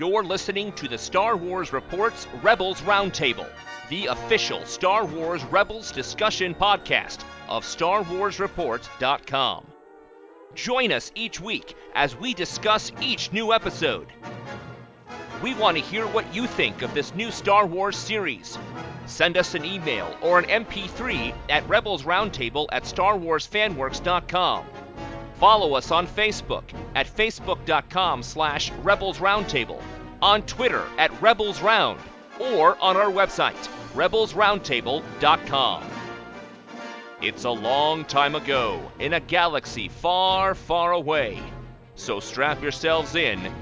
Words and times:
You're 0.00 0.24
listening 0.24 0.72
to 0.76 0.88
the 0.88 0.96
Star 0.96 1.36
Wars 1.36 1.74
Reports 1.74 2.26
Rebels 2.42 2.80
Roundtable, 2.80 3.46
the 3.90 4.06
official 4.06 4.64
Star 4.64 5.04
Wars 5.04 5.44
Rebels 5.44 5.92
discussion 5.92 6.54
podcast 6.54 7.18
of 7.50 7.64
StarWarsReport.com. 7.64 9.66
Join 10.54 10.90
us 10.90 11.12
each 11.14 11.38
week 11.38 11.74
as 11.94 12.16
we 12.16 12.32
discuss 12.32 12.90
each 13.02 13.30
new 13.30 13.52
episode. 13.52 14.06
We 15.42 15.54
want 15.56 15.76
to 15.76 15.82
hear 15.82 16.06
what 16.06 16.34
you 16.34 16.46
think 16.46 16.80
of 16.80 16.94
this 16.94 17.14
new 17.14 17.30
Star 17.30 17.66
Wars 17.66 17.98
series. 17.98 18.56
Send 19.04 19.36
us 19.36 19.54
an 19.54 19.66
email 19.66 20.16
or 20.22 20.38
an 20.38 20.64
MP3 20.64 21.34
at 21.50 21.68
Rebels 21.68 22.04
Roundtable 22.04 22.68
at 22.72 22.84
StarWarsFanWorks.com. 22.84 24.64
Follow 25.40 25.72
us 25.72 25.90
on 25.90 26.06
Facebook 26.06 26.64
at 26.94 27.06
Facebook.com 27.06 28.22
slash 28.22 28.70
Rebels 28.82 29.20
Roundtable, 29.20 29.82
on 30.22 30.42
Twitter 30.42 30.84
at 30.98 31.10
Rebels 31.22 31.62
Round, 31.62 31.98
or 32.38 32.76
on 32.80 32.96
our 32.96 33.10
website, 33.10 33.68
RebelsRoundtable.com. 33.94 35.84
It's 37.22 37.44
a 37.44 37.50
long 37.50 38.04
time 38.04 38.34
ago 38.34 38.80
in 38.98 39.12
a 39.12 39.20
galaxy 39.20 39.88
far, 39.88 40.54
far 40.54 40.92
away. 40.92 41.38
So 41.94 42.20
strap 42.20 42.62
yourselves 42.62 43.14
in 43.14 43.52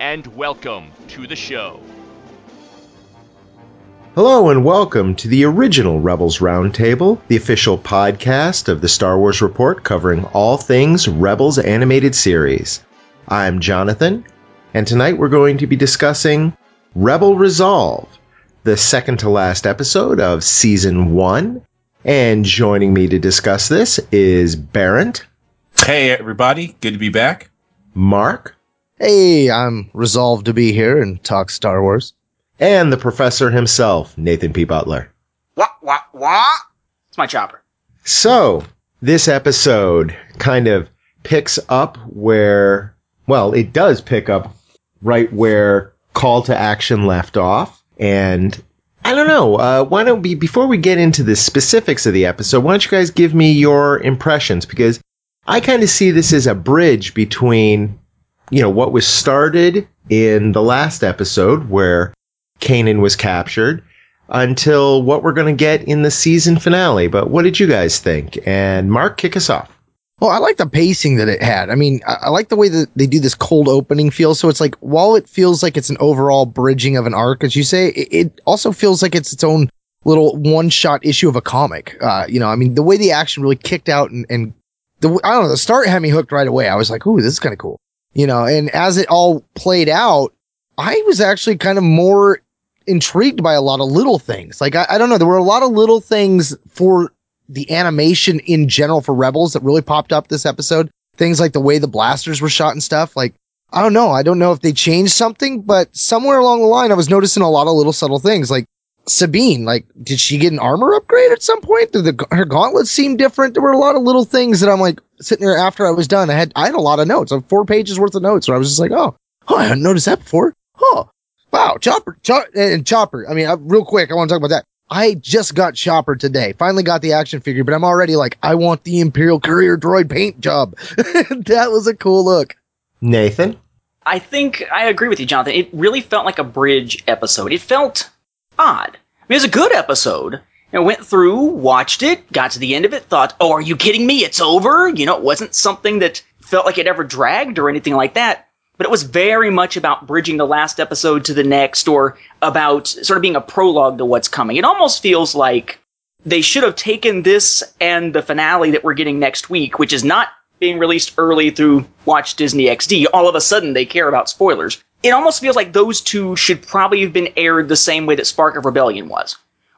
and 0.00 0.26
welcome 0.36 0.90
to 1.08 1.26
the 1.26 1.36
show. 1.36 1.80
Hello 4.14 4.50
and 4.50 4.64
welcome 4.64 5.14
to 5.16 5.28
the 5.28 5.44
original 5.44 6.00
Rebels 6.00 6.38
Roundtable, 6.38 7.20
the 7.28 7.36
official 7.36 7.78
podcast 7.78 8.68
of 8.68 8.80
the 8.80 8.88
Star 8.88 9.18
Wars 9.18 9.40
Report 9.40 9.84
covering 9.84 10.24
all 10.32 10.56
things 10.56 11.06
Rebels 11.06 11.58
animated 11.58 12.14
series. 12.14 12.82
I'm 13.28 13.60
Jonathan, 13.60 14.24
and 14.74 14.86
tonight 14.86 15.18
we're 15.18 15.28
going 15.28 15.58
to 15.58 15.66
be 15.66 15.76
discussing 15.76 16.56
Rebel 16.94 17.36
Resolve, 17.36 18.08
the 18.64 18.76
second 18.76 19.20
to 19.20 19.30
last 19.30 19.66
episode 19.66 20.20
of 20.20 20.44
season 20.44 21.14
one. 21.14 21.64
And 22.04 22.44
joining 22.44 22.94
me 22.94 23.08
to 23.08 23.18
discuss 23.18 23.68
this 23.68 23.98
is 24.12 24.56
Barrett. 24.56 25.26
Hey, 25.84 26.10
everybody. 26.10 26.76
Good 26.80 26.92
to 26.92 26.98
be 26.98 27.08
back. 27.08 27.50
Mark. 27.94 28.56
Hey, 28.98 29.50
I'm 29.50 29.90
resolved 29.94 30.46
to 30.46 30.54
be 30.54 30.72
here 30.72 31.00
and 31.00 31.22
talk 31.22 31.50
Star 31.50 31.82
Wars 31.82 32.14
and 32.60 32.92
the 32.92 32.96
professor 32.96 33.50
himself, 33.50 34.16
Nathan 34.18 34.52
P. 34.52 34.64
Butler. 34.64 35.12
What, 35.54 35.70
what, 35.80 36.02
what? 36.12 36.60
It's 37.08 37.18
my 37.18 37.26
chopper. 37.26 37.62
So, 38.04 38.64
this 39.00 39.28
episode 39.28 40.16
kind 40.38 40.68
of 40.68 40.88
picks 41.22 41.58
up 41.68 41.96
where, 42.08 42.94
well, 43.26 43.54
it 43.54 43.72
does 43.72 44.00
pick 44.00 44.28
up 44.28 44.54
right 45.02 45.32
where 45.32 45.92
Call 46.14 46.42
to 46.42 46.56
Action 46.56 47.06
left 47.06 47.36
off. 47.36 47.82
And 47.98 48.60
I 49.04 49.14
don't 49.14 49.28
know, 49.28 49.56
uh, 49.56 49.84
why 49.84 50.04
don't 50.04 50.22
we, 50.22 50.34
before 50.34 50.66
we 50.66 50.78
get 50.78 50.98
into 50.98 51.22
the 51.22 51.36
specifics 51.36 52.06
of 52.06 52.12
the 52.12 52.26
episode, 52.26 52.64
why 52.64 52.72
don't 52.72 52.84
you 52.84 52.90
guys 52.90 53.10
give 53.10 53.34
me 53.34 53.52
your 53.52 54.00
impressions? 54.00 54.66
Because 54.66 55.00
I 55.46 55.60
kind 55.60 55.82
of 55.82 55.88
see 55.88 56.10
this 56.10 56.32
as 56.32 56.46
a 56.46 56.54
bridge 56.54 57.14
between, 57.14 57.98
you 58.50 58.60
know, 58.60 58.70
what 58.70 58.92
was 58.92 59.06
started 59.06 59.88
in 60.10 60.52
the 60.52 60.62
last 60.62 61.02
episode 61.02 61.68
where 61.68 62.12
Kanan 62.60 63.00
was 63.00 63.16
captured 63.16 63.84
until 64.28 65.02
what 65.02 65.22
we're 65.22 65.32
going 65.32 65.56
to 65.56 65.58
get 65.58 65.84
in 65.84 66.02
the 66.02 66.10
season 66.10 66.58
finale. 66.58 67.08
But 67.08 67.30
what 67.30 67.42
did 67.42 67.58
you 67.58 67.66
guys 67.66 67.98
think? 67.98 68.38
And 68.46 68.90
Mark, 68.90 69.16
kick 69.16 69.36
us 69.36 69.48
off. 69.48 69.70
Well, 70.20 70.30
I 70.30 70.38
like 70.38 70.56
the 70.56 70.66
pacing 70.66 71.16
that 71.16 71.28
it 71.28 71.42
had. 71.42 71.70
I 71.70 71.76
mean, 71.76 72.00
I, 72.06 72.14
I, 72.22 72.28
like 72.30 72.48
the 72.48 72.56
way 72.56 72.68
that 72.68 72.88
they 72.96 73.06
do 73.06 73.20
this 73.20 73.34
cold 73.34 73.68
opening 73.68 74.10
feel. 74.10 74.34
So 74.34 74.48
it's 74.48 74.60
like, 74.60 74.74
while 74.76 75.14
it 75.14 75.28
feels 75.28 75.62
like 75.62 75.76
it's 75.76 75.90
an 75.90 75.96
overall 76.00 76.44
bridging 76.44 76.96
of 76.96 77.06
an 77.06 77.14
arc, 77.14 77.44
as 77.44 77.54
you 77.54 77.62
say, 77.62 77.88
it, 77.90 78.08
it 78.10 78.40
also 78.44 78.72
feels 78.72 79.00
like 79.00 79.14
it's 79.14 79.32
its 79.32 79.44
own 79.44 79.70
little 80.04 80.36
one 80.36 80.70
shot 80.70 81.04
issue 81.04 81.28
of 81.28 81.36
a 81.36 81.40
comic. 81.40 81.96
Uh, 82.00 82.26
you 82.28 82.40
know, 82.40 82.48
I 82.48 82.56
mean, 82.56 82.74
the 82.74 82.82
way 82.82 82.96
the 82.96 83.12
action 83.12 83.42
really 83.42 83.56
kicked 83.56 83.88
out 83.88 84.10
and, 84.10 84.26
and 84.28 84.52
the, 85.00 85.20
I 85.22 85.34
don't 85.34 85.44
know, 85.44 85.48
the 85.50 85.56
start 85.56 85.86
had 85.86 86.02
me 86.02 86.08
hooked 86.08 86.32
right 86.32 86.48
away. 86.48 86.68
I 86.68 86.74
was 86.74 86.90
like, 86.90 87.06
ooh, 87.06 87.20
this 87.20 87.34
is 87.34 87.40
kind 87.40 87.52
of 87.52 87.58
cool. 87.58 87.78
You 88.14 88.26
know, 88.26 88.44
and 88.44 88.70
as 88.70 88.96
it 88.96 89.08
all 89.08 89.44
played 89.54 89.88
out, 89.88 90.34
I 90.78 91.00
was 91.06 91.20
actually 91.20 91.58
kind 91.58 91.78
of 91.78 91.84
more 91.84 92.40
intrigued 92.88 93.42
by 93.42 93.52
a 93.52 93.60
lot 93.60 93.80
of 93.80 93.88
little 93.88 94.18
things. 94.18 94.60
Like, 94.60 94.74
I, 94.74 94.86
I 94.90 94.98
don't 94.98 95.10
know, 95.10 95.18
there 95.18 95.28
were 95.28 95.36
a 95.36 95.42
lot 95.42 95.62
of 95.62 95.70
little 95.70 96.00
things 96.00 96.56
for 96.68 97.12
the 97.48 97.70
animation 97.70 98.40
in 98.40 98.68
general 98.68 99.00
for 99.00 99.14
Rebels 99.14 99.52
that 99.52 99.62
really 99.62 99.82
popped 99.82 100.12
up 100.12 100.28
this 100.28 100.46
episode. 100.46 100.90
Things 101.16 101.40
like 101.40 101.52
the 101.52 101.60
way 101.60 101.78
the 101.78 101.88
blasters 101.88 102.40
were 102.40 102.48
shot 102.48 102.72
and 102.72 102.82
stuff. 102.82 103.16
Like, 103.16 103.34
I 103.72 103.82
don't 103.82 103.92
know. 103.92 104.10
I 104.10 104.22
don't 104.22 104.38
know 104.38 104.52
if 104.52 104.60
they 104.60 104.72
changed 104.72 105.12
something, 105.12 105.62
but 105.62 105.94
somewhere 105.96 106.38
along 106.38 106.60
the 106.60 106.66
line, 106.66 106.90
I 106.90 106.94
was 106.94 107.10
noticing 107.10 107.42
a 107.42 107.50
lot 107.50 107.66
of 107.66 107.74
little 107.74 107.92
subtle 107.92 108.18
things. 108.18 108.50
Like 108.50 108.66
Sabine, 109.06 109.64
like, 109.64 109.86
did 110.02 110.20
she 110.20 110.38
get 110.38 110.52
an 110.52 110.58
armor 110.58 110.94
upgrade 110.94 111.32
at 111.32 111.42
some 111.42 111.60
point? 111.60 111.92
Did 111.92 112.04
the, 112.04 112.26
her 112.30 112.44
gauntlets 112.44 112.90
seem 112.90 113.16
different? 113.16 113.54
There 113.54 113.62
were 113.62 113.72
a 113.72 113.78
lot 113.78 113.96
of 113.96 114.02
little 114.02 114.24
things 114.24 114.60
that 114.60 114.70
I'm 114.70 114.80
like 114.80 115.00
sitting 115.20 115.44
there 115.44 115.56
after 115.56 115.86
I 115.86 115.90
was 115.90 116.08
done. 116.08 116.30
I 116.30 116.34
had, 116.34 116.52
I 116.54 116.66
had 116.66 116.74
a 116.74 116.80
lot 116.80 117.00
of 117.00 117.08
notes, 117.08 117.32
four 117.48 117.64
pages 117.64 117.98
worth 117.98 118.14
of 118.14 118.22
notes 118.22 118.48
where 118.48 118.54
I 118.54 118.58
was 118.58 118.68
just 118.68 118.80
like, 118.80 118.92
oh, 118.92 119.16
oh, 119.48 119.56
I 119.56 119.64
hadn't 119.64 119.82
noticed 119.82 120.06
that 120.06 120.20
before. 120.20 120.54
Oh, 120.80 121.10
Wow, 121.52 121.76
Chopper, 121.80 122.18
Chopper, 122.22 122.48
and 122.54 122.86
Chopper. 122.86 123.28
I 123.28 123.34
mean, 123.34 123.46
uh, 123.46 123.56
real 123.56 123.84
quick, 123.84 124.10
I 124.10 124.14
want 124.14 124.28
to 124.28 124.34
talk 124.34 124.40
about 124.40 124.50
that. 124.54 124.64
I 124.90 125.14
just 125.14 125.54
got 125.54 125.74
Chopper 125.74 126.16
today. 126.16 126.54
Finally 126.54 126.82
got 126.82 127.02
the 127.02 127.12
action 127.12 127.40
figure, 127.40 127.64
but 127.64 127.74
I'm 127.74 127.84
already 127.84 128.16
like, 128.16 128.38
I 128.42 128.54
want 128.54 128.84
the 128.84 129.00
Imperial 129.00 129.40
Courier 129.40 129.76
Droid 129.76 130.10
paint 130.10 130.40
job. 130.40 130.76
that 130.96 131.68
was 131.70 131.86
a 131.86 131.94
cool 131.94 132.24
look. 132.24 132.56
Nathan? 133.00 133.58
I 134.06 134.18
think 134.18 134.64
I 134.72 134.86
agree 134.86 135.08
with 135.08 135.20
you, 135.20 135.26
Jonathan. 135.26 135.54
It 135.54 135.68
really 135.72 136.00
felt 136.00 136.24
like 136.24 136.38
a 136.38 136.44
bridge 136.44 137.04
episode. 137.06 137.52
It 137.52 137.60
felt 137.60 138.08
odd. 138.58 138.96
I 138.96 139.24
mean, 139.28 139.34
it 139.34 139.34
was 139.34 139.44
a 139.44 139.48
good 139.48 139.74
episode. 139.74 140.40
I 140.72 140.78
went 140.80 141.04
through, 141.04 141.40
watched 141.40 142.02
it, 142.02 142.30
got 142.32 142.52
to 142.52 142.58
the 142.58 142.74
end 142.74 142.84
of 142.84 142.92
it, 142.92 143.04
thought, 143.04 143.34
oh, 143.40 143.52
are 143.52 143.60
you 143.60 143.76
kidding 143.76 144.06
me? 144.06 144.24
It's 144.24 144.40
over? 144.40 144.88
You 144.88 145.06
know, 145.06 145.16
it 145.16 145.22
wasn't 145.22 145.54
something 145.54 146.00
that 146.00 146.22
felt 146.40 146.66
like 146.66 146.78
it 146.78 146.86
ever 146.86 147.04
dragged 147.04 147.58
or 147.58 147.68
anything 147.68 147.94
like 147.94 148.14
that 148.14 148.47
but 148.78 148.86
it 148.86 148.90
was 148.90 149.02
very 149.02 149.50
much 149.50 149.76
about 149.76 150.06
bridging 150.06 150.36
the 150.36 150.46
last 150.46 150.80
episode 150.80 151.24
to 151.26 151.34
the 151.34 151.44
next 151.44 151.88
or 151.88 152.16
about 152.40 152.86
sort 152.86 153.18
of 153.18 153.22
being 153.22 153.36
a 153.36 153.40
prologue 153.40 153.98
to 153.98 154.04
what's 154.04 154.28
coming. 154.28 154.56
It 154.56 154.64
almost 154.64 155.02
feels 155.02 155.34
like 155.34 155.80
they 156.24 156.40
should 156.40 156.62
have 156.62 156.76
taken 156.76 157.22
this 157.22 157.62
and 157.80 158.14
the 158.14 158.22
finale 158.22 158.70
that 158.70 158.84
we're 158.84 158.94
getting 158.94 159.18
next 159.18 159.50
week, 159.50 159.78
which 159.78 159.92
is 159.92 160.04
not 160.04 160.28
being 160.60 160.78
released 160.78 161.14
early 161.18 161.50
through 161.50 161.84
Watch 162.04 162.36
Disney 162.36 162.64
XD. 162.66 163.06
All 163.12 163.28
of 163.28 163.34
a 163.34 163.40
sudden, 163.40 163.72
they 163.72 163.84
care 163.84 164.08
about 164.08 164.28
spoilers. 164.28 164.82
It 165.02 165.10
almost 165.10 165.40
feels 165.40 165.56
like 165.56 165.72
those 165.72 166.00
two 166.00 166.34
should 166.36 166.66
probably 166.66 167.02
have 167.02 167.12
been 167.12 167.32
aired 167.36 167.68
the 167.68 167.76
same 167.76 168.06
way 168.06 168.14
that 168.16 168.26
Spark 168.26 168.56
of 168.56 168.64
Rebellion 168.64 169.08
was, 169.08 169.36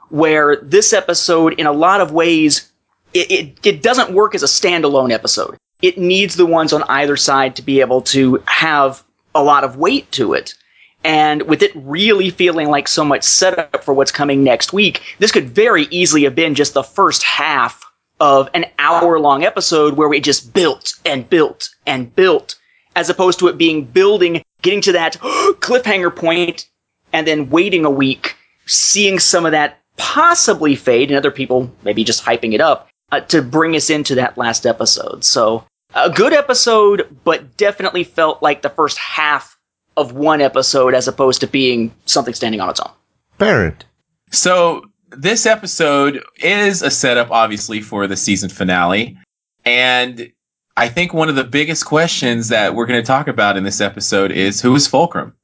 where 0.08 0.56
this 0.56 0.92
episode, 0.92 1.54
in 1.54 1.66
a 1.66 1.72
lot 1.72 2.00
of 2.00 2.12
ways, 2.12 2.70
it, 3.12 3.30
it, 3.30 3.66
it 3.66 3.82
doesn't 3.82 4.14
work 4.14 4.34
as 4.34 4.42
a 4.42 4.46
standalone 4.46 5.10
episode 5.10 5.56
it 5.82 5.98
needs 5.98 6.36
the 6.36 6.46
ones 6.46 6.72
on 6.72 6.82
either 6.84 7.16
side 7.16 7.56
to 7.56 7.62
be 7.62 7.80
able 7.80 8.02
to 8.02 8.42
have 8.46 9.02
a 9.34 9.42
lot 9.42 9.64
of 9.64 9.76
weight 9.76 10.10
to 10.12 10.34
it. 10.34 10.54
And 11.02 11.42
with 11.42 11.62
it 11.62 11.72
really 11.74 12.30
feeling 12.30 12.68
like 12.68 12.86
so 12.86 13.04
much 13.04 13.22
setup 13.22 13.82
for 13.82 13.94
what's 13.94 14.12
coming 14.12 14.44
next 14.44 14.72
week, 14.72 15.16
this 15.18 15.32
could 15.32 15.50
very 15.50 15.84
easily 15.84 16.24
have 16.24 16.34
been 16.34 16.54
just 16.54 16.74
the 16.74 16.82
first 16.82 17.22
half 17.22 17.82
of 18.20 18.50
an 18.52 18.66
hour 18.78 19.18
long 19.18 19.44
episode 19.44 19.94
where 19.94 20.08
we 20.08 20.20
just 20.20 20.52
built 20.52 20.92
and 21.06 21.28
built 21.30 21.70
and 21.86 22.14
built, 22.14 22.56
as 22.96 23.08
opposed 23.08 23.38
to 23.38 23.48
it 23.48 23.56
being 23.56 23.84
building, 23.84 24.42
getting 24.60 24.82
to 24.82 24.92
that 24.92 25.14
cliffhanger 25.60 26.14
point, 26.14 26.68
and 27.14 27.26
then 27.26 27.48
waiting 27.48 27.86
a 27.86 27.90
week, 27.90 28.36
seeing 28.66 29.18
some 29.18 29.46
of 29.46 29.52
that 29.52 29.78
possibly 29.96 30.76
fade, 30.76 31.10
and 31.10 31.16
other 31.16 31.30
people 31.30 31.72
maybe 31.82 32.04
just 32.04 32.22
hyping 32.22 32.52
it 32.52 32.60
up 32.60 32.88
uh, 33.10 33.20
to 33.20 33.40
bring 33.40 33.74
us 33.74 33.88
into 33.88 34.14
that 34.14 34.36
last 34.36 34.66
episode. 34.66 35.24
So 35.24 35.64
a 35.94 36.10
good 36.10 36.32
episode, 36.32 37.16
but 37.24 37.56
definitely 37.56 38.04
felt 38.04 38.42
like 38.42 38.62
the 38.62 38.70
first 38.70 38.98
half 38.98 39.58
of 39.96 40.12
one 40.12 40.40
episode 40.40 40.94
as 40.94 41.08
opposed 41.08 41.40
to 41.40 41.46
being 41.46 41.92
something 42.06 42.34
standing 42.34 42.60
on 42.60 42.70
its 42.70 42.80
own. 42.80 42.92
Parent. 43.38 43.84
So 44.30 44.84
this 45.10 45.46
episode 45.46 46.22
is 46.36 46.82
a 46.82 46.90
setup, 46.90 47.30
obviously, 47.30 47.80
for 47.80 48.06
the 48.06 48.16
season 48.16 48.48
finale. 48.48 49.16
And 49.64 50.30
I 50.76 50.88
think 50.88 51.12
one 51.12 51.28
of 51.28 51.34
the 51.34 51.44
biggest 51.44 51.84
questions 51.84 52.48
that 52.48 52.74
we're 52.74 52.86
going 52.86 53.00
to 53.00 53.06
talk 53.06 53.28
about 53.28 53.56
in 53.56 53.64
this 53.64 53.80
episode 53.80 54.30
is 54.30 54.60
who 54.60 54.74
is 54.74 54.86
Fulcrum? 54.86 55.34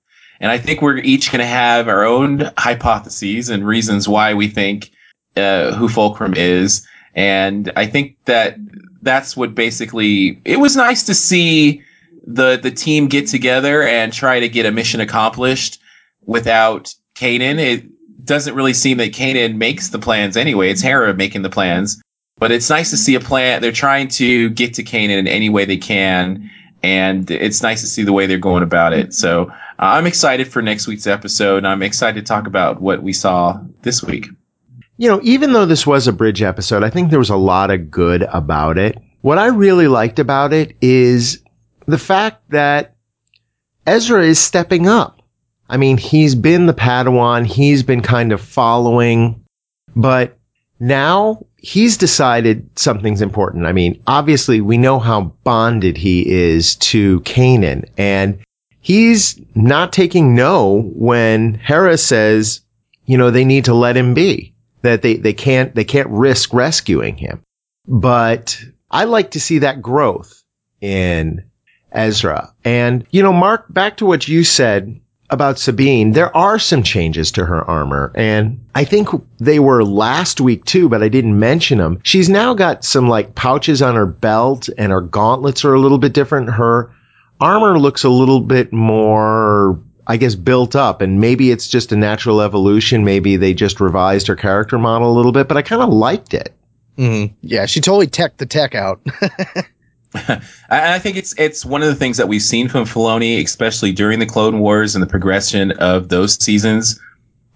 And 0.41 0.53
I 0.53 0.59
think 0.59 0.83
we're 0.83 0.99
each 0.99 1.33
going 1.33 1.41
to 1.41 1.47
have 1.47 1.89
our 1.89 2.05
own 2.05 2.51
hypotheses 2.59 3.49
and 3.49 3.67
reasons 3.67 4.09
why 4.09 4.35
we 4.35 4.49
think 4.49 4.91
uh, 5.37 5.75
who 5.75 5.89
Fulcrum 5.89 6.35
is. 6.35 6.87
And 7.15 7.73
I 7.77 7.87
think 7.87 8.17
that 8.27 8.57
that's 9.03 9.37
what 9.37 9.55
basically 9.55 10.41
it 10.45 10.59
was 10.59 10.77
nice 10.77 11.05
to 11.05 11.15
see 11.15 11.83
the 12.27 12.59
the 12.63 12.71
team 12.71 13.07
get 13.07 13.27
together 13.29 13.83
and 13.83 14.13
try 14.13 14.41
to 14.41 14.49
get 14.49 14.67
a 14.67 14.71
mission 14.71 15.01
accomplished 15.01 15.81
without 16.25 16.95
Kanan. 17.15 17.59
It 17.59 17.85
doesn't 18.25 18.55
really 18.55 18.75
seem 18.75 18.99
that 18.99 19.13
Kanan 19.13 19.57
makes 19.57 19.91
the 19.91 19.99
plans 19.99 20.37
anyway. 20.37 20.71
It's 20.71 20.83
Hera 20.83 21.15
making 21.15 21.43
the 21.43 21.51
plans. 21.51 22.01
But 22.39 22.53
it's 22.53 22.69
nice 22.69 22.91
to 22.91 22.99
see 22.99 23.15
a 23.15 23.21
plan. 23.21 23.63
They're 23.63 23.73
trying 23.73 24.09
to 24.09 24.51
get 24.51 24.75
to 24.75 24.83
Kanan 24.83 25.19
in 25.19 25.27
any 25.27 25.49
way 25.49 25.65
they 25.65 25.79
can, 25.79 26.51
and 26.83 27.31
it's 27.31 27.63
nice 27.63 27.81
to 27.81 27.87
see 27.87 28.03
the 28.03 28.13
way 28.13 28.27
they're 28.27 28.37
going 28.37 28.63
about 28.63 28.93
it. 28.93 29.15
So 29.15 29.45
uh, 29.45 29.53
I'm 29.79 30.07
excited 30.07 30.47
for 30.47 30.61
next 30.61 30.87
week's 30.87 31.07
episode. 31.07 31.65
I'm 31.65 31.83
excited 31.83 32.21
to 32.21 32.29
talk 32.29 32.47
about 32.47 32.83
what 32.83 33.03
we 33.03 33.15
saw 33.15 33.59
this 33.83 34.03
week. 34.03 34.27
You 34.99 35.11
know, 35.11 35.21
even 35.23 35.53
though 35.53 35.67
this 35.67 35.87
was 35.87 36.07
a 36.07 36.13
bridge 36.13 36.43
episode, 36.43 36.83
I 36.83 36.91
think 36.91 37.11
there 37.11 37.19
was 37.19 37.31
a 37.31 37.37
lot 37.37 37.71
of 37.71 37.91
good 37.91 38.23
about 38.23 38.79
it. 38.79 38.99
What 39.21 39.39
I 39.39 39.47
really 39.49 39.89
liked 39.89 40.19
about 40.19 40.53
it 40.53 40.77
is 40.81 41.43
the 41.87 41.99
fact 41.99 42.51
that 42.51 42.97
Ezra 43.87 44.25
is 44.25 44.39
stepping 44.39 44.89
up. 44.89 45.21
I 45.69 45.77
mean, 45.77 45.99
he's 45.99 46.35
been 46.35 46.67
the 46.67 46.75
Padawan, 46.75 47.45
he's 47.45 47.83
been 47.83 48.01
kind 48.01 48.33
of 48.33 48.41
following, 48.41 49.45
but 49.95 50.39
now 50.79 51.45
he's 51.57 51.97
decided 51.97 52.69
something's 52.79 53.21
important. 53.23 53.67
I 53.67 53.73
mean, 53.73 54.01
obviously 54.07 54.61
we 54.61 54.79
know 54.79 54.99
how 54.99 55.33
bonded 55.43 55.97
he 55.97 56.29
is 56.29 56.77
to 56.77 57.21
Kanan 57.21 57.89
and 57.99 58.39
he's 58.81 59.41
not 59.55 59.93
taking 59.93 60.35
no 60.35 60.91
when 60.95 61.55
Hera 61.55 61.99
says, 61.99 62.61
you 63.05 63.19
know, 63.19 63.31
they 63.31 63.45
need 63.45 63.65
to 63.65 63.75
let 63.75 63.97
him 63.97 64.15
be, 64.15 64.55
that 64.87 65.03
they, 65.03 65.17
they 65.17 65.33
can't, 65.33 65.75
they 65.75 65.85
can't 65.85 66.09
risk 66.09 66.53
rescuing 66.53 67.17
him. 67.17 67.43
But 67.87 68.63
I 68.91 69.05
like 69.05 69.33
to 69.33 69.41
see 69.41 69.59
that 69.59 69.83
growth 69.83 70.43
in 70.81 71.45
Ezra. 71.93 72.55
And, 72.65 73.07
you 73.11 73.23
know, 73.23 73.33
Mark, 73.33 73.67
back 73.73 73.99
to 73.99 74.07
what 74.07 74.27
you 74.27 74.45
said 74.45 75.01
about 75.29 75.59
Sabine, 75.59 76.13
there 76.13 76.35
are 76.37 76.59
some 76.59 76.83
changes 76.83 77.33
to 77.33 77.45
her 77.45 77.69
armor. 77.69 78.13
And 78.15 78.65
I 78.75 78.85
think 78.85 79.09
they 79.39 79.59
were 79.59 79.85
last 79.85 80.41
week 80.41 80.65
too, 80.65 80.89
but 80.89 81.03
I 81.03 81.09
didn't 81.09 81.39
mention 81.39 81.79
them. 81.79 82.01
She's 82.05 82.29
now 82.29 82.55
got 82.55 82.85
some 82.85 83.09
like 83.09 83.35
pouches 83.35 83.83
on 83.83 83.97
her 83.97 84.07
belt 84.07 84.69
and 84.79 84.93
her 84.93 85.01
gauntlets 85.01 85.65
are 85.65 85.75
a 85.75 85.81
little 85.81 85.99
bit 85.99 86.13
different. 86.13 86.51
Her 86.51 86.93
armor 87.41 87.79
looks 87.79 88.05
a 88.05 88.09
little 88.09 88.41
bit 88.41 88.73
more, 88.73 89.81
I 90.07 90.17
guess, 90.17 90.35
built 90.35 90.77
up 90.77 91.01
and 91.01 91.21
maybe 91.21 91.51
it's 91.51 91.69
just 91.69 91.93
a 91.93 91.97
natural 91.97 92.41
evolution. 92.41 93.05
Maybe 93.05 93.37
they 93.37 93.55
just 93.55 93.81
revised 93.81 94.27
her 94.29 94.37
character 94.37 94.79
model 94.79 95.11
a 95.11 95.17
little 95.17 95.33
bit, 95.33 95.49
but 95.49 95.57
I 95.57 95.63
kind 95.63 95.83
of 95.83 95.89
liked 95.89 96.35
it. 96.35 96.55
Mm-hmm. 96.97 97.35
Yeah, 97.43 97.67
she 97.67 97.81
totally 97.81 98.07
teched 98.07 98.39
the 98.39 98.47
tech 98.47 98.75
out. 98.75 99.01
I 100.71 100.99
think 100.99 101.17
it's 101.17 101.35
it's 101.39 101.65
one 101.65 101.83
of 101.83 101.89
the 101.89 101.95
things 101.95 102.17
that 102.17 102.29
we've 102.29 102.43
seen 102.43 102.69
from 102.69 102.85
Filoni, 102.85 103.43
especially 103.43 103.93
during 103.93 104.19
the 104.19 104.27
Clone 104.27 104.61
Wars 104.61 104.95
and 104.95 105.03
the 105.03 105.07
progression 105.07 105.73
of 105.73 106.09
those 106.09 106.43
seasons, 106.43 106.99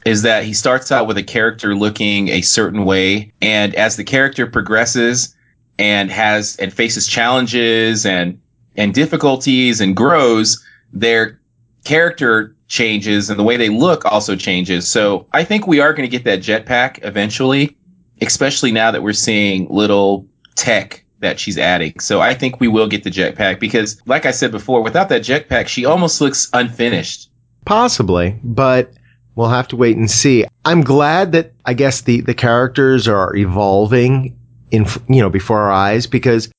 is 0.05 0.23
that 0.23 0.45
he 0.45 0.53
starts 0.53 0.93
out 0.93 1.07
with 1.07 1.17
a 1.17 1.23
character 1.23 1.75
looking 1.75 2.29
a 2.29 2.43
certain 2.43 2.85
way, 2.85 3.33
and 3.41 3.75
as 3.75 3.97
the 3.97 4.05
character 4.05 4.47
progresses 4.47 5.35
and 5.79 6.11
has 6.11 6.57
and 6.57 6.73
faces 6.73 7.07
challenges 7.07 8.05
and 8.05 8.41
and 8.77 8.93
difficulties 8.93 9.81
and 9.81 9.97
grows, 9.97 10.63
their 10.93 11.40
character 11.85 12.55
changes 12.69 13.31
and 13.31 13.39
the 13.39 13.43
way 13.43 13.57
they 13.57 13.69
look 13.69 14.05
also 14.05 14.37
changes. 14.37 14.87
So 14.89 15.27
I 15.33 15.45
think 15.45 15.67
we 15.67 15.81
are 15.81 15.93
going 15.93 16.09
to 16.09 16.11
get 16.11 16.25
that 16.25 16.41
jetpack 16.41 17.01
eventually, 17.03 17.77
especially 18.21 18.73
now 18.73 18.91
that 18.91 19.03
we're 19.03 19.13
seeing 19.13 19.69
little 19.69 20.27
tech 20.55 21.05
that 21.21 21.39
she's 21.39 21.59
adding. 21.59 21.99
So 22.01 22.21
I 22.21 22.35
think 22.35 22.61
we 22.61 22.69
will 22.69 22.89
get 22.89 23.05
the 23.05 23.11
jetpack 23.11 23.61
because, 23.61 24.01
like 24.07 24.27
I 24.27 24.31
said 24.31 24.51
before, 24.51 24.83
without 24.83 25.09
that 25.11 25.23
jetpack, 25.23 25.69
she 25.69 25.85
almost 25.85 26.21
looks 26.21 26.49
unfinished. 26.53 27.31
Possibly, 27.67 28.39
but 28.43 28.93
we'll 29.35 29.49
have 29.49 29.69
to 29.69 29.77
wait 29.77 29.97
and 29.97 30.11
see. 30.11 30.47
I'm 30.65 30.81
glad 30.83 31.33
that 31.33 31.53
I 31.65 31.75
guess 31.75 32.03
the, 32.03 32.23
the 32.23 32.35
characters 32.35 33.07
are 33.07 33.37
evolving 33.37 34.39
in, 34.71 34.87
you 35.09 35.21
know, 35.21 35.31
before 35.31 35.61
our 35.61 35.71
eyes 35.71 36.07
because 36.07 36.51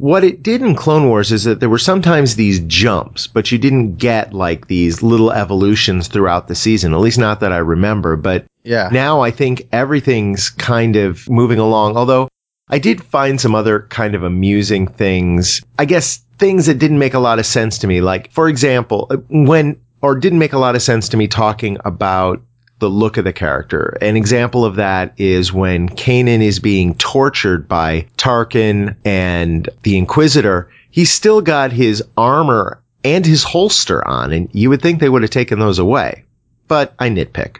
what 0.00 0.24
it 0.24 0.42
did 0.42 0.62
in 0.62 0.74
Clone 0.74 1.08
Wars 1.08 1.30
is 1.30 1.44
that 1.44 1.60
there 1.60 1.68
were 1.68 1.78
sometimes 1.78 2.34
these 2.34 2.60
jumps, 2.60 3.26
but 3.26 3.52
you 3.52 3.58
didn't 3.58 3.96
get 3.96 4.32
like 4.32 4.66
these 4.66 5.02
little 5.02 5.30
evolutions 5.30 6.08
throughout 6.08 6.48
the 6.48 6.54
season, 6.54 6.94
at 6.94 7.00
least 7.00 7.18
not 7.18 7.40
that 7.40 7.52
I 7.52 7.58
remember. 7.58 8.16
But 8.16 8.46
yeah. 8.64 8.88
now 8.90 9.20
I 9.20 9.30
think 9.30 9.68
everything's 9.72 10.48
kind 10.48 10.96
of 10.96 11.28
moving 11.28 11.58
along, 11.58 11.98
although 11.98 12.30
I 12.70 12.78
did 12.78 13.04
find 13.04 13.38
some 13.38 13.54
other 13.54 13.80
kind 13.90 14.14
of 14.14 14.22
amusing 14.22 14.86
things. 14.86 15.60
I 15.78 15.84
guess 15.84 16.24
things 16.38 16.64
that 16.64 16.78
didn't 16.78 16.98
make 16.98 17.12
a 17.12 17.18
lot 17.18 17.38
of 17.38 17.44
sense 17.44 17.76
to 17.78 17.86
me. 17.86 18.00
Like, 18.00 18.32
for 18.32 18.48
example, 18.48 19.06
uh, 19.10 19.18
when, 19.28 19.78
or 20.00 20.14
didn't 20.14 20.38
make 20.38 20.54
a 20.54 20.58
lot 20.58 20.76
of 20.76 20.80
sense 20.80 21.10
to 21.10 21.18
me 21.18 21.28
talking 21.28 21.76
about 21.84 22.40
the 22.80 22.90
look 22.90 23.16
of 23.16 23.24
the 23.24 23.32
character. 23.32 23.96
An 24.00 24.16
example 24.16 24.64
of 24.64 24.76
that 24.76 25.14
is 25.18 25.52
when 25.52 25.88
Kanan 25.88 26.42
is 26.42 26.58
being 26.58 26.94
tortured 26.96 27.68
by 27.68 28.06
Tarkin 28.16 28.96
and 29.04 29.68
the 29.82 29.96
Inquisitor. 29.96 30.68
He's 30.90 31.10
still 31.10 31.40
got 31.40 31.72
his 31.72 32.02
armor 32.16 32.82
and 33.04 33.24
his 33.24 33.44
holster 33.44 34.06
on, 34.06 34.32
and 34.32 34.48
you 34.52 34.68
would 34.70 34.82
think 34.82 35.00
they 35.00 35.08
would 35.08 35.22
have 35.22 35.30
taken 35.30 35.58
those 35.58 35.78
away. 35.78 36.24
But 36.68 36.94
I 36.98 37.08
nitpick. 37.08 37.58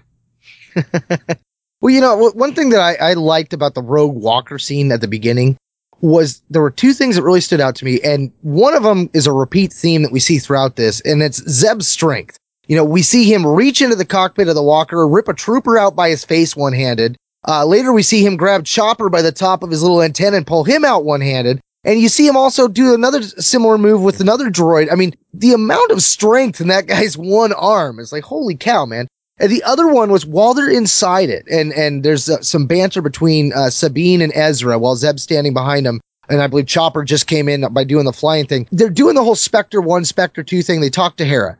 Well, 1.81 1.94
you 1.94 2.00
know, 2.00 2.31
one 2.34 2.55
thing 2.55 2.70
that 2.70 2.81
I, 2.81 3.11
I 3.11 3.12
liked 3.14 3.52
about 3.52 3.75
the 3.75 3.82
Rogue 3.82 4.14
Walker 4.14 4.58
scene 4.58 4.93
at 4.93 5.00
the 5.00 5.08
beginning 5.08 5.56
was 6.02 6.43
there 6.50 6.62
were 6.62 6.70
two 6.70 6.93
things 6.93 7.17
that 7.17 7.22
really 7.22 7.40
stood 7.40 7.61
out 7.61 7.75
to 7.76 7.84
me. 7.84 8.00
And 8.02 8.32
one 8.43 8.75
of 8.75 8.82
them 8.82 9.08
is 9.14 9.26
a 9.26 9.32
repeat 9.32 9.72
theme 9.72 10.02
that 10.02 10.12
we 10.12 10.20
see 10.20 10.38
throughout 10.38 10.76
this, 10.76 11.00
and 11.02 11.22
it's 11.22 11.43
Zeb's 11.49 11.88
strength. 11.88 12.38
You 12.70 12.76
know, 12.76 12.84
we 12.84 13.02
see 13.02 13.25
him 13.25 13.44
reach 13.44 13.82
into 13.82 13.96
the 13.96 14.05
cockpit 14.05 14.46
of 14.46 14.55
the 14.55 14.62
Walker, 14.62 15.05
rip 15.08 15.26
a 15.26 15.34
trooper 15.34 15.76
out 15.76 15.96
by 15.96 16.08
his 16.08 16.25
face 16.25 16.55
one 16.55 16.72
handed. 16.72 17.17
Uh, 17.49 17.64
later, 17.64 17.93
we 17.93 18.05
see 18.05 18.25
him 18.25 18.37
grab 18.37 18.64
Chopper 18.64 19.08
by 19.08 19.22
the 19.22 19.32
top 19.32 19.64
of 19.64 19.72
his 19.72 19.82
little 19.82 20.00
antenna 20.00 20.37
and 20.37 20.46
pull 20.46 20.62
him 20.62 20.84
out 20.84 21.05
one 21.05 21.20
handed. 21.20 21.58
And 21.82 21.99
you 21.99 22.08
see 22.08 22.28
him 22.28 22.37
also 22.37 22.69
do 22.69 22.94
another 22.94 23.22
similar 23.22 23.76
move 23.76 24.02
with 24.02 24.20
another 24.20 24.50
droid. 24.50 24.87
I 24.93 24.94
mean, 24.94 25.14
the 25.34 25.52
amount 25.52 25.90
of 25.90 26.00
strength 26.00 26.61
in 26.61 26.69
that 26.69 26.87
guy's 26.87 27.19
one 27.19 27.52
arm 27.55 27.99
is 27.99 28.12
like, 28.12 28.22
holy 28.22 28.55
cow, 28.55 28.87
man. 28.87 29.08
And 29.40 29.50
the 29.50 29.64
other 29.64 29.88
one 29.88 30.12
was 30.12 30.25
while 30.25 30.55
they're 30.55 30.70
inside 30.70 31.28
it, 31.28 31.49
and 31.50 31.72
and 31.72 32.05
there's 32.05 32.31
uh, 32.31 32.40
some 32.40 32.69
banter 32.69 33.02
between 33.02 33.52
uh, 33.52 33.70
Sabine 33.70 34.22
and 34.22 34.32
Ezra 34.37 34.78
while 34.78 34.94
Zeb's 34.94 35.25
standing 35.25 35.55
behind 35.55 35.88
him. 35.88 36.00
And 36.28 36.40
I 36.40 36.46
believe 36.46 36.67
Chopper 36.67 37.02
just 37.02 37.26
came 37.26 37.49
in 37.49 37.67
by 37.72 37.82
doing 37.82 38.05
the 38.05 38.12
flying 38.12 38.46
thing. 38.46 38.69
They're 38.70 38.90
doing 38.90 39.17
the 39.17 39.25
whole 39.25 39.34
Spectre 39.34 39.81
one, 39.81 40.05
Spectre 40.05 40.44
two 40.44 40.62
thing. 40.62 40.81
They 40.81 40.90
talk 40.90 41.17
to 41.17 41.25
Hera. 41.25 41.58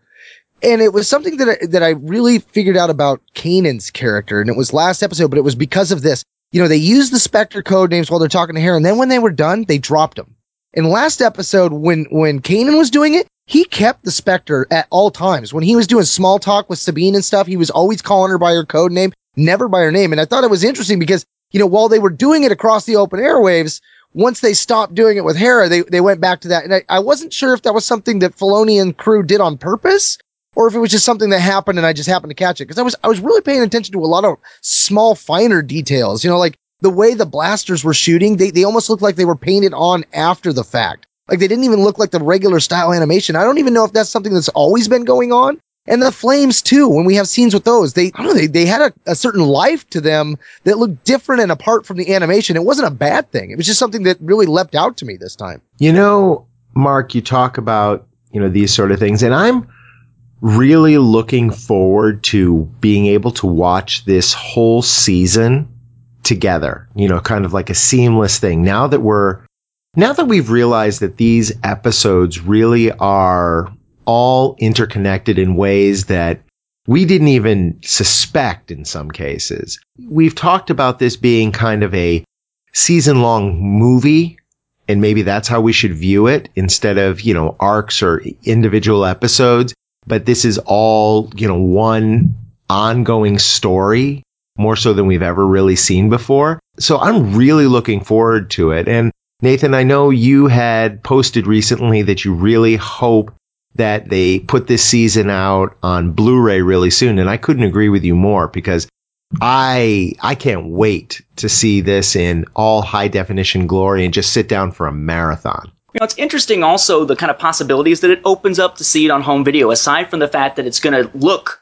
And 0.63 0.83
it 0.83 0.93
was 0.93 1.09
something 1.09 1.37
that 1.39 1.49
I, 1.49 1.67
that 1.67 1.83
I 1.83 1.91
really 1.91 2.39
figured 2.39 2.77
out 2.77 2.91
about 2.91 3.21
Kanan's 3.35 3.91
character. 3.91 4.41
And 4.41 4.51
it 4.51 4.57
was 4.57 4.73
last 4.73 5.03
episode, 5.03 5.29
but 5.29 5.39
it 5.39 5.45
was 5.45 5.55
because 5.55 5.93
of 5.93 6.03
this. 6.03 6.23
You 6.53 6.61
know, 6.61 6.69
they 6.69 6.77
used 6.77 7.13
the 7.13 7.19
Spectre 7.19 7.63
code 7.63 7.91
names 7.91 8.11
while 8.11 8.19
they're 8.19 8.29
talking 8.29 8.57
to 8.57 8.61
Hera. 8.61 8.77
And 8.77 8.85
then 8.85 8.99
when 8.99 9.09
they 9.09 9.19
were 9.19 9.31
done, 9.31 9.65
they 9.65 9.79
dropped 9.79 10.17
them. 10.17 10.37
In 10.73 10.85
last 10.85 11.23
episode, 11.23 11.73
when, 11.73 12.07
when 12.11 12.41
Kanan 12.41 12.77
was 12.77 12.91
doing 12.91 13.15
it, 13.15 13.27
he 13.47 13.65
kept 13.65 14.05
the 14.05 14.11
Spectre 14.11 14.67
at 14.71 14.87
all 14.91 15.11
times. 15.11 15.53
When 15.53 15.65
he 15.65 15.77
was 15.77 15.87
doing 15.87 16.05
small 16.05 16.39
talk 16.39 16.69
with 16.69 16.79
Sabine 16.79 17.15
and 17.15 17.25
stuff, 17.25 17.47
he 17.47 17.57
was 17.57 17.71
always 17.71 18.03
calling 18.03 18.31
her 18.31 18.39
by 18.39 18.53
her 18.53 18.65
code 18.65 18.93
name, 18.93 19.13
never 19.37 19.69
by 19.69 19.81
her 19.81 19.91
name. 19.91 20.13
And 20.13 20.21
I 20.21 20.25
thought 20.25 20.45
it 20.45 20.51
was 20.51 20.65
interesting 20.65 20.99
because, 20.99 21.25
you 21.51 21.59
know, 21.59 21.67
while 21.67 21.89
they 21.89 21.99
were 21.99 22.11
doing 22.11 22.45
it 22.45 22.53
across 22.53 22.85
the 22.85 22.97
open 22.97 23.19
airwaves, 23.19 23.81
once 24.13 24.41
they 24.41 24.55
stopped 24.55 24.95
doing 24.95 25.17
it 25.17 25.25
with 25.25 25.37
Hera, 25.37 25.69
they, 25.69 25.83
they 25.83 26.01
went 26.01 26.21
back 26.21 26.41
to 26.43 26.49
that. 26.49 26.65
And 26.65 26.75
I, 26.75 26.85
I 26.89 26.99
wasn't 26.99 27.33
sure 27.33 27.55
if 27.55 27.63
that 27.63 27.75
was 27.75 27.85
something 27.85 28.21
that 28.21 28.37
Filoni 28.37 28.81
and 28.81 28.97
crew 28.97 29.23
did 29.23 29.41
on 29.41 29.59
purpose 29.59 30.19
or 30.61 30.67
if 30.67 30.75
it 30.75 30.79
was 30.79 30.91
just 30.91 31.07
something 31.07 31.31
that 31.31 31.41
happened 31.41 31.79
and 31.79 31.87
I 31.87 31.95
just 31.95 32.07
happened 32.07 32.33
to 32.33 32.35
catch 32.35 32.61
it. 32.61 32.67
Cause 32.67 32.77
I 32.77 32.83
was, 32.83 32.95
I 33.03 33.09
was 33.09 33.19
really 33.19 33.41
paying 33.41 33.63
attention 33.63 33.95
to 33.95 34.01
a 34.01 34.05
lot 34.05 34.27
of 34.27 34.37
small, 34.61 35.15
finer 35.15 35.63
details, 35.63 36.23
you 36.23 36.29
know, 36.29 36.39
like 36.39 36.59
the 36.83 36.91
way 36.91 37.15
the 37.15 37.25
blasters 37.25 37.83
were 37.83 37.95
shooting, 37.95 38.37
they, 38.37 38.51
they 38.51 38.65
almost 38.65 38.91
looked 38.91 39.01
like 39.01 39.17
they 39.17 39.25
were 39.25 39.37
painted 39.37 39.73
on 39.73 40.05
after 40.13 40.53
the 40.53 40.63
fact. 40.63 41.07
Like 41.29 41.39
they 41.39 41.49
didn't 41.49 41.65
even 41.65 41.83
look 41.83 41.99
like 41.99 42.11
the 42.11 42.23
regular 42.23 42.61
style 42.61 42.93
animation. 42.93 43.37
I 43.37 43.45
don't 43.45 43.57
even 43.57 43.73
know 43.73 43.87
if 43.87 43.95
that's 43.95 44.11
something 44.11 44.35
that's 44.35 44.51
always 44.51 44.87
been 44.87 45.07
going 45.07 45.33
on. 45.33 45.59
And 45.87 46.03
the 46.03 46.13
flames 46.13 46.61
too, 46.61 46.87
when 46.89 47.07
we 47.07 47.15
have 47.15 47.27
scenes 47.27 47.55
with 47.55 47.65
those, 47.65 47.95
they, 47.95 48.13
I 48.15 48.19
don't 48.19 48.27
know, 48.27 48.35
they, 48.35 48.47
they 48.47 48.67
had 48.67 48.83
a, 48.83 48.93
a 49.13 49.15
certain 49.15 49.47
life 49.47 49.89
to 49.91 50.01
them 50.03 50.37
that 50.65 50.77
looked 50.77 51.05
different 51.05 51.41
and 51.41 51.51
apart 51.51 51.87
from 51.87 51.97
the 51.97 52.15
animation. 52.15 52.57
It 52.57 52.65
wasn't 52.65 52.89
a 52.89 52.95
bad 52.95 53.31
thing. 53.33 53.51
It 53.51 53.57
was 53.57 53.65
just 53.65 53.79
something 53.79 54.03
that 54.03 54.19
really 54.21 54.45
leapt 54.45 54.75
out 54.75 54.99
to 54.99 55.07
me 55.07 55.17
this 55.17 55.35
time. 55.35 55.63
You 55.79 55.95
know, 55.95 56.47
Mark, 56.75 57.15
you 57.15 57.23
talk 57.23 57.57
about, 57.57 58.07
you 58.31 58.43
know, 58.43 58.51
these 58.51 58.75
sort 58.75 58.93
of 58.93 58.99
things 58.99 59.23
and 59.23 59.35
I'm 59.35 59.67
really 60.41 60.99
looking 60.99 61.51
forward 61.51 62.23
to 62.25 62.71
being 62.81 63.07
able 63.07 63.33
to 63.33 63.47
watch 63.47 64.05
this 64.05 64.33
whole 64.33 64.83
season 64.83 65.69
together, 66.23 66.89
you 66.95 67.09
know, 67.09 67.21
kind 67.21 67.45
of 67.45 67.53
like 67.53 67.71
a 67.71 67.75
seamless 67.75 68.39
thing. 68.39 68.63
Now 68.63 68.87
that 68.87 69.01
we're 69.01 69.41
now 69.97 70.13
that 70.13 70.27
we've 70.27 70.51
realized 70.51 71.01
that 71.01 71.17
these 71.17 71.53
episodes 71.65 72.41
really 72.41 72.93
are 72.93 73.73
all 74.05 74.57
interconnected 74.59 75.39
in 75.39 75.57
ways 75.57 76.07
that 76.07 76.41
we 76.87 77.05
didn't 77.05 77.29
even 77.29 77.79
suspect 77.83 78.71
in 78.71 78.85
some 78.85 79.11
cases, 79.11 79.79
we've 80.09 80.35
talked 80.35 80.71
about 80.71 80.99
this 80.99 81.17
being 81.17 81.53
kind 81.53 81.83
of 81.83 81.95
a 81.95 82.25
season 82.73 83.23
long 83.23 83.61
movie. 83.61 84.39
And 84.89 85.01
maybe 85.01 85.23
that's 85.23 85.47
how 85.47 85.61
we 85.61 85.73
should 85.73 85.95
view 85.95 86.27
it 86.27 86.49
instead 86.57 86.99
of, 86.99 87.21
you 87.21 87.33
know, 87.33 87.55
arcs 87.61 88.03
or 88.03 88.23
individual 88.43 89.05
episodes. 89.05 89.73
But 90.11 90.27
this 90.27 90.45
is 90.45 90.59
all, 90.59 91.33
you 91.37 91.49
know, 91.49 91.59
one 91.59 92.35
ongoing 92.69 93.39
story 93.39 94.23
more 94.59 94.77
so 94.77 94.93
than 94.93 95.07
we've 95.07 95.23
ever 95.23 95.47
really 95.47 95.77
seen 95.77 96.11
before. 96.11 96.61
So 96.79 96.99
I'm 96.99 97.35
really 97.35 97.67
looking 97.67 98.03
forward 98.05 98.51
to 98.51 98.73
it. 98.73 98.89
And 98.89 99.13
Nathan, 99.41 99.73
I 99.73 99.85
know 99.85 100.11
you 100.11 100.49
had 100.49 101.03
posted 101.03 101.47
recently 101.47 102.03
that 102.03 102.25
you 102.25 102.35
really 102.35 102.77
hope 102.77 103.33
that 103.77 104.09
they 104.09 104.41
put 104.41 104.67
this 104.67 104.85
season 104.85 105.31
out 105.31 105.77
on 105.83 106.13
Blu-ray 106.13 106.61
really 106.61 106.91
soon. 106.91 107.19
And 107.19 107.31
I 107.31 107.37
couldn't 107.37 107.63
agree 107.63 107.89
with 107.89 108.05
you 108.05 108.15
more 108.15 108.49
because 108.49 108.89
I 109.41 110.15
I 110.21 110.35
can't 110.35 110.67
wait 110.67 111.23
to 111.37 111.49
see 111.49 111.83
this 111.83 112.17
in 112.17 112.47
all 112.55 112.83
high 112.83 113.09
definition 113.09 113.69
glory 113.69 114.05
and 114.05 114.13
just 114.13 114.33
sit 114.33 114.49
down 114.49 114.73
for 114.73 114.87
a 114.87 114.93
marathon. 114.93 115.71
You 115.93 115.99
know, 115.99 116.05
it's 116.05 116.17
interesting 116.19 116.63
also 116.63 117.05
the 117.05 117.17
kind 117.17 117.31
of 117.31 117.39
possibilities 117.39 118.01
that 118.01 118.11
it 118.11 118.21
opens 118.25 118.61
up 118.61 118.77
to 118.77 118.85
see 118.85 119.07
it 119.07 119.11
on 119.11 119.23
home 119.23 119.43
video, 119.45 119.73
aside 119.73 120.09
from 120.09 120.21
the 120.21 120.29
fact 120.29 120.55
that 120.57 120.67
it's 120.67 120.79
going 120.79 120.95
to 120.95 121.11
look 121.17 121.61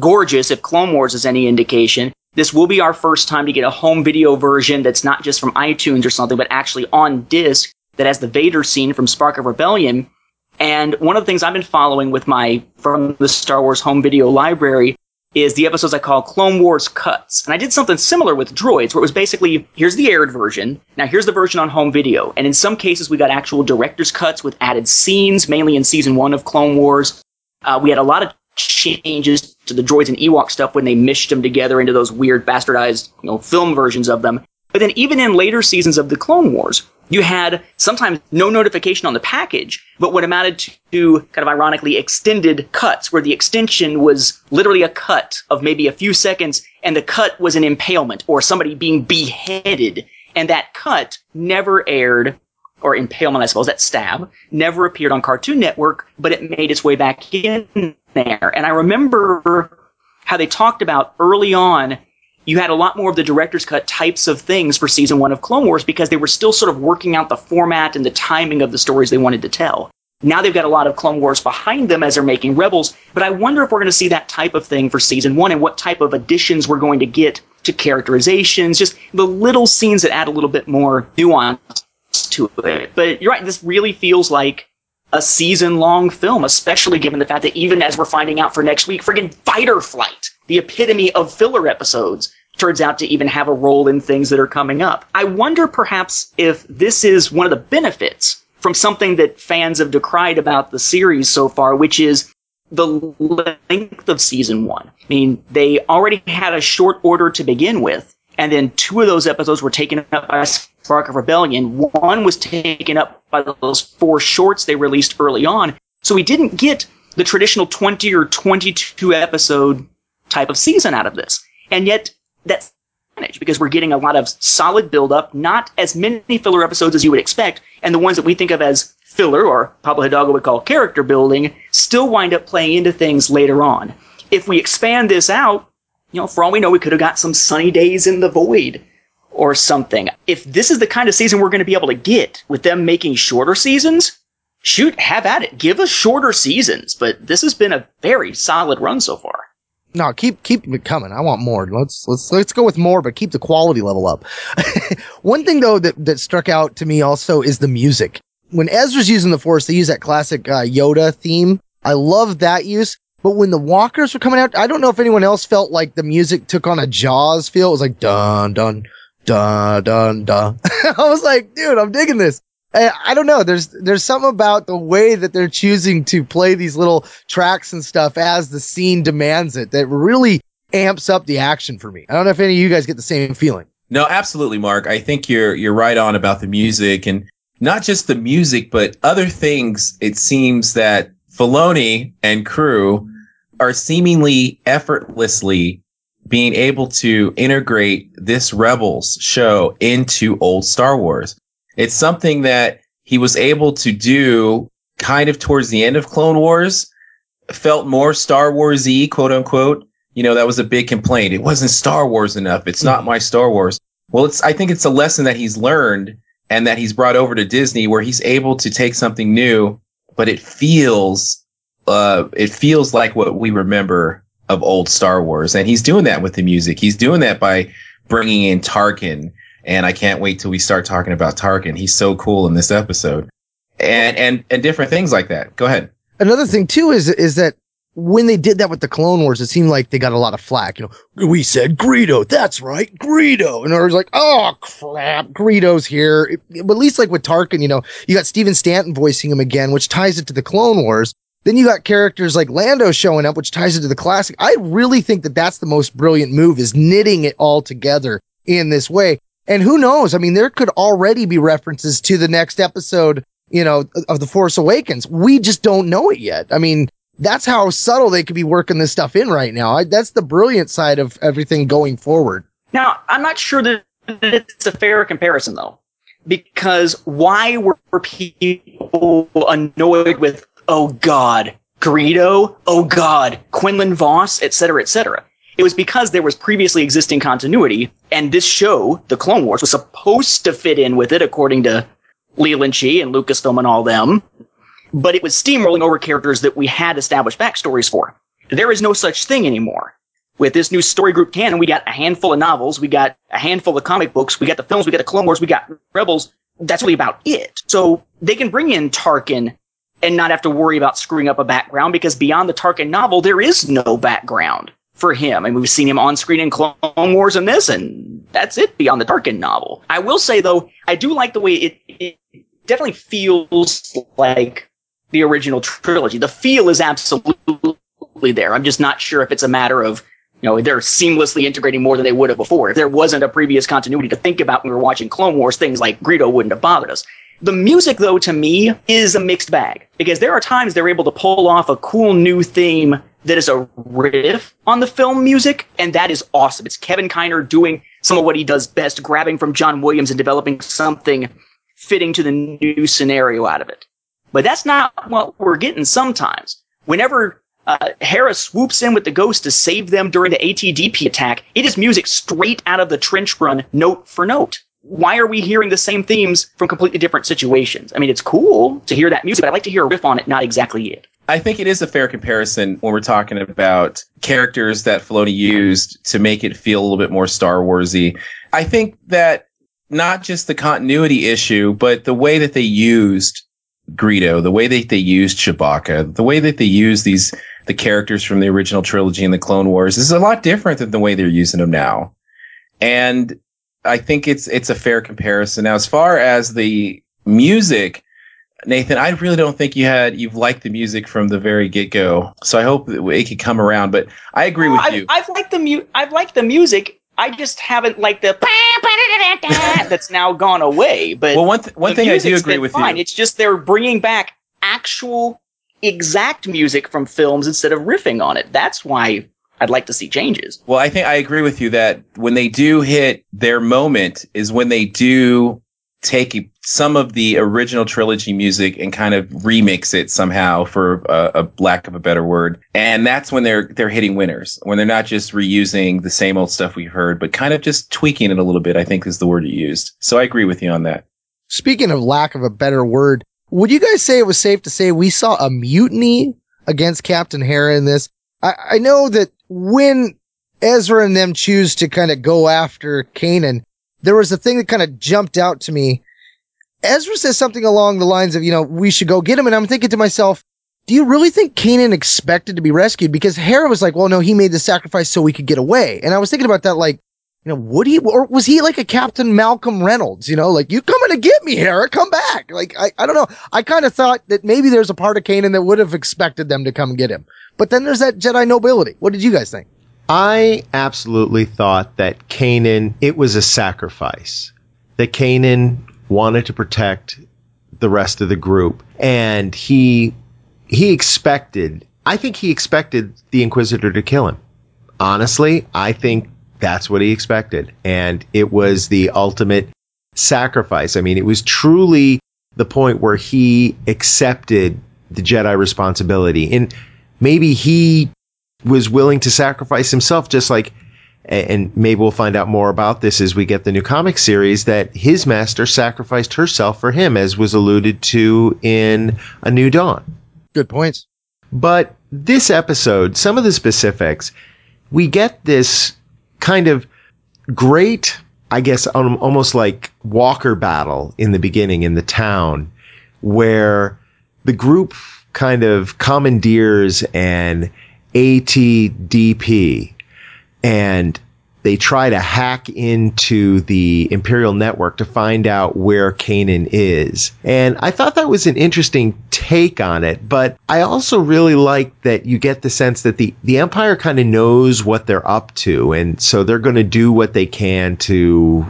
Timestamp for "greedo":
241.76-242.26, 242.98-243.64, 281.80-282.54, 336.00-336.32, 383.94-384.42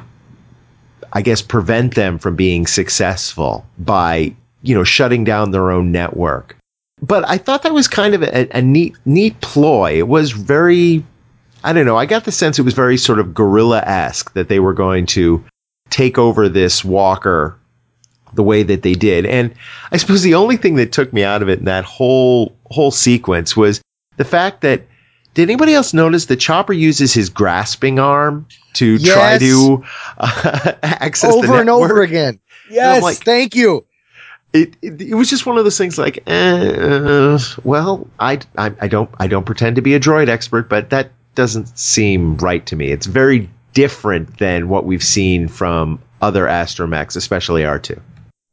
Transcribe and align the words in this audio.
I 1.12 1.22
guess, 1.22 1.42
prevent 1.42 1.94
them 1.94 2.18
from 2.18 2.36
being 2.36 2.66
successful 2.66 3.66
by, 3.78 4.34
you 4.62 4.74
know, 4.74 4.84
shutting 4.84 5.24
down 5.24 5.50
their 5.50 5.70
own 5.70 5.92
network. 5.92 6.56
But 7.00 7.28
I 7.28 7.38
thought 7.38 7.62
that 7.62 7.72
was 7.72 7.86
kind 7.86 8.14
of 8.14 8.22
a, 8.22 8.48
a 8.50 8.62
neat, 8.62 8.96
neat 9.04 9.40
ploy. 9.40 9.98
It 9.98 10.08
was 10.08 10.32
very 10.32 11.04
I 11.62 11.72
don't 11.72 11.86
know. 11.86 11.96
I 11.96 12.06
got 12.06 12.24
the 12.24 12.32
sense 12.32 12.58
it 12.58 12.62
was 12.62 12.74
very 12.74 12.96
sort 12.96 13.18
of 13.18 13.34
guerrilla 13.34 13.80
esque 13.80 14.32
that 14.34 14.48
they 14.48 14.60
were 14.60 14.74
going 14.74 15.06
to 15.06 15.44
take 15.90 16.18
over 16.18 16.48
this 16.48 16.84
walker 16.84 17.58
the 18.34 18.42
way 18.42 18.62
that 18.62 18.82
they 18.82 18.92
did. 18.92 19.26
And 19.26 19.54
I 19.90 19.96
suppose 19.96 20.22
the 20.22 20.34
only 20.34 20.56
thing 20.56 20.76
that 20.76 20.92
took 20.92 21.12
me 21.12 21.24
out 21.24 21.42
of 21.42 21.48
it 21.48 21.58
in 21.60 21.64
that 21.64 21.84
whole 21.84 22.54
whole 22.70 22.90
sequence 22.90 23.56
was 23.56 23.80
the 24.16 24.24
fact 24.24 24.60
that 24.62 24.82
did 25.34 25.48
anybody 25.48 25.74
else 25.74 25.94
notice 25.94 26.26
that 26.26 26.36
Chopper 26.36 26.72
uses 26.72 27.14
his 27.14 27.28
grasping 27.28 27.98
arm 27.98 28.46
to 28.74 28.96
yes. 28.96 29.14
try 29.14 29.38
to 29.38 29.84
uh, 30.18 30.72
access 30.82 31.32
over 31.32 31.60
and 31.60 31.70
over 31.70 32.02
again? 32.02 32.40
Yes, 32.70 33.02
like, 33.02 33.18
thank 33.18 33.54
you. 33.54 33.86
It, 34.52 34.74
it, 34.82 35.00
it 35.00 35.14
was 35.14 35.28
just 35.30 35.46
one 35.46 35.58
of 35.58 35.64
those 35.64 35.78
things 35.78 35.98
like, 35.98 36.22
uh, 36.26 37.38
well, 37.64 38.08
I, 38.18 38.40
I 38.56 38.72
I 38.80 38.88
don't 38.88 39.10
I 39.18 39.26
don't 39.26 39.44
pretend 39.44 39.76
to 39.76 39.82
be 39.82 39.94
a 39.94 40.00
droid 40.00 40.28
expert, 40.28 40.68
but 40.68 40.90
that 40.90 41.12
doesn't 41.34 41.78
seem 41.78 42.36
right 42.36 42.64
to 42.66 42.76
me. 42.76 42.90
It's 42.90 43.06
very 43.06 43.48
different 43.74 44.38
than 44.38 44.68
what 44.68 44.84
we've 44.84 45.04
seen 45.04 45.48
from 45.48 46.00
other 46.20 46.46
astromechs, 46.46 47.16
especially 47.16 47.62
R2. 47.62 48.00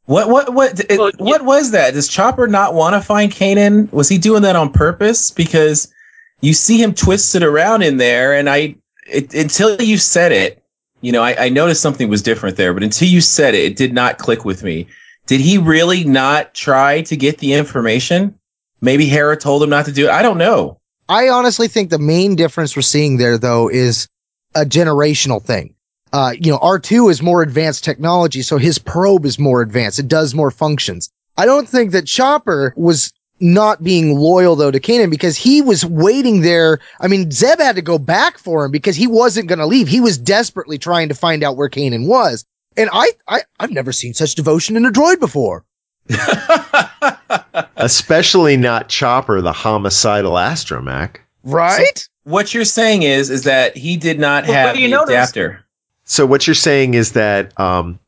What 0.04 0.28
what 0.28 0.54
what 0.54 0.80
it, 0.88 0.98
well, 0.98 1.10
what 1.18 1.44
was 1.44 1.72
that? 1.72 1.94
Does 1.94 2.06
Chopper 2.06 2.46
not 2.46 2.74
want 2.74 2.94
to 2.94 3.00
find 3.00 3.32
Kanan? 3.32 3.92
Was 3.92 4.08
he 4.08 4.18
doing 4.18 4.42
that 4.42 4.54
on 4.54 4.72
purpose? 4.72 5.32
Because 5.32 5.92
you 6.40 6.54
see 6.54 6.80
him 6.80 6.94
twisted 6.94 7.42
around 7.42 7.82
in 7.82 7.96
there, 7.96 8.32
and 8.32 8.48
I 8.48 8.76
it, 9.08 9.34
until 9.34 9.82
you 9.82 9.98
said 9.98 10.30
it, 10.30 10.62
you 11.00 11.10
know, 11.10 11.22
I, 11.22 11.46
I 11.46 11.48
noticed 11.48 11.82
something 11.82 12.08
was 12.08 12.22
different 12.22 12.56
there. 12.56 12.72
But 12.72 12.84
until 12.84 13.08
you 13.08 13.20
said 13.20 13.54
it, 13.54 13.64
it 13.64 13.76
did 13.76 13.92
not 13.92 14.18
click 14.18 14.44
with 14.44 14.62
me. 14.62 14.86
Did 15.26 15.40
he 15.40 15.58
really 15.58 16.04
not 16.04 16.54
try 16.54 17.02
to 17.02 17.16
get 17.16 17.38
the 17.38 17.54
information? 17.54 18.38
Maybe 18.80 19.06
Hera 19.06 19.36
told 19.36 19.62
him 19.62 19.70
not 19.70 19.86
to 19.86 19.92
do 19.92 20.06
it. 20.06 20.10
I 20.10 20.22
don't 20.22 20.38
know. 20.38 20.78
I 21.08 21.28
honestly 21.28 21.68
think 21.68 21.90
the 21.90 21.98
main 21.98 22.36
difference 22.36 22.74
we're 22.74 22.82
seeing 22.82 23.16
there, 23.16 23.38
though, 23.38 23.68
is 23.68 24.08
a 24.54 24.64
generational 24.64 25.42
thing 25.42 25.76
uh, 26.12 26.32
you 26.38 26.50
know, 26.50 26.58
R2 26.58 27.10
is 27.10 27.22
more 27.22 27.42
advanced 27.42 27.84
technology, 27.84 28.42
so 28.42 28.58
his 28.58 28.78
probe 28.78 29.26
is 29.26 29.38
more 29.38 29.60
advanced. 29.60 29.98
It 29.98 30.08
does 30.08 30.34
more 30.34 30.50
functions. 30.50 31.10
I 31.36 31.46
don't 31.46 31.68
think 31.68 31.92
that 31.92 32.06
Chopper 32.06 32.72
was 32.76 33.12
not 33.38 33.84
being 33.84 34.16
loyal 34.16 34.56
though 34.56 34.70
to 34.70 34.80
Kanan 34.80 35.10
because 35.10 35.36
he 35.36 35.60
was 35.60 35.84
waiting 35.84 36.40
there. 36.40 36.78
I 37.00 37.08
mean, 37.08 37.30
Zeb 37.30 37.58
had 37.58 37.76
to 37.76 37.82
go 37.82 37.98
back 37.98 38.38
for 38.38 38.64
him 38.64 38.70
because 38.70 38.96
he 38.96 39.06
wasn't 39.06 39.48
going 39.48 39.58
to 39.58 39.66
leave. 39.66 39.88
He 39.88 40.00
was 40.00 40.16
desperately 40.16 40.78
trying 40.78 41.10
to 41.10 41.14
find 41.14 41.42
out 41.42 41.56
where 41.56 41.68
Kanan 41.68 42.06
was. 42.06 42.46
And 42.78 42.88
I, 42.90 43.10
I, 43.28 43.42
I've 43.60 43.72
never 43.72 43.92
seen 43.92 44.14
such 44.14 44.36
devotion 44.36 44.76
in 44.76 44.86
a 44.86 44.90
droid 44.90 45.20
before. 45.20 45.64
Especially 47.76 48.56
not 48.56 48.88
Chopper, 48.88 49.40
the 49.40 49.52
homicidal 49.52 50.32
astromech. 50.32 51.16
Right? 51.44 51.98
So 51.98 52.08
what 52.24 52.54
you're 52.54 52.64
saying 52.64 53.02
is, 53.02 53.30
is 53.30 53.44
that 53.44 53.76
he 53.76 53.96
did 53.96 54.18
not 54.18 54.46
well, 54.46 54.54
have 54.54 54.76
the 54.76 54.88
notice? 54.88 55.10
adapter. 55.10 55.64
So 56.04 56.26
what 56.26 56.46
you're 56.46 56.54
saying 56.54 56.94
is 56.94 57.12
that 57.12 57.58
um, 57.58 57.98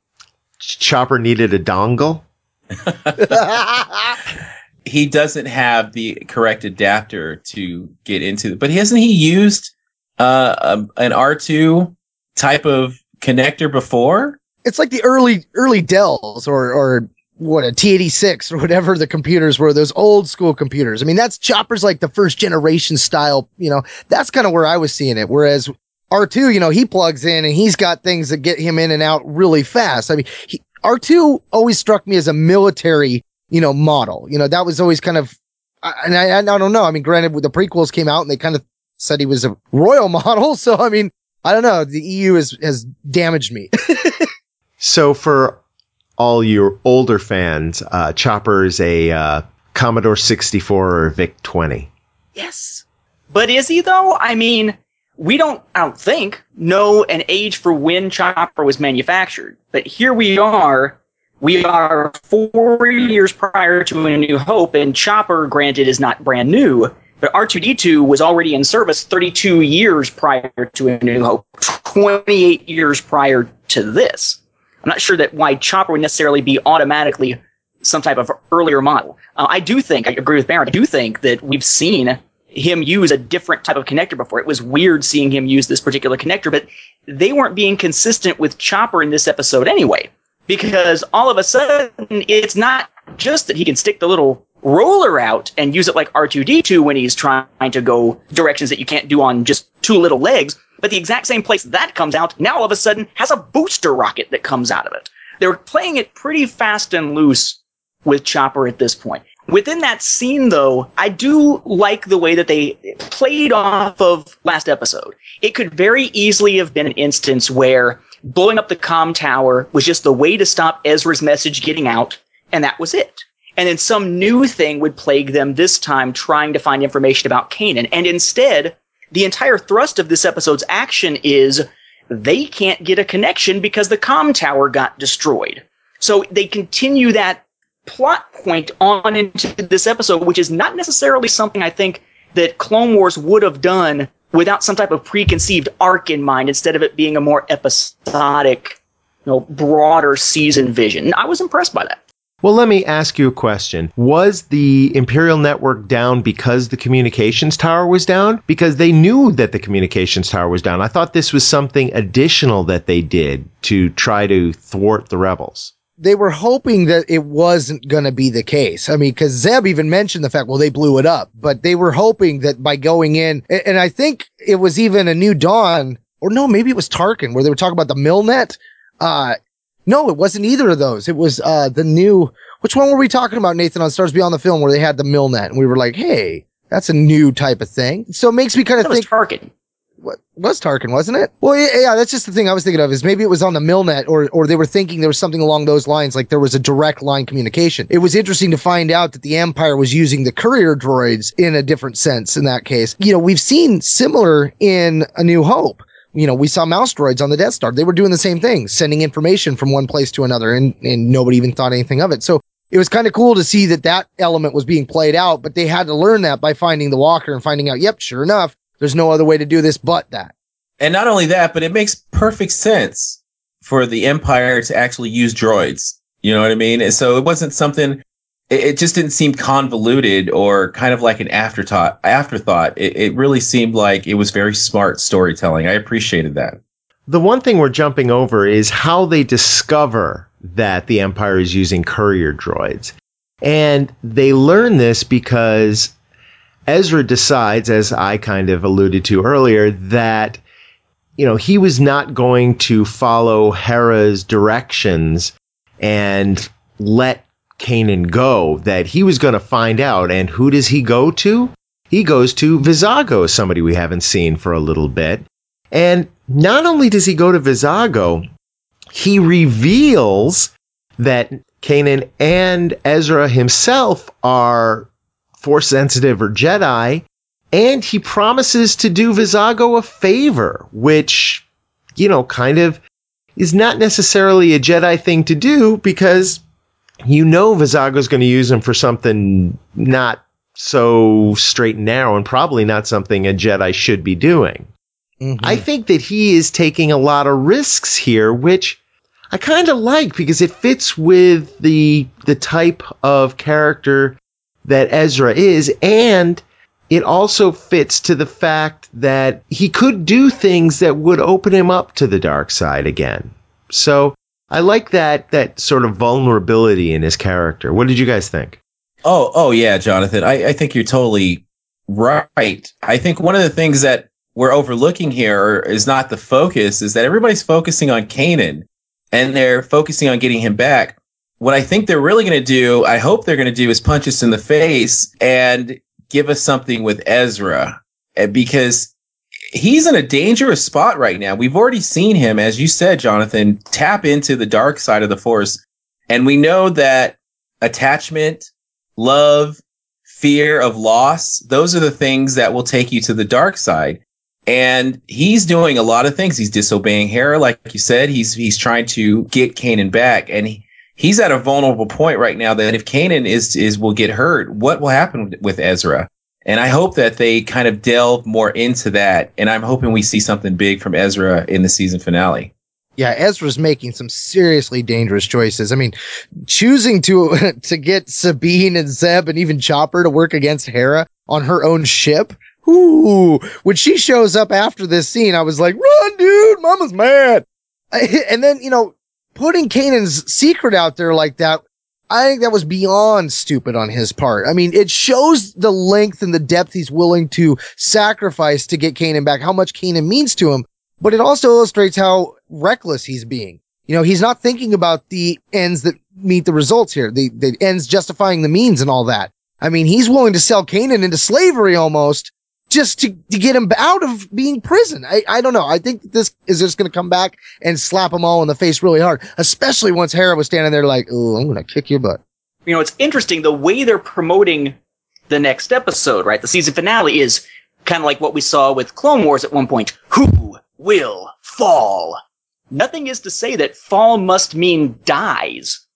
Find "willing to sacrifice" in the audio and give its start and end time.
396.90-398.66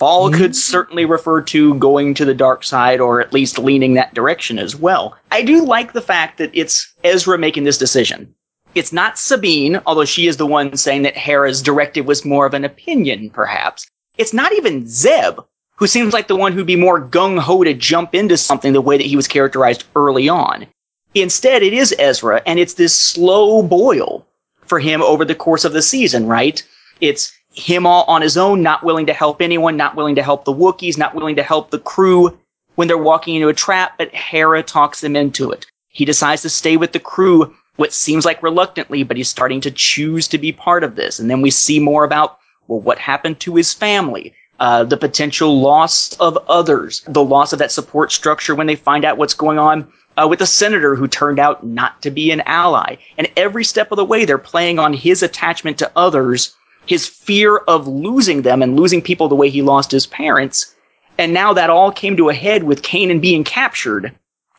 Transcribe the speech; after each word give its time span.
Fall 0.00 0.30
mm-hmm. 0.30 0.40
could 0.40 0.56
certainly 0.56 1.04
refer 1.04 1.42
to 1.42 1.74
going 1.74 2.14
to 2.14 2.24
the 2.24 2.34
dark 2.34 2.64
side 2.64 3.00
or 3.00 3.20
at 3.20 3.34
least 3.34 3.58
leaning 3.58 3.92
that 3.94 4.14
direction 4.14 4.58
as 4.58 4.74
well. 4.74 5.14
I 5.30 5.42
do 5.42 5.62
like 5.62 5.92
the 5.92 6.00
fact 6.00 6.38
that 6.38 6.50
it's 6.54 6.90
Ezra 7.04 7.36
making 7.36 7.64
this 7.64 7.76
decision. 7.76 8.34
It's 8.74 8.94
not 8.94 9.18
Sabine, 9.18 9.78
although 9.84 10.06
she 10.06 10.26
is 10.26 10.38
the 10.38 10.46
one 10.46 10.74
saying 10.74 11.02
that 11.02 11.18
Hera's 11.18 11.60
directive 11.60 12.06
was 12.06 12.24
more 12.24 12.46
of 12.46 12.54
an 12.54 12.64
opinion, 12.64 13.28
perhaps. 13.28 13.90
It's 14.16 14.32
not 14.32 14.54
even 14.54 14.88
Zeb, 14.88 15.38
who 15.76 15.86
seems 15.86 16.14
like 16.14 16.28
the 16.28 16.36
one 16.36 16.52
who'd 16.52 16.66
be 16.66 16.76
more 16.76 17.06
gung 17.06 17.38
ho 17.38 17.62
to 17.62 17.74
jump 17.74 18.14
into 18.14 18.38
something 18.38 18.72
the 18.72 18.80
way 18.80 18.96
that 18.96 19.06
he 19.06 19.16
was 19.16 19.28
characterized 19.28 19.84
early 19.96 20.30
on. 20.30 20.66
Instead, 21.14 21.62
it 21.62 21.74
is 21.74 21.94
Ezra, 21.98 22.40
and 22.46 22.58
it's 22.58 22.74
this 22.74 22.98
slow 22.98 23.62
boil 23.62 24.26
for 24.64 24.78
him 24.78 25.02
over 25.02 25.26
the 25.26 25.34
course 25.34 25.66
of 25.66 25.74
the 25.74 25.82
season, 25.82 26.26
right? 26.26 26.62
It's 27.00 27.32
him 27.52 27.86
all 27.86 28.04
on 28.04 28.22
his 28.22 28.36
own, 28.36 28.62
not 28.62 28.84
willing 28.84 29.06
to 29.06 29.12
help 29.12 29.40
anyone, 29.42 29.76
not 29.76 29.96
willing 29.96 30.14
to 30.14 30.22
help 30.22 30.44
the 30.44 30.54
Wookiees, 30.54 30.96
not 30.96 31.14
willing 31.14 31.36
to 31.36 31.42
help 31.42 31.70
the 31.70 31.78
crew 31.78 32.38
when 32.76 32.88
they're 32.88 32.98
walking 32.98 33.34
into 33.34 33.48
a 33.48 33.54
trap, 33.54 33.94
but 33.98 34.14
Hera 34.14 34.62
talks 34.62 35.02
him 35.02 35.16
into 35.16 35.50
it. 35.50 35.66
He 35.88 36.04
decides 36.04 36.42
to 36.42 36.48
stay 36.48 36.76
with 36.76 36.92
the 36.92 37.00
crew, 37.00 37.54
what 37.76 37.92
seems 37.92 38.24
like 38.24 38.42
reluctantly, 38.42 39.02
but 39.02 39.16
he's 39.16 39.28
starting 39.28 39.60
to 39.62 39.70
choose 39.70 40.28
to 40.28 40.38
be 40.38 40.52
part 40.52 40.84
of 40.84 40.94
this. 40.94 41.18
And 41.18 41.28
then 41.28 41.42
we 41.42 41.50
see 41.50 41.80
more 41.80 42.04
about, 42.04 42.38
well, 42.68 42.80
what 42.80 42.98
happened 42.98 43.40
to 43.40 43.56
his 43.56 43.74
family, 43.74 44.32
uh, 44.60 44.84
the 44.84 44.96
potential 44.96 45.60
loss 45.60 46.12
of 46.20 46.38
others, 46.48 47.02
the 47.08 47.24
loss 47.24 47.52
of 47.52 47.58
that 47.58 47.72
support 47.72 48.12
structure 48.12 48.54
when 48.54 48.66
they 48.66 48.76
find 48.76 49.04
out 49.04 49.18
what's 49.18 49.34
going 49.34 49.58
on 49.58 49.90
uh, 50.16 50.28
with 50.28 50.40
a 50.40 50.46
senator 50.46 50.94
who 50.94 51.08
turned 51.08 51.38
out 51.38 51.66
not 51.66 52.00
to 52.02 52.10
be 52.10 52.30
an 52.30 52.42
ally. 52.42 52.96
And 53.18 53.28
every 53.36 53.64
step 53.64 53.90
of 53.90 53.96
the 53.96 54.04
way, 54.04 54.24
they're 54.24 54.38
playing 54.38 54.78
on 54.78 54.92
his 54.92 55.22
attachment 55.22 55.78
to 55.78 55.90
others 55.96 56.54
his 56.86 57.06
fear 57.06 57.56
of 57.56 57.86
losing 57.86 58.42
them 58.42 58.62
and 58.62 58.76
losing 58.78 59.02
people 59.02 59.28
the 59.28 59.34
way 59.34 59.50
he 59.50 59.62
lost 59.62 59.90
his 59.90 60.06
parents. 60.06 60.74
And 61.18 61.32
now 61.34 61.52
that 61.52 61.70
all 61.70 61.92
came 61.92 62.16
to 62.16 62.28
a 62.30 62.34
head 62.34 62.64
with 62.64 62.82
Kanan 62.82 63.20
being 63.20 63.44
captured. 63.44 64.12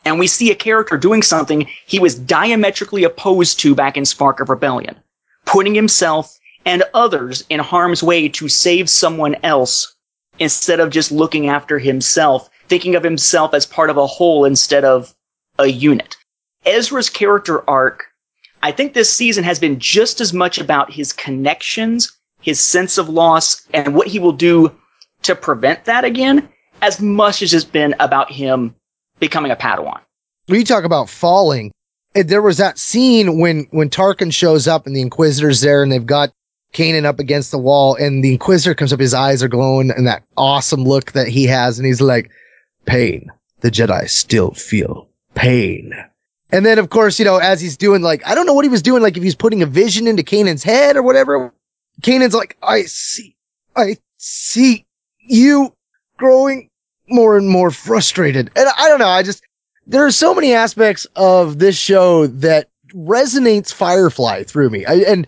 And 0.04 0.18
we 0.18 0.26
see 0.26 0.50
a 0.50 0.54
character 0.54 0.96
doing 0.96 1.22
something 1.22 1.68
he 1.86 1.98
was 1.98 2.14
diametrically 2.14 3.04
opposed 3.04 3.60
to 3.60 3.74
back 3.74 3.96
in 3.96 4.04
Spark 4.04 4.40
of 4.40 4.48
Rebellion. 4.48 4.96
putting 5.44 5.74
himself 5.74 6.38
and 6.64 6.82
others 6.94 7.44
in 7.50 7.60
harm's 7.60 8.02
way 8.02 8.28
to 8.28 8.48
save 8.48 8.88
someone 8.88 9.36
else 9.42 9.94
instead 10.38 10.80
of 10.80 10.90
just 10.90 11.12
looking 11.12 11.48
after 11.48 11.78
himself, 11.78 12.48
thinking 12.68 12.94
of 12.94 13.02
himself 13.02 13.54
as 13.54 13.66
part 13.66 13.90
of 13.90 13.96
a 13.96 14.06
whole 14.06 14.44
instead 14.44 14.84
of 14.84 15.14
a 15.58 15.66
unit. 15.66 16.16
Ezra's 16.64 17.10
character 17.10 17.68
arc, 17.68 18.04
I 18.62 18.72
think 18.72 18.94
this 18.94 19.12
season 19.12 19.44
has 19.44 19.58
been 19.58 19.78
just 19.78 20.20
as 20.20 20.32
much 20.32 20.58
about 20.58 20.92
his 20.92 21.12
connections, 21.12 22.12
his 22.40 22.60
sense 22.60 22.96
of 22.96 23.08
loss, 23.08 23.66
and 23.74 23.94
what 23.94 24.06
he 24.06 24.18
will 24.18 24.32
do 24.32 24.72
to 25.22 25.34
prevent 25.34 25.84
that 25.86 26.04
again, 26.04 26.48
as 26.80 27.00
much 27.00 27.42
as 27.42 27.52
it's 27.52 27.64
been 27.64 27.94
about 27.98 28.30
him 28.30 28.74
becoming 29.18 29.50
a 29.50 29.56
Padawan. 29.56 30.00
When 30.46 30.58
you 30.58 30.64
talk 30.64 30.84
about 30.84 31.08
falling, 31.08 31.72
eh, 32.14 32.22
there 32.24 32.42
was 32.42 32.58
that 32.58 32.78
scene 32.78 33.38
when 33.38 33.66
when 33.70 33.90
Tarkin 33.90 34.32
shows 34.32 34.68
up 34.68 34.86
and 34.86 34.94
the 34.94 35.02
Inquisitor's 35.02 35.60
there 35.60 35.82
and 35.82 35.90
they've 35.90 36.04
got 36.04 36.30
Kanan 36.72 37.04
up 37.04 37.20
against 37.20 37.50
the 37.50 37.58
wall 37.58 37.94
and 37.94 38.24
the 38.24 38.32
Inquisitor 38.32 38.74
comes 38.74 38.92
up, 38.92 39.00
his 39.00 39.14
eyes 39.14 39.42
are 39.42 39.48
glowing 39.48 39.90
and 39.90 40.06
that 40.06 40.24
awesome 40.36 40.84
look 40.84 41.12
that 41.12 41.28
he 41.28 41.44
has, 41.44 41.78
and 41.78 41.86
he's 41.86 42.00
like, 42.00 42.30
pain. 42.86 43.30
The 43.60 43.70
Jedi 43.70 44.08
still 44.08 44.52
feel 44.52 45.08
pain. 45.34 45.92
And 46.52 46.66
then, 46.66 46.78
of 46.78 46.90
course, 46.90 47.18
you 47.18 47.24
know, 47.24 47.38
as 47.38 47.60
he's 47.60 47.78
doing 47.78 48.02
like, 48.02 48.24
I 48.26 48.34
don't 48.34 48.46
know 48.46 48.52
what 48.52 48.66
he 48.66 48.68
was 48.68 48.82
doing, 48.82 49.02
like 49.02 49.16
if 49.16 49.22
he's 49.22 49.34
putting 49.34 49.62
a 49.62 49.66
vision 49.66 50.06
into 50.06 50.22
Kanan's 50.22 50.62
head 50.62 50.96
or 50.96 51.02
whatever. 51.02 51.52
Kanan's 52.02 52.34
like, 52.34 52.58
I 52.62 52.82
see, 52.82 53.34
I 53.74 53.96
see 54.18 54.84
you 55.18 55.74
growing 56.18 56.68
more 57.08 57.38
and 57.38 57.48
more 57.48 57.70
frustrated. 57.70 58.50
And 58.54 58.68
I 58.76 58.88
don't 58.88 58.98
know. 58.98 59.08
I 59.08 59.22
just, 59.22 59.42
there 59.86 60.04
are 60.04 60.10
so 60.10 60.34
many 60.34 60.52
aspects 60.52 61.06
of 61.16 61.58
this 61.58 61.76
show 61.76 62.26
that 62.26 62.68
resonates 62.94 63.72
Firefly 63.72 64.44
through 64.44 64.68
me. 64.68 64.84
I, 64.84 64.94
and 65.08 65.26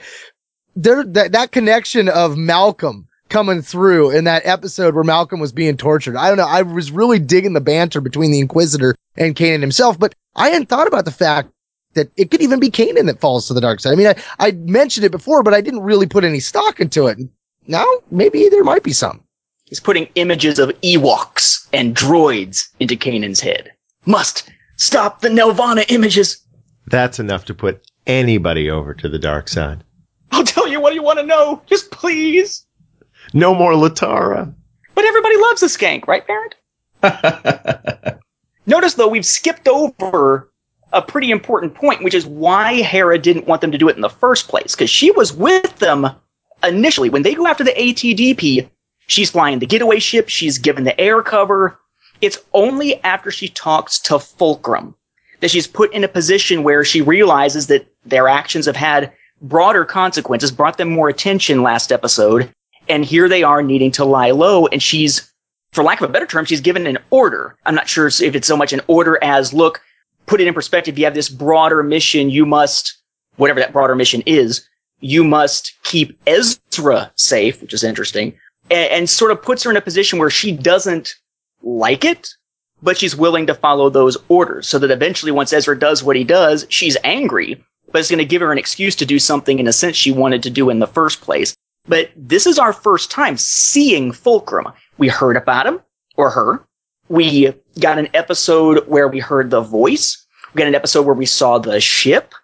there, 0.76 1.04
that, 1.04 1.32
that 1.32 1.52
connection 1.52 2.10
of 2.10 2.36
Malcolm 2.36 3.08
coming 3.34 3.62
through 3.62 4.12
in 4.12 4.22
that 4.22 4.46
episode 4.46 4.94
where 4.94 5.02
Malcolm 5.02 5.40
was 5.40 5.50
being 5.50 5.76
tortured. 5.76 6.14
I 6.14 6.28
don't 6.28 6.36
know. 6.36 6.46
I 6.46 6.62
was 6.62 6.92
really 6.92 7.18
digging 7.18 7.52
the 7.52 7.60
banter 7.60 8.00
between 8.00 8.30
the 8.30 8.38
Inquisitor 8.38 8.94
and 9.16 9.34
Kanan 9.34 9.60
himself, 9.60 9.98
but 9.98 10.14
I 10.36 10.50
hadn't 10.50 10.68
thought 10.68 10.86
about 10.86 11.04
the 11.04 11.10
fact 11.10 11.50
that 11.94 12.12
it 12.16 12.30
could 12.30 12.42
even 12.42 12.60
be 12.60 12.70
Kanan 12.70 13.06
that 13.06 13.18
falls 13.18 13.48
to 13.48 13.54
the 13.54 13.60
dark 13.60 13.80
side. 13.80 13.92
I 13.92 13.96
mean, 13.96 14.06
I, 14.06 14.14
I 14.38 14.52
mentioned 14.52 15.04
it 15.04 15.10
before, 15.10 15.42
but 15.42 15.52
I 15.52 15.60
didn't 15.60 15.82
really 15.82 16.06
put 16.06 16.22
any 16.22 16.38
stock 16.38 16.78
into 16.78 17.08
it. 17.08 17.18
Now, 17.66 17.84
maybe 18.12 18.48
there 18.50 18.62
might 18.62 18.84
be 18.84 18.92
some. 18.92 19.20
He's 19.64 19.80
putting 19.80 20.06
images 20.14 20.60
of 20.60 20.68
Ewoks 20.82 21.66
and 21.72 21.96
droids 21.96 22.68
into 22.78 22.94
Kanan's 22.94 23.40
head. 23.40 23.72
Must 24.06 24.48
stop 24.76 25.22
the 25.22 25.28
Nelvana 25.28 25.84
images. 25.88 26.40
That's 26.86 27.18
enough 27.18 27.46
to 27.46 27.54
put 27.54 27.84
anybody 28.06 28.70
over 28.70 28.94
to 28.94 29.08
the 29.08 29.18
dark 29.18 29.48
side. 29.48 29.82
I'll 30.30 30.44
tell 30.44 30.68
you 30.68 30.80
what 30.80 30.94
you 30.94 31.02
want 31.02 31.18
to 31.18 31.26
know. 31.26 31.62
Just 31.66 31.90
please. 31.90 32.64
No 33.34 33.52
more 33.52 33.72
Latara. 33.72 34.54
But 34.94 35.04
everybody 35.04 35.36
loves 35.36 35.62
a 35.64 35.66
skank, 35.66 36.06
right, 36.06 36.24
Barrett? 37.02 38.20
Notice 38.66 38.94
though, 38.94 39.08
we've 39.08 39.26
skipped 39.26 39.66
over 39.66 40.52
a 40.92 41.02
pretty 41.02 41.32
important 41.32 41.74
point, 41.74 42.04
which 42.04 42.14
is 42.14 42.24
why 42.24 42.80
Hera 42.80 43.18
didn't 43.18 43.48
want 43.48 43.60
them 43.60 43.72
to 43.72 43.78
do 43.78 43.88
it 43.88 43.96
in 43.96 44.02
the 44.02 44.08
first 44.08 44.46
place. 44.46 44.76
Because 44.76 44.88
she 44.88 45.10
was 45.10 45.32
with 45.32 45.76
them 45.80 46.08
initially. 46.62 47.10
When 47.10 47.22
they 47.22 47.34
go 47.34 47.48
after 47.48 47.64
the 47.64 47.72
ATDP, 47.72 48.70
she's 49.08 49.30
flying 49.30 49.58
the 49.58 49.66
getaway 49.66 49.98
ship, 49.98 50.28
she's 50.28 50.58
given 50.58 50.84
the 50.84 50.98
air 50.98 51.20
cover. 51.20 51.78
It's 52.20 52.38
only 52.52 53.02
after 53.02 53.32
she 53.32 53.48
talks 53.48 53.98
to 54.02 54.20
Fulcrum 54.20 54.94
that 55.40 55.50
she's 55.50 55.66
put 55.66 55.92
in 55.92 56.04
a 56.04 56.08
position 56.08 56.62
where 56.62 56.84
she 56.84 57.02
realizes 57.02 57.66
that 57.66 57.92
their 58.06 58.28
actions 58.28 58.66
have 58.66 58.76
had 58.76 59.12
broader 59.42 59.84
consequences, 59.84 60.52
brought 60.52 60.78
them 60.78 60.90
more 60.90 61.08
attention 61.08 61.64
last 61.64 61.90
episode, 61.90 62.54
and 62.88 63.04
here 63.04 63.28
they 63.28 63.42
are 63.42 63.62
needing 63.62 63.90
to 63.92 64.04
lie 64.04 64.30
low, 64.30 64.66
and 64.66 64.82
she's, 64.82 65.32
for 65.72 65.84
lack 65.84 66.00
of 66.00 66.08
a 66.08 66.12
better 66.12 66.26
term, 66.26 66.44
she's 66.44 66.60
given 66.60 66.86
an 66.86 66.98
order. 67.10 67.56
I'm 67.66 67.74
not 67.74 67.88
sure 67.88 68.06
if 68.06 68.20
it's 68.34 68.46
so 68.46 68.56
much 68.56 68.72
an 68.72 68.80
order 68.86 69.18
as, 69.22 69.52
look, 69.52 69.80
put 70.26 70.40
it 70.40 70.46
in 70.46 70.54
perspective, 70.54 70.98
you 70.98 71.04
have 71.04 71.14
this 71.14 71.28
broader 71.28 71.82
mission, 71.82 72.30
you 72.30 72.46
must, 72.46 72.96
whatever 73.36 73.60
that 73.60 73.72
broader 73.72 73.94
mission 73.94 74.22
is, 74.26 74.66
you 75.00 75.24
must 75.24 75.74
keep 75.82 76.18
Ezra 76.26 77.12
safe, 77.16 77.60
which 77.60 77.74
is 77.74 77.84
interesting, 77.84 78.32
and, 78.70 78.90
and 78.90 79.10
sort 79.10 79.30
of 79.30 79.42
puts 79.42 79.62
her 79.62 79.70
in 79.70 79.76
a 79.76 79.82
position 79.82 80.18
where 80.18 80.30
she 80.30 80.52
doesn't 80.52 81.14
like 81.62 82.04
it, 82.04 82.28
but 82.82 82.98
she's 82.98 83.16
willing 83.16 83.46
to 83.46 83.54
follow 83.54 83.88
those 83.88 84.16
orders 84.28 84.68
so 84.68 84.78
that 84.78 84.90
eventually 84.90 85.32
once 85.32 85.52
Ezra 85.52 85.78
does 85.78 86.02
what 86.02 86.16
he 86.16 86.24
does, 86.24 86.66
she's 86.68 86.96
angry, 87.04 87.62
but 87.90 88.00
it's 88.00 88.10
going 88.10 88.18
to 88.18 88.24
give 88.24 88.42
her 88.42 88.52
an 88.52 88.58
excuse 88.58 88.96
to 88.96 89.06
do 89.06 89.18
something 89.18 89.58
in 89.58 89.68
a 89.68 89.72
sense 89.72 89.96
she 89.96 90.12
wanted 90.12 90.42
to 90.42 90.50
do 90.50 90.70
in 90.70 90.78
the 90.78 90.86
first 90.86 91.20
place. 91.20 91.54
But 91.86 92.10
this 92.16 92.46
is 92.46 92.58
our 92.58 92.72
first 92.72 93.10
time 93.10 93.36
seeing 93.36 94.12
Fulcrum. 94.12 94.72
We 94.98 95.08
heard 95.08 95.36
about 95.36 95.66
him 95.66 95.80
or 96.16 96.30
her. 96.30 96.64
We 97.08 97.52
got 97.80 97.98
an 97.98 98.08
episode 98.14 98.86
where 98.88 99.08
we 99.08 99.20
heard 99.20 99.50
the 99.50 99.60
voice. 99.60 100.24
We 100.54 100.58
got 100.58 100.68
an 100.68 100.74
episode 100.74 101.04
where 101.04 101.14
we 101.14 101.26
saw 101.26 101.58
the 101.58 101.80
ship. 101.80 102.34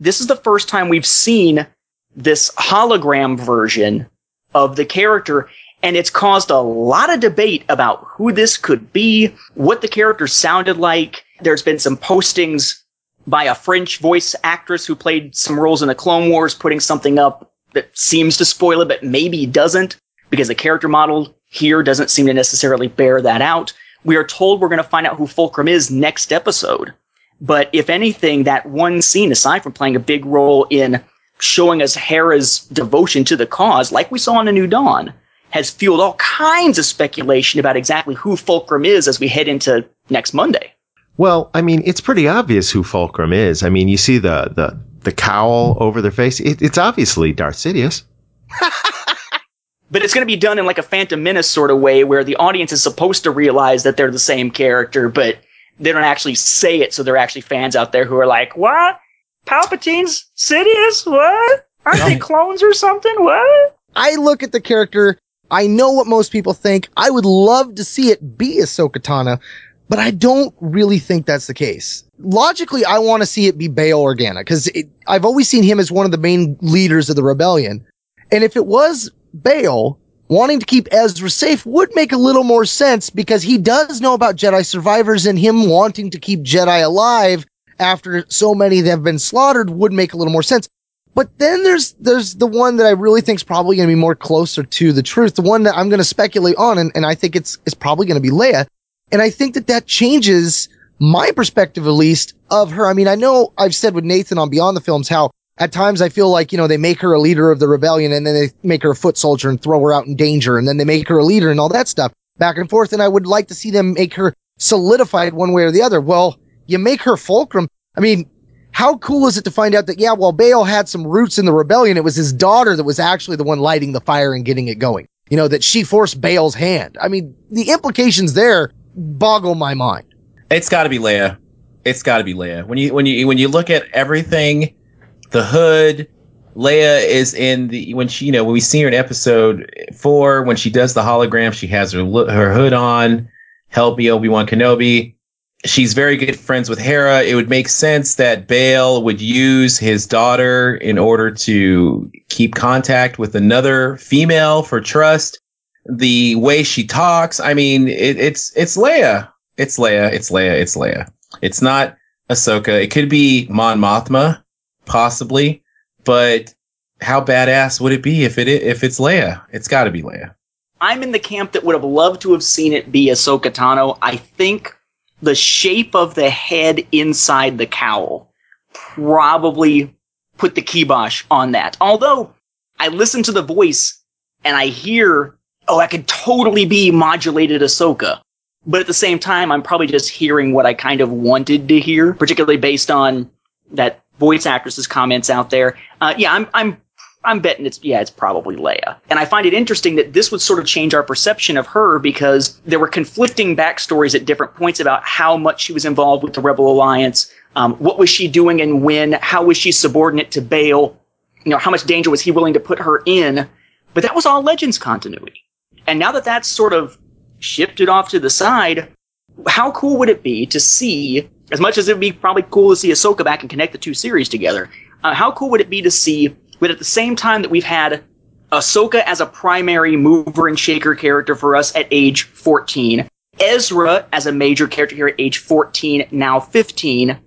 This 0.00 0.20
is 0.20 0.26
the 0.26 0.36
first 0.36 0.68
time 0.68 0.88
we've 0.88 1.06
seen 1.06 1.66
this 2.14 2.50
hologram 2.54 3.38
version 3.38 4.06
of 4.54 4.76
the 4.76 4.86
character 4.86 5.48
and 5.82 5.96
it's 5.96 6.10
caused 6.10 6.50
a 6.50 6.58
lot 6.58 7.12
of 7.12 7.20
debate 7.20 7.64
about 7.68 8.04
who 8.08 8.32
this 8.32 8.56
could 8.56 8.92
be, 8.92 9.34
what 9.54 9.82
the 9.82 9.88
character 9.88 10.26
sounded 10.26 10.78
like. 10.78 11.24
There's 11.40 11.62
been 11.62 11.78
some 11.78 11.96
postings 11.96 12.82
by 13.26 13.44
a 13.44 13.54
French 13.54 13.98
voice 13.98 14.34
actress 14.42 14.86
who 14.86 14.96
played 14.96 15.36
some 15.36 15.60
roles 15.60 15.82
in 15.82 15.88
the 15.88 15.94
Clone 15.94 16.30
Wars, 16.30 16.54
putting 16.54 16.80
something 16.80 17.18
up 17.18 17.52
that 17.76 17.96
seems 17.96 18.36
to 18.38 18.44
spoil 18.44 18.80
it, 18.80 18.88
but 18.88 19.02
maybe 19.02 19.46
doesn't, 19.46 19.96
because 20.30 20.48
the 20.48 20.54
character 20.54 20.88
model 20.88 21.34
here 21.44 21.82
doesn't 21.82 22.10
seem 22.10 22.26
to 22.26 22.34
necessarily 22.34 22.88
bear 22.88 23.22
that 23.22 23.40
out. 23.40 23.72
We 24.04 24.16
are 24.16 24.24
told 24.24 24.60
we're 24.60 24.68
going 24.68 24.82
to 24.82 24.88
find 24.88 25.06
out 25.06 25.16
who 25.16 25.26
Fulcrum 25.26 25.68
is 25.68 25.90
next 25.90 26.32
episode. 26.32 26.92
But 27.40 27.70
if 27.72 27.90
anything, 27.90 28.44
that 28.44 28.66
one 28.66 29.02
scene, 29.02 29.30
aside 29.30 29.62
from 29.62 29.72
playing 29.72 29.96
a 29.96 30.00
big 30.00 30.24
role 30.24 30.66
in 30.70 31.02
showing 31.38 31.82
us 31.82 31.94
Hera's 31.94 32.60
devotion 32.60 33.24
to 33.24 33.36
the 33.36 33.46
cause, 33.46 33.92
like 33.92 34.10
we 34.10 34.18
saw 34.18 34.40
in 34.40 34.48
A 34.48 34.52
New 34.52 34.66
Dawn, 34.66 35.12
has 35.50 35.70
fueled 35.70 36.00
all 36.00 36.14
kinds 36.14 36.78
of 36.78 36.84
speculation 36.84 37.60
about 37.60 37.76
exactly 37.76 38.14
who 38.14 38.36
Fulcrum 38.36 38.84
is 38.84 39.06
as 39.06 39.20
we 39.20 39.28
head 39.28 39.48
into 39.48 39.86
next 40.10 40.34
Monday. 40.34 40.72
Well, 41.18 41.50
I 41.54 41.62
mean, 41.62 41.82
it's 41.84 42.00
pretty 42.00 42.28
obvious 42.28 42.70
who 42.70 42.82
Fulcrum 42.82 43.32
is. 43.32 43.62
I 43.62 43.68
mean, 43.68 43.88
you 43.88 43.96
see 43.96 44.18
the 44.18 44.52
the, 44.54 44.78
the 45.06 45.12
cowl 45.12 45.78
over 45.80 46.02
their 46.02 46.10
face. 46.10 46.40
It, 46.40 46.60
it's 46.60 46.76
obviously 46.76 47.32
Darth 47.32 47.54
Sidious. 47.54 48.02
but 49.90 50.02
it's 50.02 50.12
going 50.12 50.26
to 50.26 50.30
be 50.30 50.36
done 50.36 50.58
in 50.58 50.66
like 50.66 50.78
a 50.78 50.82
Phantom 50.82 51.22
Menace 51.22 51.48
sort 51.48 51.70
of 51.70 51.78
way 51.78 52.04
where 52.04 52.24
the 52.24 52.36
audience 52.36 52.72
is 52.72 52.82
supposed 52.82 53.22
to 53.22 53.30
realize 53.30 53.84
that 53.84 53.96
they're 53.96 54.10
the 54.10 54.18
same 54.18 54.50
character, 54.50 55.08
but 55.08 55.38
they 55.78 55.92
don't 55.92 56.02
actually 56.02 56.34
say 56.34 56.80
it. 56.80 56.92
So 56.92 57.02
there 57.02 57.14
are 57.14 57.18
actually 57.18 57.42
fans 57.42 57.76
out 57.76 57.92
there 57.92 58.04
who 58.04 58.16
are 58.18 58.26
like, 58.26 58.56
what? 58.56 58.98
Palpatine's 59.46 60.26
Sidious? 60.36 61.06
What? 61.06 61.68
Aren't 61.86 62.00
they 62.00 62.18
clones 62.18 62.64
or 62.64 62.74
something? 62.74 63.14
What? 63.18 63.78
I 63.94 64.16
look 64.16 64.42
at 64.42 64.50
the 64.50 64.60
character. 64.60 65.16
I 65.52 65.68
know 65.68 65.92
what 65.92 66.08
most 66.08 66.32
people 66.32 66.52
think. 66.52 66.88
I 66.96 67.10
would 67.10 67.24
love 67.24 67.76
to 67.76 67.84
see 67.84 68.10
it 68.10 68.36
be 68.36 68.58
Ahsoka 68.60 68.98
Tano, 68.98 69.38
but 69.88 69.98
I 69.98 70.10
don't 70.10 70.54
really 70.60 70.98
think 70.98 71.26
that's 71.26 71.46
the 71.46 71.54
case. 71.54 72.04
Logically, 72.18 72.84
I 72.84 72.98
want 72.98 73.22
to 73.22 73.26
see 73.26 73.46
it 73.46 73.58
be 73.58 73.68
Bail 73.68 74.02
Organa 74.02 74.40
because 74.40 74.70
I've 75.06 75.24
always 75.24 75.48
seen 75.48 75.62
him 75.62 75.78
as 75.78 75.92
one 75.92 76.06
of 76.06 76.12
the 76.12 76.18
main 76.18 76.56
leaders 76.60 77.08
of 77.08 77.16
the 77.16 77.22
rebellion. 77.22 77.84
And 78.32 78.42
if 78.42 78.56
it 78.56 78.66
was 78.66 79.10
Bail, 79.42 79.98
wanting 80.28 80.58
to 80.60 80.66
keep 80.66 80.88
Ezra 80.92 81.30
safe 81.30 81.64
would 81.66 81.90
make 81.94 82.12
a 82.12 82.16
little 82.16 82.44
more 82.44 82.64
sense 82.64 83.10
because 83.10 83.42
he 83.42 83.58
does 83.58 84.00
know 84.00 84.14
about 84.14 84.36
Jedi 84.36 84.64
survivors 84.64 85.26
and 85.26 85.38
him 85.38 85.68
wanting 85.68 86.10
to 86.10 86.18
keep 86.18 86.42
Jedi 86.42 86.84
alive 86.84 87.46
after 87.78 88.24
so 88.28 88.54
many 88.54 88.78
have 88.82 89.04
been 89.04 89.18
slaughtered 89.18 89.70
would 89.70 89.92
make 89.92 90.12
a 90.12 90.16
little 90.16 90.32
more 90.32 90.42
sense. 90.42 90.68
But 91.14 91.38
then 91.38 91.62
there's 91.62 91.92
there's 91.94 92.34
the 92.34 92.46
one 92.46 92.76
that 92.76 92.86
I 92.86 92.90
really 92.90 93.22
think 93.22 93.38
is 93.38 93.42
probably 93.42 93.76
going 93.76 93.88
to 93.88 93.94
be 93.94 93.98
more 93.98 94.14
closer 94.14 94.62
to 94.62 94.92
the 94.92 95.02
truth. 95.02 95.34
The 95.34 95.42
one 95.42 95.62
that 95.62 95.74
I'm 95.74 95.88
going 95.88 95.98
to 95.98 96.04
speculate 96.04 96.56
on, 96.56 96.76
and, 96.76 96.92
and 96.94 97.06
I 97.06 97.14
think 97.14 97.34
it's 97.34 97.56
it's 97.64 97.74
probably 97.74 98.06
going 98.06 98.20
to 98.20 98.28
be 98.28 98.34
Leia. 98.34 98.66
And 99.12 99.22
I 99.22 99.30
think 99.30 99.54
that 99.54 99.68
that 99.68 99.86
changes 99.86 100.68
my 100.98 101.30
perspective, 101.30 101.86
at 101.86 101.90
least, 101.90 102.34
of 102.50 102.72
her. 102.72 102.86
I 102.86 102.92
mean, 102.92 103.08
I 103.08 103.14
know 103.14 103.52
I've 103.56 103.74
said 103.74 103.94
with 103.94 104.04
Nathan 104.04 104.38
on 104.38 104.50
Beyond 104.50 104.76
the 104.76 104.80
Films 104.80 105.08
how 105.08 105.30
at 105.58 105.72
times 105.72 106.02
I 106.02 106.08
feel 106.08 106.30
like, 106.30 106.52
you 106.52 106.58
know, 106.58 106.66
they 106.66 106.76
make 106.76 107.00
her 107.00 107.12
a 107.12 107.20
leader 107.20 107.50
of 107.50 107.60
the 107.60 107.68
rebellion 107.68 108.12
and 108.12 108.26
then 108.26 108.34
they 108.34 108.50
make 108.62 108.82
her 108.82 108.90
a 108.90 108.96
foot 108.96 109.16
soldier 109.16 109.48
and 109.48 109.62
throw 109.62 109.80
her 109.80 109.92
out 109.92 110.06
in 110.06 110.16
danger 110.16 110.58
and 110.58 110.66
then 110.66 110.76
they 110.76 110.84
make 110.84 111.08
her 111.08 111.18
a 111.18 111.24
leader 111.24 111.50
and 111.50 111.60
all 111.60 111.68
that 111.68 111.88
stuff 111.88 112.12
back 112.36 112.58
and 112.58 112.68
forth. 112.68 112.92
And 112.92 113.02
I 113.02 113.08
would 113.08 113.26
like 113.26 113.48
to 113.48 113.54
see 113.54 113.70
them 113.70 113.94
make 113.94 114.14
her 114.14 114.34
solidified 114.58 115.34
one 115.34 115.52
way 115.52 115.62
or 115.62 115.70
the 115.70 115.82
other. 115.82 116.00
Well, 116.00 116.38
you 116.66 116.78
make 116.78 117.02
her 117.02 117.16
fulcrum. 117.16 117.68
I 117.96 118.00
mean, 118.00 118.28
how 118.72 118.98
cool 118.98 119.26
is 119.26 119.38
it 119.38 119.44
to 119.44 119.50
find 119.50 119.74
out 119.74 119.86
that, 119.86 120.00
yeah, 120.00 120.12
while 120.12 120.32
Bail 120.32 120.64
had 120.64 120.88
some 120.88 121.06
roots 121.06 121.38
in 121.38 121.46
the 121.46 121.52
rebellion, 121.52 121.96
it 121.96 122.04
was 122.04 122.16
his 122.16 122.32
daughter 122.32 122.76
that 122.76 122.84
was 122.84 122.98
actually 122.98 123.36
the 123.36 123.44
one 123.44 123.60
lighting 123.60 123.92
the 123.92 124.00
fire 124.00 124.34
and 124.34 124.44
getting 124.44 124.68
it 124.68 124.78
going. 124.78 125.06
You 125.30 125.36
know, 125.36 125.48
that 125.48 125.64
she 125.64 125.82
forced 125.82 126.20
Bail's 126.20 126.54
hand. 126.54 126.98
I 127.00 127.08
mean, 127.08 127.34
the 127.50 127.70
implications 127.70 128.34
there 128.34 128.72
boggle 128.96 129.54
my 129.54 129.74
mind. 129.74 130.06
It's 130.50 130.68
got 130.68 130.84
to 130.84 130.88
be 130.88 130.98
Leia. 130.98 131.38
It's 131.84 132.02
got 132.02 132.18
to 132.18 132.24
be 132.24 132.34
Leia. 132.34 132.66
When 132.66 132.78
you 132.78 132.92
when 132.92 133.06
you 133.06 133.26
when 133.26 133.38
you 133.38 133.48
look 133.48 133.70
at 133.70 133.84
everything, 133.92 134.74
the 135.30 135.44
hood, 135.44 136.08
Leia 136.56 137.06
is 137.06 137.34
in 137.34 137.68
the 137.68 137.92
when 137.94 138.08
she 138.08 138.26
you 138.26 138.32
know 138.32 138.44
when 138.44 138.54
we 138.54 138.60
see 138.60 138.80
her 138.82 138.88
in 138.88 138.94
episode 138.94 139.70
four 139.94 140.42
when 140.42 140.56
she 140.56 140.70
does 140.70 140.94
the 140.94 141.02
hologram 141.02 141.52
she 141.52 141.66
has 141.66 141.92
her 141.92 142.04
her 142.04 142.52
hood 142.54 142.72
on 142.72 143.28
help 143.68 143.98
me 143.98 144.10
Obi 144.10 144.28
Wan 144.28 144.46
Kenobi 144.46 145.14
she's 145.66 145.92
very 145.92 146.16
good 146.16 146.38
friends 146.38 146.70
with 146.70 146.78
Hera 146.78 147.22
it 147.22 147.34
would 147.34 147.50
make 147.50 147.68
sense 147.68 148.14
that 148.14 148.48
Bail 148.48 149.02
would 149.02 149.20
use 149.20 149.78
his 149.78 150.06
daughter 150.06 150.76
in 150.76 150.96
order 150.96 151.30
to 151.30 152.10
keep 152.30 152.54
contact 152.54 153.18
with 153.18 153.34
another 153.34 153.98
female 153.98 154.62
for 154.62 154.80
trust 154.80 155.38
the 155.88 156.34
way 156.36 156.62
she 156.62 156.86
talks 156.86 157.40
I 157.40 157.54
mean 157.54 157.88
it, 157.88 158.18
it's 158.18 158.54
it's 158.56 158.76
Leia 158.76 159.30
it's 159.56 159.78
Leia 159.78 160.12
it's 160.12 160.30
Leia 160.30 160.52
it's 160.52 160.76
Leia 160.76 161.10
it's 161.42 161.62
not 161.62 161.96
Ahsoka 162.30 162.82
it 162.82 162.90
could 162.90 163.08
be 163.08 163.46
Mon 163.48 163.78
Mothma 163.78 164.42
possibly 164.84 165.62
but 166.04 166.54
how 167.00 167.20
badass 167.20 167.80
would 167.80 167.92
it 167.92 168.02
be 168.02 168.24
if 168.24 168.38
it 168.38 168.48
if 168.48 168.82
it's 168.82 168.98
Leia? 168.98 169.42
It's 169.50 169.68
got 169.68 169.84
to 169.84 169.90
be 169.90 170.02
Leia. 170.02 170.34
I'm 170.80 171.02
in 171.02 171.12
the 171.12 171.18
camp 171.18 171.52
that 171.52 171.64
would 171.64 171.74
have 171.74 171.84
loved 171.84 172.22
to 172.22 172.32
have 172.32 172.42
seen 172.42 172.72
it 172.72 172.92
be 172.92 173.08
Ahsoka 173.08 173.50
Tano. 173.50 173.98
I 174.02 174.16
think 174.16 174.74
the 175.22 175.34
shape 175.34 175.94
of 175.94 176.14
the 176.14 176.30
head 176.30 176.86
inside 176.92 177.58
the 177.58 177.66
cowl 177.66 178.32
probably 178.72 179.94
put 180.36 180.54
the 180.54 180.62
kibosh 180.62 181.24
on 181.30 181.52
that. 181.52 181.76
Although 181.80 182.34
I 182.78 182.88
listen 182.88 183.22
to 183.24 183.32
the 183.32 183.42
voice 183.42 183.98
and 184.44 184.56
I 184.56 184.66
hear, 184.66 185.35
oh, 185.68 185.78
I 185.78 185.86
could 185.86 186.06
totally 186.06 186.64
be 186.64 186.90
modulated 186.90 187.62
Ahsoka. 187.62 188.20
But 188.66 188.80
at 188.80 188.86
the 188.86 188.94
same 188.94 189.18
time, 189.18 189.52
I'm 189.52 189.62
probably 189.62 189.86
just 189.86 190.08
hearing 190.08 190.52
what 190.52 190.66
I 190.66 190.74
kind 190.74 191.00
of 191.00 191.10
wanted 191.10 191.68
to 191.68 191.78
hear, 191.78 192.12
particularly 192.14 192.56
based 192.56 192.90
on 192.90 193.30
that 193.72 194.02
voice 194.18 194.46
actress's 194.46 194.86
comments 194.86 195.30
out 195.30 195.50
there. 195.50 195.76
Uh, 196.00 196.14
yeah, 196.16 196.32
I'm, 196.32 196.48
I'm, 196.52 196.80
I'm 197.22 197.40
betting 197.40 197.66
it's, 197.66 197.82
yeah, 197.82 198.00
it's 198.00 198.10
probably 198.10 198.56
Leia. 198.56 198.96
And 199.10 199.18
I 199.18 199.24
find 199.24 199.46
it 199.46 199.54
interesting 199.54 199.96
that 199.96 200.12
this 200.12 200.30
would 200.30 200.40
sort 200.40 200.58
of 200.58 200.66
change 200.66 200.94
our 200.94 201.02
perception 201.02 201.56
of 201.56 201.66
her 201.66 201.98
because 201.98 202.58
there 202.66 202.78
were 202.78 202.88
conflicting 202.88 203.56
backstories 203.56 204.14
at 204.14 204.24
different 204.24 204.54
points 204.54 204.80
about 204.80 205.04
how 205.04 205.36
much 205.36 205.60
she 205.60 205.72
was 205.72 205.84
involved 205.84 206.22
with 206.24 206.34
the 206.34 206.40
Rebel 206.40 206.70
Alliance. 206.70 207.32
Um, 207.56 207.74
what 207.74 207.98
was 207.98 208.10
she 208.10 208.28
doing 208.28 208.60
and 208.60 208.82
when? 208.82 209.12
How 209.14 209.44
was 209.44 209.56
she 209.56 209.72
subordinate 209.72 210.30
to 210.32 210.40
Bail? 210.40 210.96
You 211.44 211.50
know, 211.50 211.58
how 211.58 211.70
much 211.70 211.84
danger 211.84 212.10
was 212.10 212.20
he 212.20 212.30
willing 212.30 212.54
to 212.54 212.60
put 212.60 212.78
her 212.80 213.02
in? 213.06 213.48
But 213.94 214.02
that 214.02 214.14
was 214.14 214.26
all 214.26 214.42
Legends 214.42 214.78
continuity. 214.78 215.45
And 215.86 215.98
now 215.98 216.12
that 216.12 216.24
that's 216.24 216.48
sort 216.48 216.72
of 216.72 216.98
shifted 217.38 217.88
off 217.88 218.08
to 218.10 218.20
the 218.20 218.30
side, 218.30 218.92
how 219.46 219.70
cool 219.72 219.98
would 219.98 220.08
it 220.08 220.22
be 220.22 220.46
to 220.46 220.58
see 220.58 221.28
as 221.52 221.60
much 221.60 221.78
as 221.78 221.88
it 221.88 221.94
would 221.94 222.00
be 222.00 222.12
probably 222.12 222.44
cool 222.50 222.70
to 222.70 222.76
see 222.76 222.90
Ahsoka 222.90 223.24
back 223.24 223.42
and 223.42 223.50
connect 223.50 223.72
the 223.72 223.78
two 223.78 223.94
series 223.94 224.28
together, 224.28 224.70
uh, 225.04 225.14
how 225.14 225.30
cool 225.32 225.50
would 225.50 225.60
it 225.60 225.70
be 225.70 225.82
to 225.82 225.90
see 225.90 226.34
that 226.60 226.70
at 226.70 226.78
the 226.78 226.84
same 226.84 227.14
time 227.14 227.42
that 227.42 227.50
we've 227.50 227.64
had 227.64 228.02
Ahsoka 228.52 229.02
as 229.04 229.20
a 229.20 229.26
primary 229.26 229.96
mover 229.96 230.48
and 230.48 230.58
shaker 230.58 230.94
character 230.94 231.34
for 231.34 231.56
us 231.56 231.74
at 231.76 231.86
age 231.90 232.24
14, 232.24 233.08
Ezra 233.40 234.06
as 234.12 234.26
a 234.26 234.32
major 234.32 234.66
character 234.66 234.96
here 234.96 235.08
at 235.08 235.14
age 235.18 235.38
14, 235.38 236.08
now 236.10 236.40
15, 236.40 237.18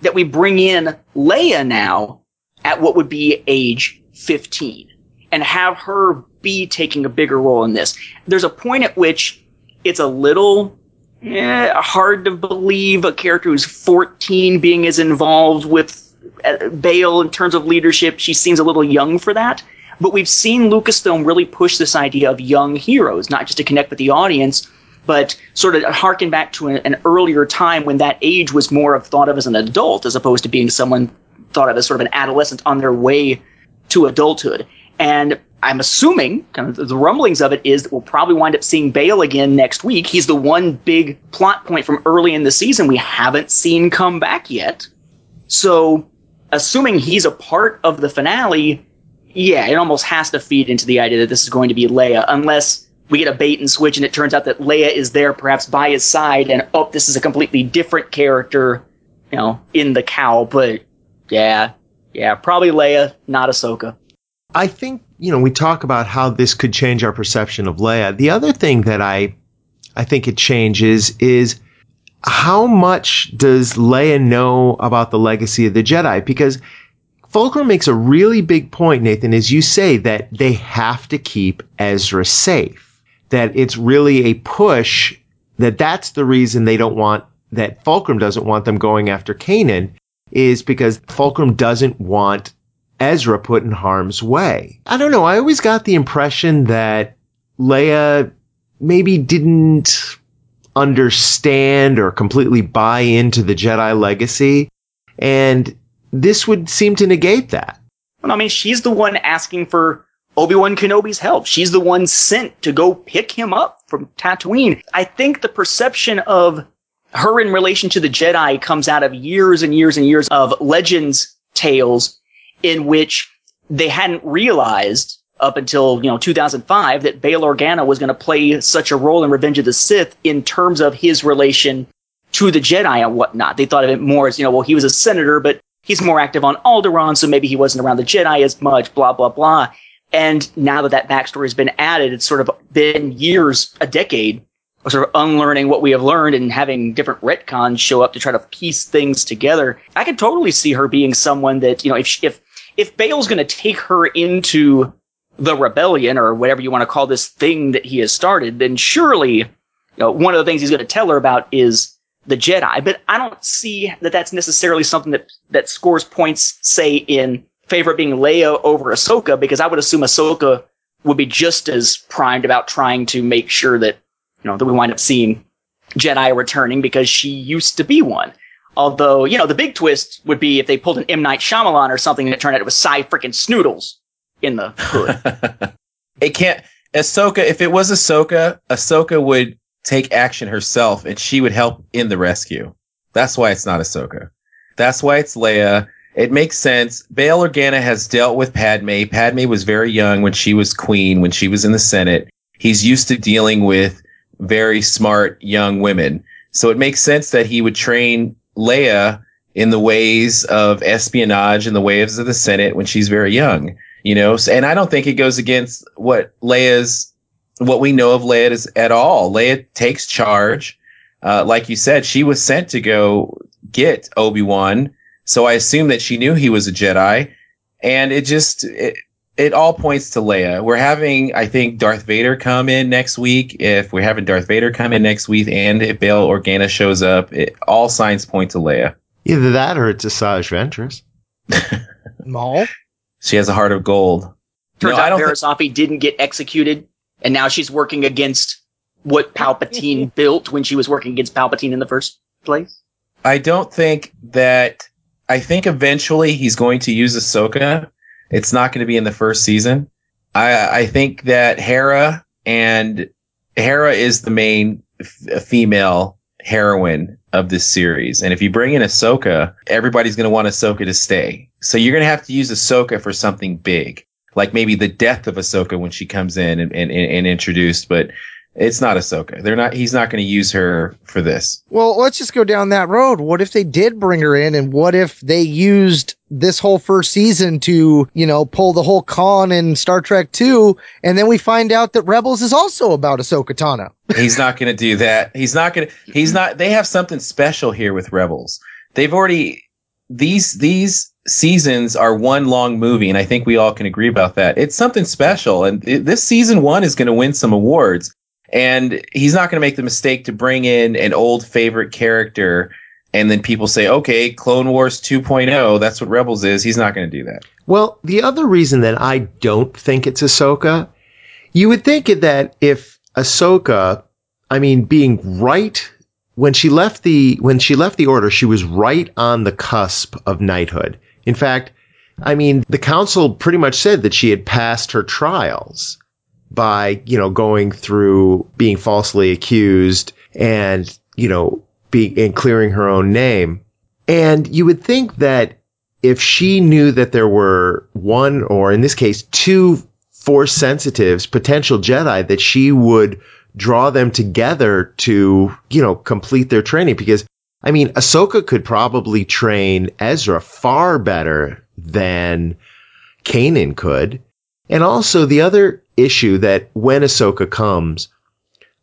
that 0.00 0.14
we 0.14 0.24
bring 0.24 0.58
in 0.58 0.96
Leia 1.14 1.66
now 1.66 2.20
at 2.64 2.80
what 2.80 2.96
would 2.96 3.08
be 3.08 3.42
age 3.46 4.02
15 4.14 4.88
and 5.30 5.42
have 5.42 5.76
her 5.76 6.24
be 6.42 6.66
taking 6.66 7.04
a 7.04 7.08
bigger 7.08 7.40
role 7.40 7.64
in 7.64 7.72
this. 7.72 7.96
There's 8.26 8.44
a 8.44 8.50
point 8.50 8.84
at 8.84 8.96
which 8.96 9.42
it's 9.84 10.00
a 10.00 10.06
little 10.06 10.76
yeah, 11.22 11.80
hard 11.80 12.24
to 12.24 12.32
believe 12.32 13.04
a 13.04 13.12
character 13.12 13.50
who's 13.50 13.64
14 13.64 14.58
being 14.58 14.86
as 14.86 14.98
involved 14.98 15.66
with 15.66 16.12
uh, 16.44 16.68
Bail 16.68 17.20
in 17.20 17.30
terms 17.30 17.54
of 17.54 17.64
leadership. 17.64 18.18
She 18.18 18.34
seems 18.34 18.58
a 18.58 18.64
little 18.64 18.82
young 18.82 19.18
for 19.18 19.32
that. 19.32 19.62
But 20.00 20.12
we've 20.12 20.28
seen 20.28 20.62
Lucasfilm 20.62 21.24
really 21.24 21.44
push 21.44 21.78
this 21.78 21.94
idea 21.94 22.28
of 22.30 22.40
young 22.40 22.74
heroes, 22.74 23.30
not 23.30 23.46
just 23.46 23.56
to 23.58 23.64
connect 23.64 23.90
with 23.90 24.00
the 24.00 24.10
audience, 24.10 24.68
but 25.06 25.40
sort 25.54 25.76
of 25.76 25.84
harken 25.84 26.28
back 26.28 26.52
to 26.54 26.68
an, 26.68 26.78
an 26.78 27.00
earlier 27.04 27.46
time 27.46 27.84
when 27.84 27.98
that 27.98 28.18
age 28.20 28.52
was 28.52 28.72
more 28.72 28.94
of 28.94 29.06
thought 29.06 29.28
of 29.28 29.38
as 29.38 29.46
an 29.46 29.54
adult 29.54 30.04
as 30.04 30.16
opposed 30.16 30.42
to 30.42 30.48
being 30.48 30.70
someone 30.70 31.08
thought 31.52 31.68
of 31.68 31.76
as 31.76 31.86
sort 31.86 32.00
of 32.00 32.06
an 32.06 32.12
adolescent 32.14 32.62
on 32.66 32.78
their 32.78 32.92
way 32.92 33.40
to 33.90 34.06
adulthood. 34.06 34.66
And 34.98 35.38
I'm 35.62 35.78
assuming, 35.78 36.44
kind 36.54 36.76
of 36.76 36.88
the 36.88 36.96
rumblings 36.96 37.40
of 37.40 37.52
it 37.52 37.60
is 37.64 37.84
that 37.84 37.92
we'll 37.92 38.00
probably 38.00 38.34
wind 38.34 38.56
up 38.56 38.64
seeing 38.64 38.90
Bail 38.90 39.22
again 39.22 39.54
next 39.54 39.84
week. 39.84 40.06
He's 40.06 40.26
the 40.26 40.34
one 40.34 40.72
big 40.72 41.18
plot 41.30 41.64
point 41.64 41.86
from 41.86 42.02
early 42.04 42.34
in 42.34 42.42
the 42.42 42.50
season 42.50 42.88
we 42.88 42.96
haven't 42.96 43.50
seen 43.50 43.88
come 43.88 44.18
back 44.18 44.50
yet. 44.50 44.88
So, 45.46 46.08
assuming 46.50 46.98
he's 46.98 47.24
a 47.24 47.30
part 47.30 47.78
of 47.84 48.00
the 48.00 48.08
finale, 48.08 48.84
yeah, 49.28 49.66
it 49.66 49.74
almost 49.74 50.04
has 50.04 50.30
to 50.30 50.40
feed 50.40 50.68
into 50.68 50.84
the 50.84 50.98
idea 50.98 51.18
that 51.20 51.28
this 51.28 51.42
is 51.42 51.48
going 51.48 51.68
to 51.68 51.74
be 51.74 51.86
Leia, 51.86 52.24
unless 52.28 52.88
we 53.08 53.18
get 53.18 53.28
a 53.28 53.36
bait 53.36 53.60
and 53.60 53.70
switch 53.70 53.96
and 53.96 54.04
it 54.04 54.12
turns 54.12 54.34
out 54.34 54.44
that 54.46 54.58
Leia 54.58 54.92
is 54.92 55.12
there 55.12 55.32
perhaps 55.32 55.66
by 55.66 55.90
his 55.90 56.04
side 56.04 56.50
and, 56.50 56.66
oh, 56.74 56.90
this 56.92 57.08
is 57.08 57.16
a 57.16 57.20
completely 57.20 57.62
different 57.62 58.10
character, 58.10 58.82
you 59.30 59.38
know, 59.38 59.60
in 59.74 59.92
the 59.92 60.02
cow. 60.02 60.48
But, 60.50 60.82
yeah, 61.28 61.72
yeah, 62.14 62.34
probably 62.34 62.70
Leia, 62.70 63.14
not 63.26 63.48
Ahsoka. 63.48 63.96
I 64.54 64.66
think, 64.66 65.02
you 65.22 65.30
know, 65.30 65.38
we 65.38 65.52
talk 65.52 65.84
about 65.84 66.08
how 66.08 66.30
this 66.30 66.52
could 66.52 66.72
change 66.72 67.04
our 67.04 67.12
perception 67.12 67.68
of 67.68 67.76
Leia. 67.76 68.16
The 68.16 68.30
other 68.30 68.52
thing 68.52 68.82
that 68.82 69.00
I, 69.00 69.36
I 69.94 70.02
think 70.02 70.26
it 70.26 70.36
changes 70.36 71.16
is 71.18 71.60
how 72.24 72.66
much 72.66 73.32
does 73.36 73.74
Leia 73.74 74.20
know 74.20 74.74
about 74.80 75.12
the 75.12 75.20
legacy 75.20 75.64
of 75.66 75.74
the 75.74 75.82
Jedi? 75.84 76.24
Because 76.24 76.58
Fulcrum 77.28 77.68
makes 77.68 77.86
a 77.86 77.94
really 77.94 78.40
big 78.40 78.72
point, 78.72 79.04
Nathan, 79.04 79.32
as 79.32 79.52
you 79.52 79.62
say 79.62 79.96
that 79.98 80.26
they 80.32 80.54
have 80.54 81.06
to 81.08 81.18
keep 81.18 81.62
Ezra 81.78 82.24
safe. 82.24 83.00
That 83.28 83.54
it's 83.54 83.76
really 83.76 84.24
a 84.24 84.34
push 84.34 85.16
that 85.58 85.78
that's 85.78 86.10
the 86.10 86.24
reason 86.24 86.64
they 86.64 86.76
don't 86.76 86.96
want 86.96 87.24
that 87.52 87.84
Fulcrum 87.84 88.18
doesn't 88.18 88.44
want 88.44 88.64
them 88.64 88.76
going 88.76 89.08
after 89.08 89.34
Kanan 89.34 89.92
is 90.32 90.62
because 90.62 90.98
Fulcrum 91.06 91.54
doesn't 91.54 92.00
want 92.00 92.52
Ezra 93.02 93.38
put 93.38 93.64
in 93.64 93.72
harm's 93.72 94.22
way. 94.22 94.80
I 94.86 94.96
don't 94.96 95.10
know. 95.10 95.24
I 95.24 95.38
always 95.38 95.60
got 95.60 95.84
the 95.84 95.94
impression 95.94 96.64
that 96.64 97.16
Leia 97.58 98.32
maybe 98.80 99.18
didn't 99.18 100.16
understand 100.76 101.98
or 101.98 102.10
completely 102.10 102.62
buy 102.62 103.00
into 103.00 103.42
the 103.42 103.54
Jedi 103.54 103.98
legacy. 103.98 104.68
And 105.18 105.76
this 106.12 106.46
would 106.46 106.68
seem 106.68 106.96
to 106.96 107.06
negate 107.06 107.50
that. 107.50 107.80
Well, 108.22 108.32
I 108.32 108.36
mean, 108.36 108.48
she's 108.48 108.82
the 108.82 108.90
one 108.90 109.16
asking 109.16 109.66
for 109.66 110.06
Obi-Wan 110.36 110.76
Kenobi's 110.76 111.18
help. 111.18 111.46
She's 111.46 111.72
the 111.72 111.80
one 111.80 112.06
sent 112.06 112.62
to 112.62 112.72
go 112.72 112.94
pick 112.94 113.32
him 113.32 113.52
up 113.52 113.82
from 113.88 114.06
Tatooine. 114.16 114.80
I 114.94 115.04
think 115.04 115.40
the 115.40 115.48
perception 115.48 116.20
of 116.20 116.64
her 117.14 117.40
in 117.40 117.52
relation 117.52 117.90
to 117.90 118.00
the 118.00 118.08
Jedi 118.08 118.60
comes 118.62 118.88
out 118.88 119.02
of 119.02 119.12
years 119.12 119.62
and 119.62 119.74
years 119.74 119.96
and 119.96 120.06
years 120.06 120.28
of 120.28 120.54
legends 120.60 121.36
tales 121.54 122.18
in 122.62 122.86
which 122.86 123.30
they 123.70 123.88
hadn't 123.88 124.22
realized 124.24 125.18
up 125.40 125.56
until 125.56 125.96
you 126.02 126.10
know 126.10 126.18
2005 126.18 127.02
that 127.02 127.20
Bail 127.20 127.42
Organa 127.42 127.84
was 127.84 127.98
going 127.98 128.08
to 128.08 128.14
play 128.14 128.60
such 128.60 128.90
a 128.90 128.96
role 128.96 129.24
in 129.24 129.30
Revenge 129.30 129.58
of 129.58 129.64
the 129.64 129.72
Sith 129.72 130.16
in 130.24 130.42
terms 130.42 130.80
of 130.80 130.94
his 130.94 131.24
relation 131.24 131.86
to 132.32 132.50
the 132.50 132.60
Jedi 132.60 133.04
and 133.04 133.14
whatnot. 133.16 133.56
They 133.56 133.66
thought 133.66 133.84
of 133.84 133.90
it 133.90 134.00
more 134.00 134.28
as 134.28 134.38
you 134.38 134.44
know, 134.44 134.50
well, 134.50 134.62
he 134.62 134.74
was 134.74 134.84
a 134.84 134.90
senator, 134.90 135.40
but 135.40 135.60
he's 135.82 136.00
more 136.00 136.20
active 136.20 136.44
on 136.44 136.56
Alderaan, 136.64 137.16
so 137.16 137.26
maybe 137.26 137.48
he 137.48 137.56
wasn't 137.56 137.84
around 137.84 137.98
the 137.98 138.04
Jedi 138.04 138.42
as 138.42 138.60
much. 138.62 138.94
Blah 138.94 139.12
blah 139.12 139.28
blah. 139.28 139.72
And 140.12 140.50
now 140.56 140.82
that 140.82 140.90
that 140.90 141.08
backstory 141.08 141.44
has 141.44 141.54
been 141.54 141.70
added, 141.78 142.12
it's 142.12 142.26
sort 142.26 142.42
of 142.42 142.50
been 142.72 143.12
years, 143.12 143.74
a 143.80 143.86
decade, 143.86 144.44
of 144.84 144.92
sort 144.92 145.08
of 145.08 145.10
unlearning 145.14 145.68
what 145.68 145.80
we 145.80 145.90
have 145.92 146.02
learned 146.02 146.34
and 146.34 146.52
having 146.52 146.92
different 146.92 147.20
retcons 147.22 147.78
show 147.78 148.02
up 148.02 148.12
to 148.12 148.20
try 148.20 148.32
to 148.32 148.38
piece 148.38 148.84
things 148.84 149.24
together. 149.24 149.80
I 149.96 150.04
could 150.04 150.18
totally 150.18 150.50
see 150.50 150.72
her 150.72 150.88
being 150.88 151.14
someone 151.14 151.60
that 151.60 151.84
you 151.84 151.90
know, 151.90 151.96
if 151.96 152.06
she, 152.06 152.26
if 152.26 152.40
if 152.76 152.96
Bail's 152.96 153.28
going 153.28 153.38
to 153.38 153.44
take 153.44 153.78
her 153.78 154.06
into 154.06 154.92
the 155.38 155.56
rebellion 155.56 156.18
or 156.18 156.34
whatever 156.34 156.60
you 156.60 156.70
want 156.70 156.82
to 156.82 156.86
call 156.86 157.06
this 157.06 157.28
thing 157.28 157.72
that 157.72 157.84
he 157.84 157.98
has 157.98 158.12
started, 158.12 158.58
then 158.58 158.76
surely 158.76 159.38
you 159.38 159.46
know, 159.98 160.10
one 160.10 160.34
of 160.34 160.38
the 160.38 160.44
things 160.44 160.60
he's 160.60 160.70
going 160.70 160.80
to 160.80 160.86
tell 160.86 161.08
her 161.08 161.16
about 161.16 161.48
is 161.52 161.96
the 162.26 162.36
Jedi. 162.36 162.84
But 162.84 163.02
I 163.08 163.18
don't 163.18 163.42
see 163.44 163.92
that 164.00 164.12
that's 164.12 164.32
necessarily 164.32 164.84
something 164.84 165.12
that 165.12 165.30
that 165.50 165.68
scores 165.68 166.04
points, 166.04 166.58
say, 166.62 166.96
in 166.96 167.44
favor 167.66 167.90
of 167.90 167.96
being 167.96 168.16
Leia 168.16 168.60
over 168.64 168.92
Ahsoka, 168.92 169.38
because 169.38 169.60
I 169.60 169.66
would 169.66 169.78
assume 169.78 170.02
Ahsoka 170.02 170.64
would 171.04 171.16
be 171.16 171.26
just 171.26 171.68
as 171.68 171.96
primed 172.08 172.44
about 172.44 172.68
trying 172.68 173.06
to 173.06 173.22
make 173.22 173.50
sure 173.50 173.78
that 173.78 173.98
you 174.42 174.50
know 174.50 174.56
that 174.56 174.64
we 174.64 174.72
wind 174.72 174.92
up 174.92 175.00
seeing 175.00 175.44
Jedi 175.90 176.34
returning 176.34 176.80
because 176.80 177.08
she 177.08 177.30
used 177.30 177.76
to 177.76 177.84
be 177.84 178.02
one. 178.02 178.32
Although, 178.76 179.24
you 179.24 179.36
know, 179.36 179.46
the 179.46 179.54
big 179.54 179.74
twist 179.74 180.20
would 180.24 180.40
be 180.40 180.58
if 180.58 180.66
they 180.66 180.78
pulled 180.78 180.98
an 180.98 181.04
M. 181.08 181.22
Night 181.22 181.40
Shyamalan 181.40 181.90
or 181.90 181.98
something 181.98 182.26
and 182.26 182.34
it 182.34 182.40
turned 182.40 182.54
out 182.54 182.60
it 182.60 182.64
was 182.64 182.76
Sy 182.76 183.02
freaking 183.02 183.34
Snootles 183.34 183.94
in 184.40 184.56
the 184.56 184.72
hood. 184.78 185.72
it 186.20 186.30
can't. 186.30 186.62
Ahsoka, 186.94 187.38
if 187.38 187.60
it 187.60 187.72
was 187.72 187.90
Ahsoka, 187.90 188.58
Ahsoka 188.70 189.22
would 189.22 189.58
take 189.84 190.12
action 190.12 190.48
herself 190.48 191.04
and 191.04 191.18
she 191.18 191.40
would 191.40 191.52
help 191.52 191.84
in 191.92 192.08
the 192.08 192.18
rescue. 192.18 192.74
That's 193.12 193.36
why 193.36 193.50
it's 193.50 193.66
not 193.66 193.80
Ahsoka. 193.80 194.30
That's 194.76 195.02
why 195.02 195.18
it's 195.18 195.36
Leia. 195.36 195.88
It 196.14 196.32
makes 196.32 196.58
sense. 196.58 197.02
Bail 197.14 197.40
Organa 197.40 197.80
has 197.80 198.06
dealt 198.06 198.36
with 198.36 198.52
Padme. 198.52 199.04
Padme 199.10 199.48
was 199.48 199.64
very 199.64 199.90
young 199.90 200.22
when 200.22 200.32
she 200.32 200.54
was 200.54 200.74
queen, 200.74 201.20
when 201.20 201.30
she 201.30 201.48
was 201.48 201.64
in 201.64 201.72
the 201.72 201.78
Senate. 201.78 202.28
He's 202.58 202.84
used 202.84 203.08
to 203.08 203.18
dealing 203.18 203.64
with 203.64 204.02
very 204.40 204.82
smart 204.82 205.38
young 205.42 205.80
women. 205.80 206.22
So 206.50 206.70
it 206.70 206.76
makes 206.76 207.00
sense 207.00 207.30
that 207.30 207.46
he 207.46 207.62
would 207.62 207.74
train 207.74 208.36
Leia 208.56 209.22
in 209.54 209.70
the 209.70 209.78
ways 209.78 210.44
of 210.44 210.82
espionage 210.82 211.66
and 211.66 211.76
the 211.76 211.80
ways 211.80 212.18
of 212.18 212.26
the 212.26 212.34
Senate 212.34 212.74
when 212.76 212.86
she's 212.86 213.08
very 213.08 213.32
young, 213.32 213.76
you 214.02 214.14
know? 214.14 214.36
And 214.50 214.64
I 214.64 214.74
don't 214.74 214.90
think 214.90 215.06
it 215.06 215.14
goes 215.14 215.38
against 215.38 215.84
what 215.96 216.38
Leia's, 216.40 217.12
what 217.58 217.80
we 217.80 217.92
know 217.92 218.14
of 218.14 218.22
Leia 218.22 218.50
is 218.50 218.70
at 218.76 218.92
all. 218.92 219.32
Leia 219.32 219.66
takes 219.74 220.06
charge. 220.06 220.78
Uh, 221.22 221.44
like 221.44 221.68
you 221.68 221.76
said, 221.76 222.04
she 222.04 222.24
was 222.24 222.42
sent 222.42 222.68
to 222.70 222.80
go 222.80 223.38
get 223.70 224.08
Obi-Wan 224.16 224.92
so 225.24 225.46
I 225.46 225.52
assume 225.52 225.88
that 225.88 226.02
she 226.02 226.18
knew 226.18 226.34
he 226.34 226.50
was 226.50 226.66
a 226.66 226.72
Jedi, 226.72 227.32
and 227.82 228.12
it 228.12 228.24
just 228.24 228.64
it, 228.64 228.96
it 229.42 229.52
all 229.52 229.74
points 229.74 230.10
to 230.10 230.20
Leia. 230.20 230.62
We're 230.62 230.76
having, 230.76 231.34
I 231.34 231.46
think, 231.46 231.78
Darth 231.78 232.04
Vader 232.04 232.36
come 232.36 232.68
in 232.68 232.88
next 232.88 233.18
week. 233.18 233.56
If 233.58 233.92
we're 233.92 234.02
having 234.02 234.24
Darth 234.24 234.46
Vader 234.46 234.70
come 234.70 234.92
in 234.92 235.02
next 235.02 235.28
week, 235.28 235.48
and 235.48 235.82
if 235.82 235.98
Bail 235.98 236.28
Organa 236.28 236.68
shows 236.68 237.02
up, 237.02 237.32
it, 237.32 237.56
all 237.66 237.88
signs 237.88 238.24
point 238.24 238.52
to 238.52 238.58
Leia. 238.58 238.94
Either 239.24 239.50
that 239.52 239.76
or 239.76 239.88
it's 239.88 240.04
Asajj 240.04 240.48
Ventress. 240.50 241.02
Maul. 242.24 242.66
She 243.20 243.36
has 243.36 243.48
a 243.48 243.54
heart 243.54 243.72
of 243.72 243.84
gold. 243.84 244.32
Turns 244.80 244.96
No, 244.96 245.02
I 245.02 245.06
out 245.06 245.08
don't 245.10 245.18
thi- 245.20 245.24
Barriss 245.26 245.44
Offee 245.44 245.72
didn't 245.74 245.98
get 245.98 246.16
executed, 246.18 246.86
and 247.22 247.34
now 247.34 247.48
she's 247.48 247.70
working 247.70 248.04
against 248.04 248.60
what 249.02 249.34
Palpatine 249.34 250.14
built 250.14 250.50
when 250.52 250.62
she 250.62 250.76
was 250.76 250.88
working 250.88 251.12
against 251.12 251.34
Palpatine 251.34 251.72
in 251.72 251.78
the 251.78 251.86
first 251.86 252.18
place. 252.44 252.80
I 253.24 253.38
don't 253.38 253.72
think 253.72 254.12
that. 254.30 254.88
I 255.28 255.38
think 255.40 255.66
eventually 255.66 256.34
he's 256.34 256.56
going 256.56 256.80
to 256.80 256.92
use 256.92 257.16
Ahsoka. 257.16 257.90
It's 258.32 258.52
not 258.52 258.72
going 258.72 258.80
to 258.80 258.86
be 258.86 258.96
in 258.96 259.04
the 259.04 259.12
first 259.12 259.44
season. 259.44 259.88
I 260.34 260.80
I 260.80 260.86
think 260.86 261.22
that 261.24 261.60
Hera 261.60 262.24
and 262.44 263.08
Hera 263.56 263.92
is 263.92 264.22
the 264.22 264.30
main 264.30 264.82
f- 265.00 265.44
female 265.44 266.18
heroine 266.40 267.16
of 267.32 267.50
this 267.50 267.66
series, 267.66 268.22
and 268.22 268.32
if 268.32 268.42
you 268.42 268.50
bring 268.50 268.74
in 268.74 268.82
Ahsoka, 268.82 269.54
everybody's 269.68 270.16
going 270.16 270.24
to 270.24 270.30
want 270.30 270.48
Ahsoka 270.48 270.84
to 270.84 270.94
stay. 270.94 271.48
So 271.60 271.78
you're 271.78 271.92
going 271.92 272.02
to 272.02 272.10
have 272.10 272.24
to 272.26 272.32
use 272.32 272.50
Ahsoka 272.50 273.00
for 273.00 273.12
something 273.12 273.58
big, 273.58 274.04
like 274.34 274.52
maybe 274.52 274.74
the 274.74 274.88
death 274.88 275.26
of 275.26 275.36
Ahsoka 275.36 275.78
when 275.78 275.90
she 275.90 276.06
comes 276.06 276.36
in 276.36 276.58
and 276.58 276.74
and, 276.74 276.90
and 276.90 277.26
introduced, 277.26 277.88
but. 277.88 278.10
It's 278.54 278.82
not 278.82 278.98
Ahsoka. 278.98 279.42
They're 279.42 279.56
not. 279.56 279.72
He's 279.72 279.94
not 279.94 280.10
going 280.10 280.22
to 280.22 280.28
use 280.28 280.52
her 280.52 280.94
for 281.04 281.22
this. 281.22 281.62
Well, 281.70 281.98
let's 281.98 282.18
just 282.18 282.34
go 282.34 282.44
down 282.44 282.68
that 282.68 282.88
road. 282.88 283.20
What 283.20 283.40
if 283.40 283.52
they 283.52 283.64
did 283.64 283.98
bring 283.98 284.20
her 284.20 284.36
in, 284.36 284.54
and 284.54 284.72
what 284.72 284.94
if 284.94 285.20
they 285.20 285.40
used 285.40 286.16
this 286.30 286.58
whole 286.58 286.78
first 286.78 287.12
season 287.12 287.60
to, 287.60 288.08
you 288.12 288.26
know, 288.26 288.44
pull 288.44 288.74
the 288.74 288.82
whole 288.82 289.02
con 289.02 289.52
in 289.52 289.74
Star 289.74 290.02
Trek 290.02 290.32
Two, 290.32 290.76
and 291.02 291.16
then 291.16 291.28
we 291.28 291.38
find 291.38 291.72
out 291.72 291.94
that 291.94 292.02
Rebels 292.02 292.42
is 292.42 292.52
also 292.52 292.92
about 292.92 293.20
Ahsoka 293.20 293.54
Tano. 293.54 293.90
He's 294.16 294.36
not 294.36 294.58
going 294.58 294.70
to 294.70 294.76
do 294.76 294.96
that. 294.96 295.34
He's 295.34 295.54
not 295.54 295.72
going 295.72 295.88
to. 295.88 296.12
He's 296.12 296.34
not. 296.34 296.58
They 296.58 296.70
have 296.70 296.86
something 296.86 297.20
special 297.20 297.72
here 297.72 297.94
with 297.94 298.12
Rebels. 298.12 298.60
They've 298.92 299.14
already 299.14 299.64
these 300.10 300.58
these 300.58 301.10
seasons 301.26 301.96
are 301.96 302.14
one 302.14 302.46
long 302.46 302.78
movie, 302.78 303.08
and 303.08 303.16
I 303.16 303.24
think 303.24 303.46
we 303.46 303.56
all 303.56 303.72
can 303.72 303.86
agree 303.86 304.08
about 304.08 304.34
that. 304.34 304.58
It's 304.58 304.76
something 304.76 305.04
special, 305.04 305.64
and 305.64 305.86
it, 305.88 306.04
this 306.04 306.22
season 306.22 306.60
one 306.60 306.84
is 306.84 306.94
going 306.94 307.06
to 307.06 307.14
win 307.14 307.32
some 307.32 307.52
awards. 307.52 308.14
And 308.52 309.04
he's 309.12 309.34
not 309.34 309.50
going 309.50 309.60
to 309.60 309.66
make 309.66 309.76
the 309.76 309.82
mistake 309.82 310.24
to 310.26 310.32
bring 310.32 310.64
in 310.64 310.94
an 310.96 311.14
old 311.14 311.46
favorite 311.46 311.92
character, 311.92 312.70
and 313.14 313.30
then 313.30 313.40
people 313.40 313.66
say, 313.66 313.88
"Okay, 313.88 314.30
Clone 314.30 314.68
Wars 314.68 315.00
2.0, 315.00 315.80
that's 315.80 316.00
what 316.00 316.10
Rebels 316.10 316.44
is." 316.44 316.62
He's 316.62 316.76
not 316.76 316.94
going 316.94 317.10
to 317.10 317.16
do 317.16 317.24
that. 317.24 317.44
Well, 317.66 317.98
the 318.04 318.22
other 318.22 318.46
reason 318.46 318.80
that 318.82 319.00
I 319.00 319.18
don't 319.40 319.74
think 319.76 320.06
it's 320.06 320.22
Ahsoka, 320.22 320.88
you 321.52 321.68
would 321.68 321.84
think 321.84 322.06
that 322.06 322.56
if 322.60 322.98
Ahsoka, 323.16 324.02
I 324.50 324.58
mean, 324.58 324.84
being 324.84 325.40
right 325.40 325.90
when 326.34 326.52
she 326.52 326.68
left 326.68 327.02
the 327.02 327.38
when 327.40 327.58
she 327.58 327.74
left 327.74 327.98
the 327.98 328.06
order, 328.06 328.30
she 328.30 328.46
was 328.46 328.64
right 328.64 329.10
on 329.16 329.44
the 329.44 329.52
cusp 329.52 330.16
of 330.26 330.40
knighthood. 330.40 330.98
In 331.24 331.34
fact, 331.34 331.72
I 332.22 332.34
mean, 332.34 332.64
the 332.68 332.78
council 332.78 333.34
pretty 333.34 333.58
much 333.58 333.74
said 333.74 334.02
that 334.02 334.14
she 334.14 334.30
had 334.30 334.44
passed 334.44 334.92
her 334.92 335.02
trials 335.02 335.98
by, 336.54 337.02
you 337.06 337.18
know, 337.18 337.30
going 337.30 337.72
through 337.72 338.48
being 338.56 338.76
falsely 338.76 339.32
accused 339.32 340.12
and, 340.34 340.98
you 341.16 341.28
know, 341.28 341.62
be 341.90 342.14
and 342.24 342.34
clearing 342.34 342.70
her 342.70 342.88
own 342.88 343.12
name. 343.12 343.64
And 344.08 344.46
you 344.48 344.64
would 344.66 344.82
think 344.82 345.16
that 345.16 345.58
if 346.02 346.20
she 346.20 346.60
knew 346.60 346.90
that 346.92 347.12
there 347.12 347.28
were 347.28 347.88
one 347.92 348.42
or 348.42 348.72
in 348.72 348.80
this 348.80 348.94
case 348.94 349.22
two 349.22 349.82
force 350.10 350.52
sensitives, 350.52 351.26
potential 351.26 351.78
Jedi, 351.78 352.26
that 352.26 352.40
she 352.40 352.72
would 352.72 353.20
draw 353.56 353.90
them 353.90 354.10
together 354.10 354.94
to, 354.98 355.56
you 355.70 355.82
know, 355.82 355.94
complete 355.94 356.50
their 356.50 356.62
training. 356.62 356.96
Because 356.96 357.24
I 357.62 357.70
mean, 357.70 357.88
Ahsoka 357.90 358.44
could 358.44 358.64
probably 358.64 359.24
train 359.24 359.90
Ezra 359.98 360.40
far 360.40 360.98
better 360.98 361.64
than 361.78 362.56
Kanan 363.24 363.76
could. 363.76 364.20
And 364.68 364.82
also 364.82 365.26
the 365.26 365.42
other 365.42 365.82
issue 365.96 366.38
that 366.38 366.70
when 366.72 367.02
Ahsoka 367.02 367.50
comes, 367.50 368.08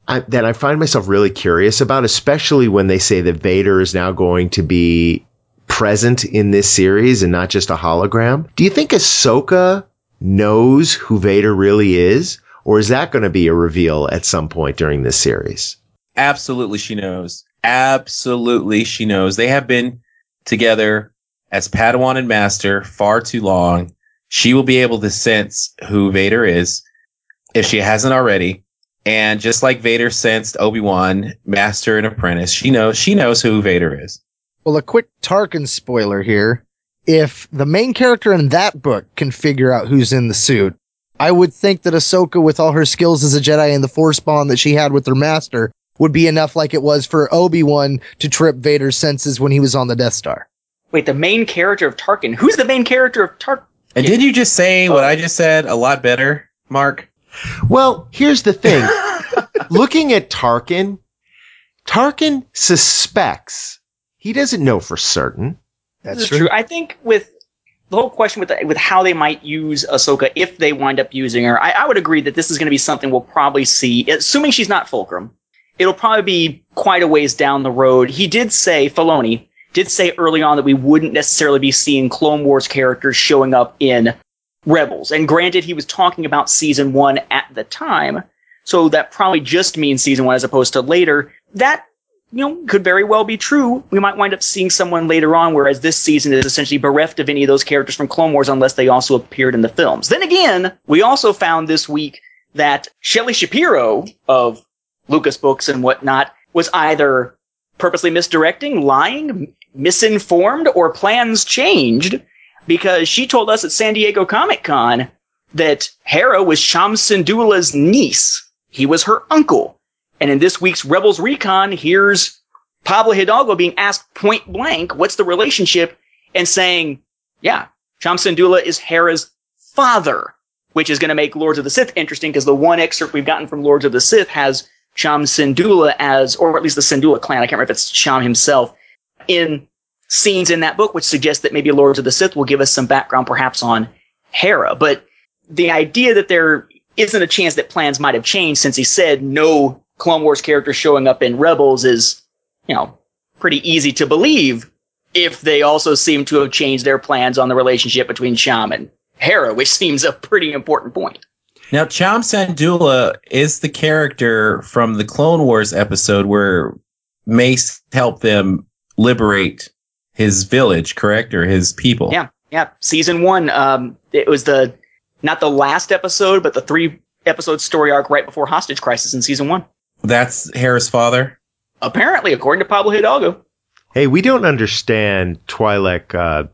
I, 0.07 0.19
that 0.21 0.45
I 0.45 0.53
find 0.53 0.79
myself 0.79 1.07
really 1.07 1.29
curious 1.29 1.81
about, 1.81 2.03
especially 2.03 2.67
when 2.67 2.87
they 2.87 2.99
say 2.99 3.21
that 3.21 3.41
Vader 3.41 3.79
is 3.79 3.93
now 3.93 4.11
going 4.11 4.49
to 4.51 4.63
be 4.63 5.25
present 5.67 6.25
in 6.25 6.51
this 6.51 6.69
series 6.69 7.23
and 7.23 7.31
not 7.31 7.49
just 7.49 7.69
a 7.69 7.75
hologram. 7.75 8.47
Do 8.55 8.63
you 8.63 8.69
think 8.69 8.91
Ahsoka 8.91 9.85
knows 10.19 10.93
who 10.93 11.19
Vader 11.19 11.53
really 11.53 11.95
is? 11.95 12.39
Or 12.65 12.79
is 12.79 12.89
that 12.89 13.11
going 13.11 13.23
to 13.23 13.29
be 13.29 13.47
a 13.47 13.53
reveal 13.53 14.09
at 14.11 14.25
some 14.25 14.49
point 14.49 14.77
during 14.77 15.03
this 15.03 15.15
series? 15.15 15.77
Absolutely, 16.15 16.77
she 16.77 16.95
knows. 16.95 17.45
Absolutely, 17.63 18.83
she 18.83 19.05
knows. 19.05 19.35
They 19.35 19.47
have 19.47 19.67
been 19.67 20.01
together 20.45 21.13
as 21.51 21.67
Padawan 21.67 22.17
and 22.17 22.27
Master 22.27 22.83
far 22.83 23.21
too 23.21 23.41
long. 23.41 23.93
She 24.29 24.53
will 24.53 24.63
be 24.63 24.77
able 24.77 24.99
to 24.99 25.09
sense 25.09 25.73
who 25.87 26.11
Vader 26.11 26.45
is 26.45 26.81
if 27.53 27.65
she 27.65 27.77
hasn't 27.77 28.13
already. 28.13 28.63
And 29.05 29.39
just 29.39 29.63
like 29.63 29.81
Vader 29.81 30.09
sensed 30.09 30.55
Obi-Wan, 30.59 31.33
Master 31.45 31.97
and 31.97 32.05
Apprentice, 32.05 32.51
she 32.51 32.69
knows 32.69 32.97
she 32.97 33.15
knows 33.15 33.41
who 33.41 33.61
Vader 33.61 33.99
is. 33.99 34.21
Well, 34.63 34.77
a 34.77 34.81
quick 34.81 35.09
Tarkin 35.21 35.67
spoiler 35.67 36.21
here. 36.21 36.63
If 37.07 37.47
the 37.51 37.65
main 37.65 37.93
character 37.93 38.33
in 38.33 38.49
that 38.49 38.79
book 38.81 39.05
can 39.15 39.31
figure 39.31 39.73
out 39.73 39.87
who's 39.87 40.13
in 40.13 40.27
the 40.27 40.33
suit, 40.33 40.75
I 41.19 41.31
would 41.31 41.53
think 41.53 41.81
that 41.81 41.93
Ahsoka, 41.93 42.41
with 42.41 42.59
all 42.59 42.71
her 42.71 42.85
skills 42.85 43.23
as 43.23 43.35
a 43.35 43.41
Jedi 43.41 43.73
and 43.73 43.83
the 43.83 43.87
Force 43.87 44.19
bond 44.19 44.49
that 44.51 44.59
she 44.59 44.73
had 44.73 44.91
with 44.91 45.07
her 45.07 45.15
master, 45.15 45.71
would 45.97 46.11
be 46.11 46.27
enough 46.27 46.55
like 46.55 46.73
it 46.73 46.83
was 46.83 47.05
for 47.05 47.33
Obi-Wan 47.33 47.99
to 48.19 48.29
trip 48.29 48.57
Vader's 48.57 48.95
senses 48.95 49.39
when 49.39 49.51
he 49.51 49.59
was 49.59 49.75
on 49.75 49.87
the 49.87 49.95
Death 49.95 50.13
Star. 50.13 50.47
Wait, 50.91 51.05
the 51.05 51.13
main 51.13 51.45
character 51.45 51.87
of 51.87 51.97
Tarkin. 51.97 52.35
Who's 52.35 52.55
the 52.57 52.65
main 52.65 52.83
character 52.83 53.23
of 53.23 53.37
Tarkin? 53.39 53.63
And 53.95 54.05
did 54.05 54.21
you 54.21 54.31
just 54.31 54.53
say 54.53 54.89
what 54.89 55.03
uh, 55.03 55.07
I 55.07 55.15
just 55.15 55.35
said 55.35 55.65
a 55.65 55.75
lot 55.75 56.03
better, 56.03 56.49
Mark? 56.69 57.09
Well, 57.67 58.07
here's 58.11 58.43
the 58.43 58.53
thing. 58.53 58.87
Looking 59.69 60.13
at 60.13 60.29
Tarkin, 60.29 60.99
Tarkin 61.87 62.45
suspects. 62.53 63.79
He 64.17 64.33
doesn't 64.33 64.63
know 64.63 64.79
for 64.79 64.97
certain. 64.97 65.57
That's 66.03 66.19
This 66.19 66.31
is 66.31 66.37
true. 66.37 66.49
I 66.51 66.63
think 66.63 66.97
with 67.03 67.31
the 67.89 67.97
whole 67.97 68.09
question 68.09 68.39
with 68.39 68.49
the, 68.49 68.59
with 68.65 68.77
how 68.77 69.01
they 69.01 69.13
might 69.13 69.43
use 69.43 69.85
Ahsoka 69.91 70.31
if 70.35 70.57
they 70.57 70.73
wind 70.73 70.99
up 70.99 71.13
using 71.13 71.43
her, 71.45 71.61
I, 71.61 71.71
I 71.71 71.87
would 71.87 71.97
agree 71.97 72.21
that 72.21 72.35
this 72.35 72.51
is 72.51 72.57
going 72.57 72.67
to 72.67 72.71
be 72.71 72.77
something 72.77 73.09
we'll 73.09 73.21
probably 73.21 73.65
see, 73.65 74.09
assuming 74.09 74.51
she's 74.51 74.69
not 74.69 74.87
Fulcrum. 74.87 75.31
It'll 75.79 75.93
probably 75.93 76.21
be 76.21 76.65
quite 76.75 77.01
a 77.01 77.07
ways 77.07 77.33
down 77.33 77.63
the 77.63 77.71
road. 77.71 78.09
He 78.09 78.27
did 78.27 78.51
say, 78.53 78.89
Filoni 78.89 79.47
did 79.73 79.89
say 79.89 80.13
early 80.17 80.41
on 80.41 80.57
that 80.57 80.63
we 80.63 80.73
wouldn't 80.73 81.13
necessarily 81.13 81.59
be 81.59 81.71
seeing 81.71 82.09
Clone 82.09 82.43
Wars 82.43 82.67
characters 82.67 83.15
showing 83.15 83.53
up 83.53 83.75
in 83.79 84.13
Rebels. 84.65 85.11
And 85.11 85.27
granted, 85.27 85.63
he 85.63 85.73
was 85.73 85.85
talking 85.85 86.25
about 86.25 86.49
season 86.49 86.93
one 86.93 87.19
at 87.31 87.45
the 87.53 87.63
time, 87.63 88.23
so 88.65 88.89
that 88.89 89.11
probably 89.11 89.39
just 89.39 89.77
means 89.77 90.01
season 90.01 90.25
one 90.25 90.35
as 90.35 90.43
opposed 90.43 90.73
to 90.73 90.81
later. 90.81 91.33
That 91.53 91.85
you 92.31 92.47
know, 92.47 92.63
could 92.67 92.83
very 92.83 93.03
well 93.03 93.23
be 93.23 93.37
true. 93.37 93.83
We 93.89 93.99
might 93.99 94.17
wind 94.17 94.33
up 94.33 94.43
seeing 94.43 94.69
someone 94.69 95.07
later 95.07 95.35
on, 95.35 95.53
whereas 95.53 95.81
this 95.81 95.97
season 95.97 96.31
is 96.33 96.45
essentially 96.45 96.77
bereft 96.77 97.19
of 97.19 97.29
any 97.29 97.43
of 97.43 97.47
those 97.47 97.63
characters 97.63 97.95
from 97.95 98.07
Clone 98.07 98.33
Wars 98.33 98.49
unless 98.49 98.73
they 98.73 98.87
also 98.87 99.15
appeared 99.15 99.55
in 99.55 99.61
the 99.61 99.69
films. 99.69 100.09
Then 100.09 100.21
again, 100.21 100.77
we 100.85 101.01
also 101.01 101.33
found 101.33 101.67
this 101.67 101.89
week 101.89 102.21
that 102.53 102.87
Shelley 102.99 103.33
Shapiro 103.33 104.05
of 104.27 104.63
Lucas 105.07 105.37
Books 105.37 105.69
and 105.69 105.81
whatnot 105.81 106.33
was 106.53 106.69
either 106.73 107.35
purposely 107.79 108.11
misdirecting, 108.11 108.81
lying, 108.81 109.55
misinformed, 109.73 110.67
or 110.75 110.91
plans 110.91 111.45
changed 111.45 112.21
because 112.67 113.07
she 113.07 113.27
told 113.27 113.49
us 113.49 113.63
at 113.63 113.71
San 113.71 113.93
Diego 113.93 114.25
Comic 114.25 114.63
Con 114.63 115.09
that 115.53 115.89
Hera 116.03 116.43
was 116.43 116.61
Cham 116.61 116.93
Syndulla's 116.93 117.73
niece. 117.73 118.47
He 118.69 118.85
was 118.85 119.03
her 119.03 119.23
uncle. 119.31 119.79
And 120.19 120.29
in 120.29 120.39
this 120.39 120.61
week's 120.61 120.85
Rebels 120.85 121.19
Recon, 121.19 121.71
here's 121.71 122.39
Pablo 122.83 123.13
Hidalgo 123.13 123.55
being 123.55 123.77
asked 123.77 124.13
point 124.13 124.45
blank, 124.51 124.95
what's 124.95 125.15
the 125.15 125.23
relationship? 125.23 125.97
And 126.35 126.47
saying, 126.47 127.01
Yeah. 127.41 127.67
Cham 127.99 128.15
Syndulla 128.15 128.63
is 128.63 128.77
Hera's 128.77 129.31
father, 129.57 130.33
which 130.73 130.89
is 130.89 130.99
going 130.99 131.09
to 131.09 131.15
make 131.15 131.35
Lords 131.35 131.57
of 131.57 131.63
the 131.63 131.69
Sith 131.69 131.91
interesting 131.95 132.31
because 132.31 132.45
the 132.45 132.55
one 132.55 132.79
excerpt 132.79 133.13
we've 133.13 133.25
gotten 133.25 133.47
from 133.47 133.63
Lords 133.63 133.83
of 133.83 133.91
the 133.91 133.99
Sith 133.99 134.29
has 134.29 134.69
Cham 134.95 135.23
Syndulla 135.23 135.95
as, 135.99 136.35
or 136.35 136.55
at 136.55 136.63
least 136.63 136.75
the 136.75 136.81
Syndulla 136.81 137.19
clan, 137.19 137.39
I 137.39 137.41
can't 137.41 137.53
remember 137.53 137.63
if 137.63 137.71
it's 137.71 137.91
Cham 137.91 138.21
himself, 138.21 138.73
in 139.29 139.65
scenes 140.09 140.49
in 140.49 140.59
that 140.59 140.75
book, 140.75 140.93
which 140.93 141.05
suggests 141.05 141.43
that 141.43 141.53
maybe 141.53 141.71
Lords 141.71 141.99
of 141.99 142.03
the 142.03 142.11
Sith 142.11 142.35
will 142.35 142.43
give 142.43 142.59
us 142.59 142.71
some 142.71 142.87
background 142.87 143.27
perhaps 143.27 143.63
on 143.63 143.87
Hera. 144.31 144.75
But 144.75 145.05
the 145.49 145.71
idea 145.71 146.13
that 146.15 146.27
there 146.27 146.67
isn't 146.97 147.21
a 147.21 147.27
chance 147.27 147.55
that 147.55 147.69
plans 147.69 147.99
might 147.99 148.15
have 148.15 148.25
changed 148.25 148.59
since 148.59 148.75
he 148.75 148.83
said 148.83 149.23
no 149.23 149.81
Clone 149.99 150.23
Wars 150.23 150.41
characters 150.41 150.75
showing 150.75 151.07
up 151.07 151.21
in 151.21 151.37
Rebels 151.37 151.85
is, 151.85 152.21
you 152.67 152.75
know, 152.75 152.97
pretty 153.39 153.69
easy 153.69 153.93
to 153.93 154.05
believe 154.05 154.69
if 155.13 155.41
they 155.41 155.61
also 155.61 155.95
seem 155.95 156.25
to 156.25 156.37
have 156.37 156.51
changed 156.51 156.85
their 156.85 156.99
plans 156.99 157.37
on 157.37 157.47
the 157.47 157.55
relationship 157.55 158.07
between 158.07 158.35
Cham 158.35 158.71
and 158.71 158.89
Hera, 159.17 159.53
which 159.53 159.71
seems 159.71 160.03
a 160.03 160.11
pretty 160.13 160.51
important 160.51 160.93
point. 160.93 161.25
Now, 161.71 161.85
Cham 161.85 162.21
Syndulla 162.21 163.15
is 163.29 163.59
the 163.59 163.69
character 163.69 164.61
from 164.63 164.95
the 164.95 165.05
Clone 165.05 165.41
Wars 165.41 165.71
episode 165.71 166.25
where 166.25 166.73
Mace 167.25 167.81
helped 167.91 168.21
them 168.21 168.65
liberate 168.99 169.69
his 170.13 170.43
village, 170.43 170.95
correct, 170.95 171.33
or 171.33 171.45
his 171.45 171.73
people? 171.73 172.09
Yeah, 172.11 172.27
yeah. 172.51 172.69
Season 172.81 173.23
one, 173.23 173.49
um, 173.49 173.97
it 174.11 174.27
was 174.27 174.43
the 174.43 174.73
not 175.23 175.39
the 175.39 175.49
last 175.49 175.91
episode, 175.91 176.43
but 176.43 176.53
the 176.53 176.61
three 176.61 176.99
episode 177.25 177.61
story 177.61 177.91
arc 177.91 178.09
right 178.09 178.25
before 178.25 178.45
Hostage 178.45 178.81
Crisis 178.81 179.13
in 179.13 179.21
season 179.21 179.47
one. 179.47 179.65
That's 180.03 180.53
Hera's 180.55 180.89
father. 180.89 181.39
Apparently, 181.81 182.33
according 182.33 182.59
to 182.59 182.65
Pablo 182.65 182.91
Hidalgo. 182.91 183.43
Hey, 183.93 184.07
we 184.07 184.21
don't 184.21 184.45
understand 184.45 185.45
Twi'lek, 185.47 186.13
uh, 186.13 186.47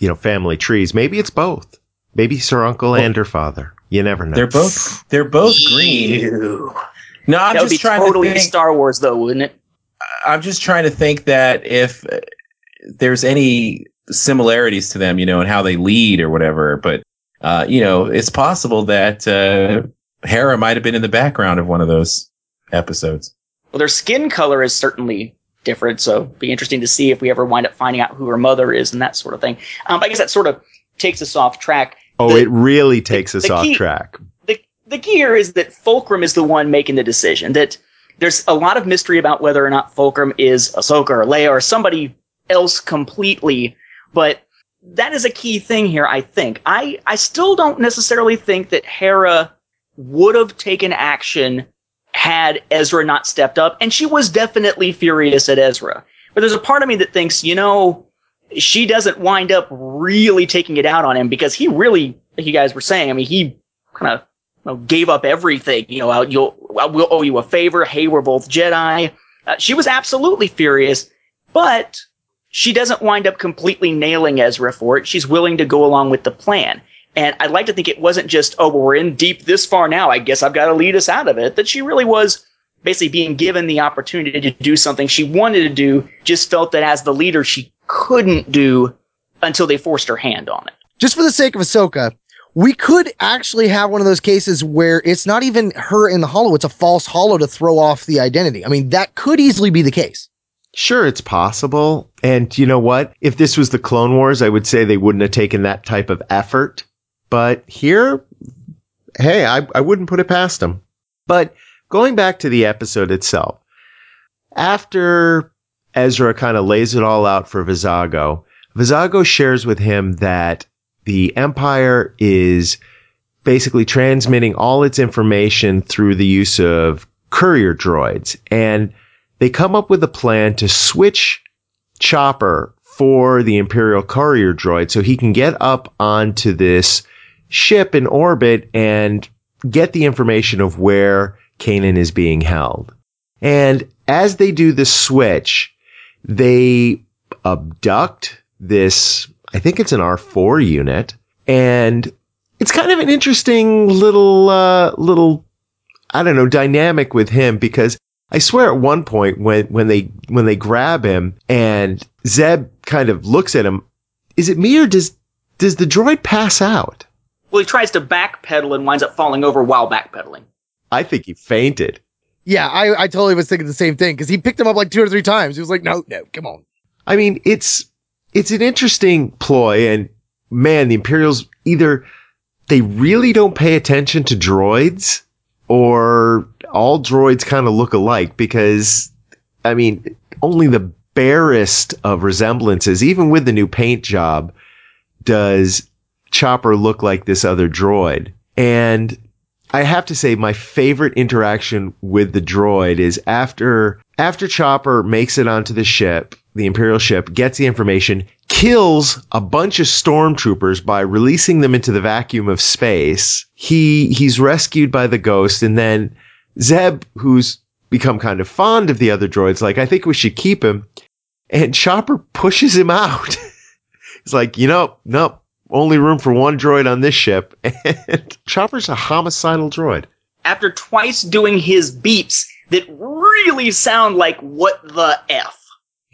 you 0.00 0.08
know, 0.08 0.14
family 0.14 0.56
trees. 0.56 0.92
Maybe 0.94 1.18
it's 1.18 1.30
both. 1.30 1.78
Maybe 2.14 2.36
it's 2.36 2.50
her 2.50 2.64
uncle 2.64 2.96
and 2.96 3.14
her 3.14 3.24
father. 3.24 3.72
You 3.90 4.02
never 4.02 4.24
know. 4.24 4.34
They're 4.34 4.46
both 4.46 5.06
they're 5.08 5.24
both 5.24 5.56
green. 5.66 6.22
No, 7.26 7.38
I'm 7.38 7.54
that 7.54 7.60
would 7.60 7.70
be 7.70 7.78
trying 7.78 8.00
totally 8.00 8.28
to 8.28 8.34
think. 8.34 8.48
Star 8.48 8.74
Wars, 8.74 9.00
though, 9.00 9.16
wouldn't 9.16 9.42
it? 9.42 9.59
I'm 10.26 10.42
just 10.42 10.62
trying 10.62 10.84
to 10.84 10.90
think 10.90 11.24
that 11.24 11.66
if 11.66 12.04
uh, 12.12 12.20
there's 12.88 13.24
any 13.24 13.86
similarities 14.10 14.90
to 14.90 14.98
them, 14.98 15.18
you 15.18 15.26
know, 15.26 15.40
and 15.40 15.48
how 15.48 15.62
they 15.62 15.76
lead 15.76 16.20
or 16.20 16.30
whatever. 16.30 16.76
But 16.76 17.02
uh, 17.40 17.64
you 17.68 17.80
know, 17.80 18.04
it's 18.06 18.28
possible 18.30 18.82
that 18.84 19.26
uh, 19.26 19.82
Hera 20.26 20.58
might 20.58 20.76
have 20.76 20.82
been 20.82 20.94
in 20.94 21.02
the 21.02 21.08
background 21.08 21.58
of 21.60 21.66
one 21.66 21.80
of 21.80 21.88
those 21.88 22.30
episodes. 22.72 23.34
Well, 23.72 23.78
their 23.78 23.88
skin 23.88 24.28
color 24.30 24.62
is 24.62 24.74
certainly 24.74 25.34
different, 25.64 26.00
so 26.00 26.22
it'd 26.22 26.38
be 26.38 26.50
interesting 26.52 26.80
to 26.80 26.86
see 26.88 27.10
if 27.10 27.20
we 27.20 27.30
ever 27.30 27.44
wind 27.44 27.66
up 27.66 27.74
finding 27.74 28.00
out 28.00 28.14
who 28.14 28.26
her 28.28 28.36
mother 28.38 28.72
is 28.72 28.92
and 28.92 29.00
that 29.00 29.16
sort 29.16 29.34
of 29.34 29.40
thing. 29.40 29.56
Um, 29.86 30.02
I 30.02 30.08
guess 30.08 30.18
that 30.18 30.30
sort 30.30 30.46
of 30.46 30.60
takes 30.98 31.22
us 31.22 31.36
off 31.36 31.58
track. 31.60 31.96
oh, 32.18 32.30
the- 32.34 32.42
it 32.42 32.50
really 32.50 33.00
takes 33.00 33.34
us 33.34 33.44
the 33.46 33.54
off 33.54 33.62
key- 33.64 33.74
track. 33.74 34.16
the 34.46 34.60
the 34.86 34.98
key 34.98 35.14
here 35.14 35.36
is 35.36 35.52
that 35.54 35.72
Fulcrum 35.72 36.22
is 36.22 36.34
the 36.34 36.42
one 36.42 36.70
making 36.70 36.96
the 36.96 37.04
decision. 37.04 37.52
That 37.52 37.78
there's 38.20 38.44
a 38.46 38.54
lot 38.54 38.76
of 38.76 38.86
mystery 38.86 39.18
about 39.18 39.40
whether 39.40 39.64
or 39.64 39.70
not 39.70 39.94
Fulcrum 39.94 40.32
is 40.38 40.72
Ahsoka 40.72 41.10
or 41.10 41.24
Leia 41.24 41.50
or 41.50 41.60
somebody 41.60 42.14
else 42.48 42.78
completely, 42.78 43.76
but 44.12 44.42
that 44.82 45.12
is 45.12 45.24
a 45.24 45.30
key 45.30 45.58
thing 45.58 45.86
here. 45.86 46.06
I 46.06 46.20
think 46.20 46.60
I 46.66 47.00
I 47.06 47.16
still 47.16 47.56
don't 47.56 47.80
necessarily 47.80 48.36
think 48.36 48.68
that 48.70 48.84
Hera 48.84 49.52
would 49.96 50.34
have 50.34 50.56
taken 50.56 50.92
action 50.92 51.66
had 52.12 52.62
Ezra 52.70 53.04
not 53.04 53.26
stepped 53.26 53.58
up, 53.58 53.76
and 53.80 53.92
she 53.92 54.06
was 54.06 54.28
definitely 54.28 54.92
furious 54.92 55.48
at 55.48 55.58
Ezra. 55.58 56.04
But 56.34 56.42
there's 56.42 56.52
a 56.52 56.58
part 56.58 56.82
of 56.82 56.88
me 56.88 56.96
that 56.96 57.12
thinks, 57.12 57.42
you 57.42 57.54
know, 57.54 58.06
she 58.56 58.86
doesn't 58.86 59.18
wind 59.18 59.52
up 59.52 59.68
really 59.70 60.46
taking 60.46 60.76
it 60.76 60.86
out 60.86 61.04
on 61.04 61.16
him 61.16 61.28
because 61.28 61.54
he 61.54 61.68
really, 61.68 62.18
like 62.36 62.46
you 62.46 62.52
guys 62.52 62.74
were 62.74 62.80
saying, 62.80 63.10
I 63.10 63.12
mean, 63.12 63.26
he 63.26 63.56
kind 63.94 64.12
of 64.12 64.26
you 64.64 64.72
know, 64.72 64.76
gave 64.76 65.08
up 65.08 65.24
everything. 65.24 65.86
You 65.88 66.00
know, 66.00 66.22
you'll, 66.22 66.59
I 66.78 66.86
will 66.86 67.08
owe 67.10 67.22
you 67.22 67.38
a 67.38 67.42
favor. 67.42 67.84
Hey, 67.84 68.06
we're 68.06 68.20
both 68.20 68.48
Jedi. 68.48 69.10
Uh, 69.46 69.56
she 69.58 69.74
was 69.74 69.86
absolutely 69.86 70.48
furious, 70.48 71.10
but 71.52 71.98
she 72.50 72.72
doesn't 72.72 73.02
wind 73.02 73.26
up 73.26 73.38
completely 73.38 73.92
nailing 73.92 74.40
Ezra 74.40 74.72
for 74.72 74.96
it. 74.98 75.06
She's 75.08 75.26
willing 75.26 75.56
to 75.58 75.64
go 75.64 75.84
along 75.84 76.10
with 76.10 76.24
the 76.24 76.30
plan. 76.30 76.80
And 77.16 77.34
I'd 77.40 77.50
like 77.50 77.66
to 77.66 77.72
think 77.72 77.88
it 77.88 78.00
wasn't 78.00 78.28
just, 78.28 78.54
oh, 78.58 78.68
well, 78.68 78.82
we're 78.82 78.94
in 78.94 79.16
deep 79.16 79.44
this 79.44 79.66
far 79.66 79.88
now. 79.88 80.10
I 80.10 80.18
guess 80.18 80.42
I've 80.42 80.52
got 80.54 80.66
to 80.66 80.74
lead 80.74 80.94
us 80.94 81.08
out 81.08 81.26
of 81.26 81.38
it. 81.38 81.56
That 81.56 81.66
she 81.66 81.82
really 81.82 82.04
was 82.04 82.46
basically 82.82 83.08
being 83.08 83.34
given 83.34 83.66
the 83.66 83.80
opportunity 83.80 84.40
to 84.40 84.50
do 84.52 84.76
something 84.76 85.06
she 85.08 85.24
wanted 85.24 85.62
to 85.62 85.74
do, 85.74 86.08
just 86.24 86.50
felt 86.50 86.72
that 86.72 86.82
as 86.82 87.02
the 87.02 87.12
leader, 87.12 87.44
she 87.44 87.72
couldn't 87.88 88.50
do 88.50 88.94
until 89.42 89.66
they 89.66 89.76
forced 89.76 90.08
her 90.08 90.16
hand 90.16 90.48
on 90.48 90.66
it. 90.68 90.74
just 90.98 91.16
for 91.16 91.22
the 91.22 91.32
sake 91.32 91.54
of 91.54 91.60
Ahsoka, 91.60 92.14
we 92.54 92.72
could 92.72 93.12
actually 93.20 93.68
have 93.68 93.90
one 93.90 94.00
of 94.00 94.06
those 94.06 94.20
cases 94.20 94.64
where 94.64 95.02
it's 95.04 95.26
not 95.26 95.42
even 95.42 95.72
her 95.72 96.08
in 96.08 96.20
the 96.20 96.26
hollow; 96.26 96.54
it's 96.54 96.64
a 96.64 96.68
false 96.68 97.06
hollow 97.06 97.38
to 97.38 97.46
throw 97.46 97.78
off 97.78 98.06
the 98.06 98.20
identity. 98.20 98.64
I 98.64 98.68
mean, 98.68 98.90
that 98.90 99.14
could 99.14 99.40
easily 99.40 99.70
be 99.70 99.82
the 99.82 99.90
case. 99.90 100.28
Sure, 100.74 101.06
it's 101.06 101.20
possible. 101.20 102.10
And 102.22 102.56
you 102.56 102.66
know 102.66 102.78
what? 102.78 103.12
If 103.20 103.36
this 103.36 103.56
was 103.56 103.70
the 103.70 103.78
Clone 103.78 104.16
Wars, 104.16 104.40
I 104.40 104.48
would 104.48 104.66
say 104.66 104.84
they 104.84 104.96
wouldn't 104.96 105.22
have 105.22 105.32
taken 105.32 105.62
that 105.62 105.84
type 105.84 106.10
of 106.10 106.22
effort. 106.30 106.84
But 107.28 107.64
here, 107.66 108.24
hey, 109.18 109.44
I, 109.44 109.66
I 109.74 109.80
wouldn't 109.80 110.08
put 110.08 110.20
it 110.20 110.28
past 110.28 110.60
them. 110.60 110.82
But 111.26 111.54
going 111.88 112.14
back 112.14 112.40
to 112.40 112.48
the 112.48 112.66
episode 112.66 113.10
itself, 113.10 113.58
after 114.54 115.52
Ezra 115.94 116.34
kind 116.34 116.56
of 116.56 116.66
lays 116.66 116.94
it 116.94 117.02
all 117.02 117.26
out 117.26 117.48
for 117.48 117.64
Vizago, 117.64 118.44
Vizago 118.76 119.24
shares 119.24 119.66
with 119.66 119.78
him 119.78 120.12
that 120.14 120.66
the 121.04 121.36
Empire 121.36 122.14
is 122.18 122.78
basically 123.44 123.84
transmitting 123.84 124.54
all 124.54 124.82
its 124.84 124.98
information 124.98 125.82
through 125.82 126.14
the 126.14 126.26
use 126.26 126.60
of 126.60 127.06
courier 127.30 127.74
droids. 127.74 128.38
And 128.50 128.92
they 129.38 129.50
come 129.50 129.74
up 129.74 129.88
with 129.88 130.02
a 130.04 130.08
plan 130.08 130.54
to 130.56 130.68
switch 130.68 131.42
Chopper 131.98 132.74
for 132.82 133.42
the 133.42 133.56
Imperial 133.56 134.02
courier 134.02 134.52
droid 134.52 134.90
so 134.90 135.00
he 135.00 135.16
can 135.16 135.32
get 135.32 135.56
up 135.60 135.94
onto 135.98 136.52
this 136.52 137.02
ship 137.48 137.94
in 137.94 138.06
orbit 138.06 138.68
and 138.74 139.28
get 139.68 139.92
the 139.92 140.04
information 140.04 140.60
of 140.60 140.78
where 140.78 141.38
Kanan 141.58 141.96
is 141.96 142.10
being 142.10 142.40
held. 142.40 142.94
And 143.40 143.88
as 144.06 144.36
they 144.36 144.52
do 144.52 144.72
the 144.72 144.84
switch, 144.84 145.74
they 146.24 147.02
abduct 147.44 148.42
this, 148.58 149.28
I 149.52 149.58
think 149.58 149.80
it's 149.80 149.92
an 149.92 150.00
R4 150.00 150.66
unit, 150.66 151.14
and 151.46 152.10
it's 152.58 152.72
kind 152.72 152.90
of 152.90 152.98
an 152.98 153.08
interesting 153.08 153.88
little, 153.88 154.48
uh, 154.48 154.92
little, 154.96 155.44
I 156.10 156.22
don't 156.22 156.36
know, 156.36 156.48
dynamic 156.48 157.14
with 157.14 157.28
him 157.28 157.58
because 157.58 157.98
I 158.30 158.38
swear 158.38 158.72
at 158.72 158.80
one 158.80 159.04
point 159.04 159.40
when, 159.40 159.66
when 159.66 159.88
they, 159.88 160.02
when 160.28 160.46
they 160.46 160.56
grab 160.56 161.04
him 161.04 161.34
and 161.48 162.06
Zeb 162.26 162.66
kind 162.82 163.08
of 163.08 163.26
looks 163.26 163.56
at 163.56 163.66
him, 163.66 163.84
is 164.36 164.48
it 164.48 164.58
me 164.58 164.78
or 164.78 164.86
does, 164.86 165.16
does 165.58 165.76
the 165.76 165.84
droid 165.84 166.22
pass 166.22 166.62
out? 166.62 167.04
Well, 167.50 167.60
he 167.60 167.66
tries 167.66 167.90
to 167.92 168.00
backpedal 168.00 168.74
and 168.74 168.86
winds 168.86 169.02
up 169.02 169.16
falling 169.16 169.42
over 169.42 169.62
while 169.62 169.90
backpedaling. 169.90 170.44
I 170.92 171.02
think 171.02 171.26
he 171.26 171.34
fainted. 171.34 172.00
Yeah, 172.44 172.68
I, 172.68 173.02
I 173.02 173.06
totally 173.08 173.34
was 173.34 173.48
thinking 173.48 173.66
the 173.66 173.72
same 173.72 173.96
thing 173.96 174.16
because 174.16 174.28
he 174.28 174.38
picked 174.38 174.58
him 174.58 174.66
up 174.66 174.76
like 174.76 174.90
two 174.90 175.02
or 175.02 175.08
three 175.08 175.22
times. 175.22 175.56
He 175.56 175.60
was 175.60 175.70
like, 175.70 175.82
"No, 175.82 176.04
no, 176.08 176.24
come 176.32 176.46
on." 176.46 176.64
I 177.06 177.16
mean, 177.16 177.40
it's 177.44 177.84
it's 178.32 178.50
an 178.50 178.62
interesting 178.62 179.30
ploy, 179.32 179.88
and 179.88 180.08
man, 180.50 180.88
the 180.88 180.94
Imperials 180.94 181.46
either 181.64 182.04
they 182.68 182.80
really 182.80 183.32
don't 183.32 183.54
pay 183.54 183.74
attention 183.74 184.24
to 184.24 184.36
droids, 184.36 185.22
or 185.68 186.46
all 186.72 187.02
droids 187.02 187.44
kind 187.44 187.66
of 187.66 187.74
look 187.74 187.92
alike. 187.92 188.36
Because 188.36 189.10
I 189.64 189.74
mean, 189.74 190.16
only 190.42 190.66
the 190.66 190.90
barest 191.14 191.94
of 192.04 192.22
resemblances, 192.22 193.02
even 193.02 193.30
with 193.30 193.44
the 193.44 193.52
new 193.52 193.66
paint 193.66 194.04
job, 194.04 194.52
does 195.24 195.88
Chopper 196.30 196.76
look 196.76 197.02
like 197.02 197.24
this 197.24 197.44
other 197.44 197.68
droid. 197.68 198.32
And 198.56 199.16
I 199.72 199.82
have 199.82 200.06
to 200.06 200.14
say 200.14 200.34
my 200.34 200.52
favorite 200.52 201.14
interaction 201.14 201.94
with 202.00 202.32
the 202.32 202.40
droid 202.40 202.98
is 202.98 203.20
after 203.26 204.00
after 204.18 204.48
Chopper 204.48 205.02
makes 205.02 205.38
it 205.38 205.46
onto 205.46 205.72
the 205.72 205.84
ship, 205.84 206.34
the 206.54 206.66
Imperial 206.66 206.98
ship, 206.98 207.32
gets 207.32 207.58
the 207.58 207.66
information, 207.66 208.24
kills 208.48 209.24
a 209.32 209.40
bunch 209.40 209.78
of 209.78 209.86
stormtroopers 209.86 210.84
by 210.84 211.00
releasing 211.00 211.60
them 211.60 211.74
into 211.74 211.92
the 211.92 212.00
vacuum 212.00 212.48
of 212.48 212.60
space. 212.60 213.46
He 213.54 214.12
he's 214.12 214.40
rescued 214.40 214.90
by 214.90 215.06
the 215.06 215.18
ghost 215.18 215.62
and 215.62 215.78
then 215.78 216.14
Zeb, 216.60 217.04
who's 217.16 217.58
become 217.90 218.18
kind 218.18 218.40
of 218.40 218.48
fond 218.48 218.90
of 218.90 218.98
the 218.98 219.10
other 219.10 219.28
droids, 219.28 219.62
like 219.62 219.78
I 219.78 219.86
think 219.86 220.06
we 220.06 220.14
should 220.14 220.36
keep 220.36 220.64
him. 220.64 220.86
And 221.50 221.74
Chopper 221.74 222.18
pushes 222.32 222.76
him 222.76 222.90
out. 222.90 223.36
He's 224.24 224.32
like, 224.32 224.56
you 224.56 224.68
know, 224.68 224.96
nope, 225.04 225.42
only 225.70 225.98
room 225.98 226.18
for 226.18 226.32
one 226.32 226.58
droid 226.58 226.90
on 226.90 227.00
this 227.00 227.14
ship. 227.14 227.56
And 227.84 228.36
Chopper's 228.46 228.88
a 228.88 228.94
homicidal 228.94 229.70
droid. 229.70 230.04
After 230.44 230.70
twice 230.70 231.22
doing 231.22 231.58
his 231.58 231.94
beeps 231.94 232.46
that 232.70 232.84
really 232.88 233.70
sound 233.70 234.16
like 234.16 234.38
what 234.40 234.80
the 234.82 235.18
F. 235.28 235.59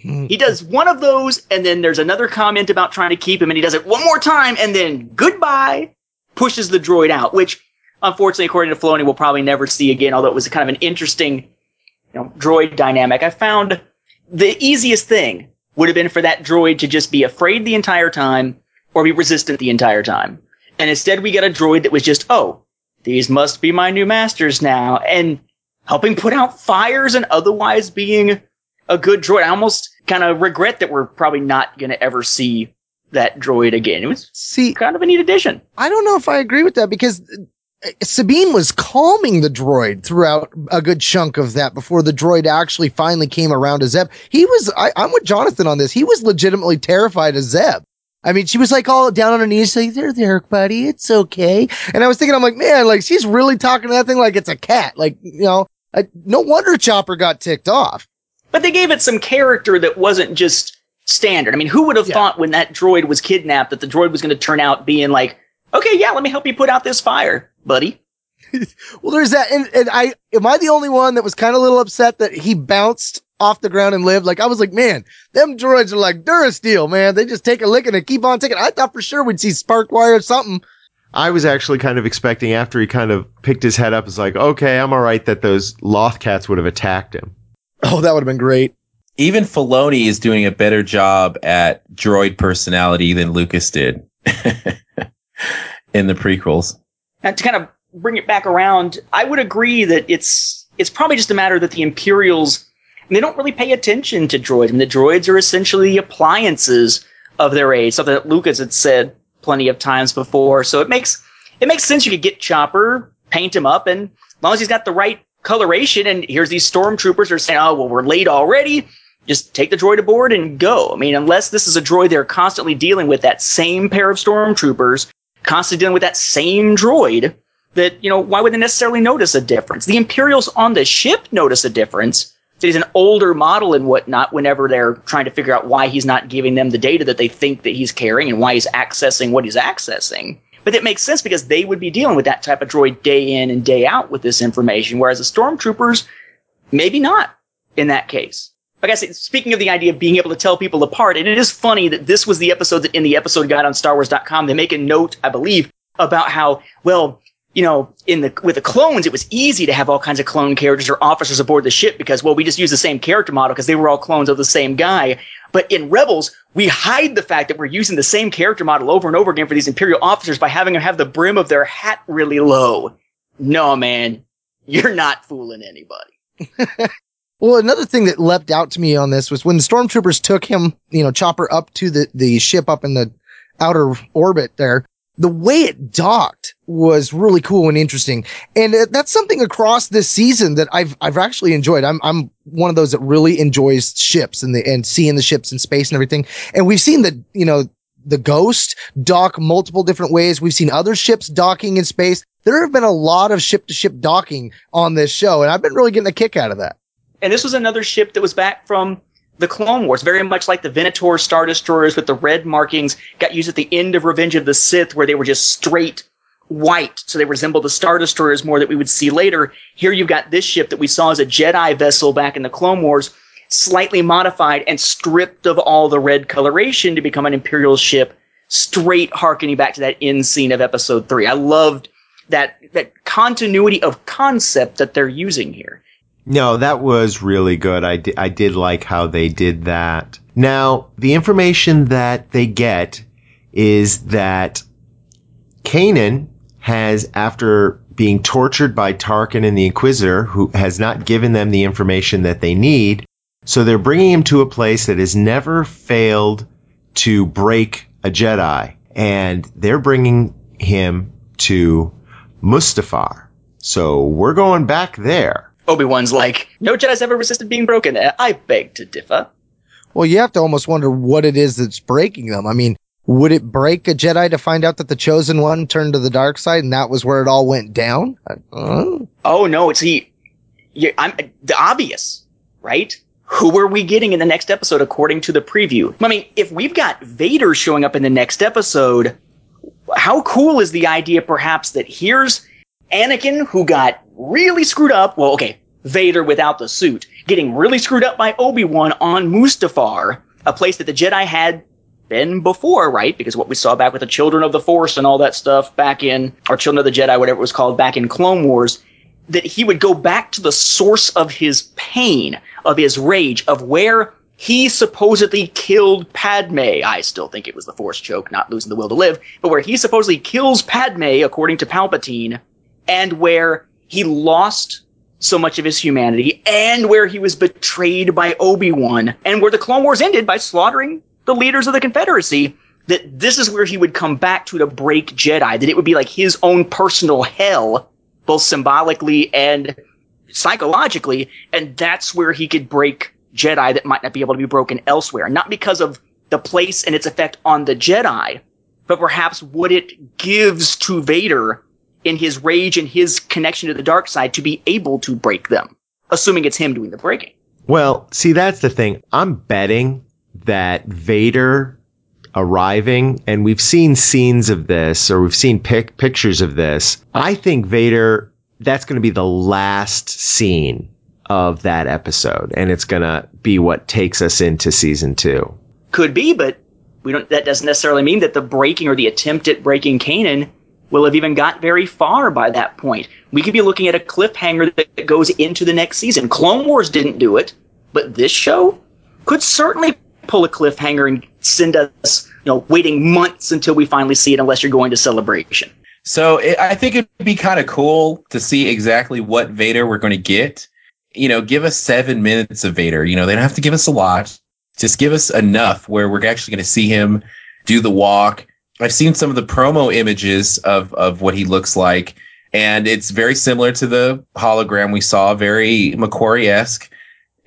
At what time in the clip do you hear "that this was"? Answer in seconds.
151.90-152.38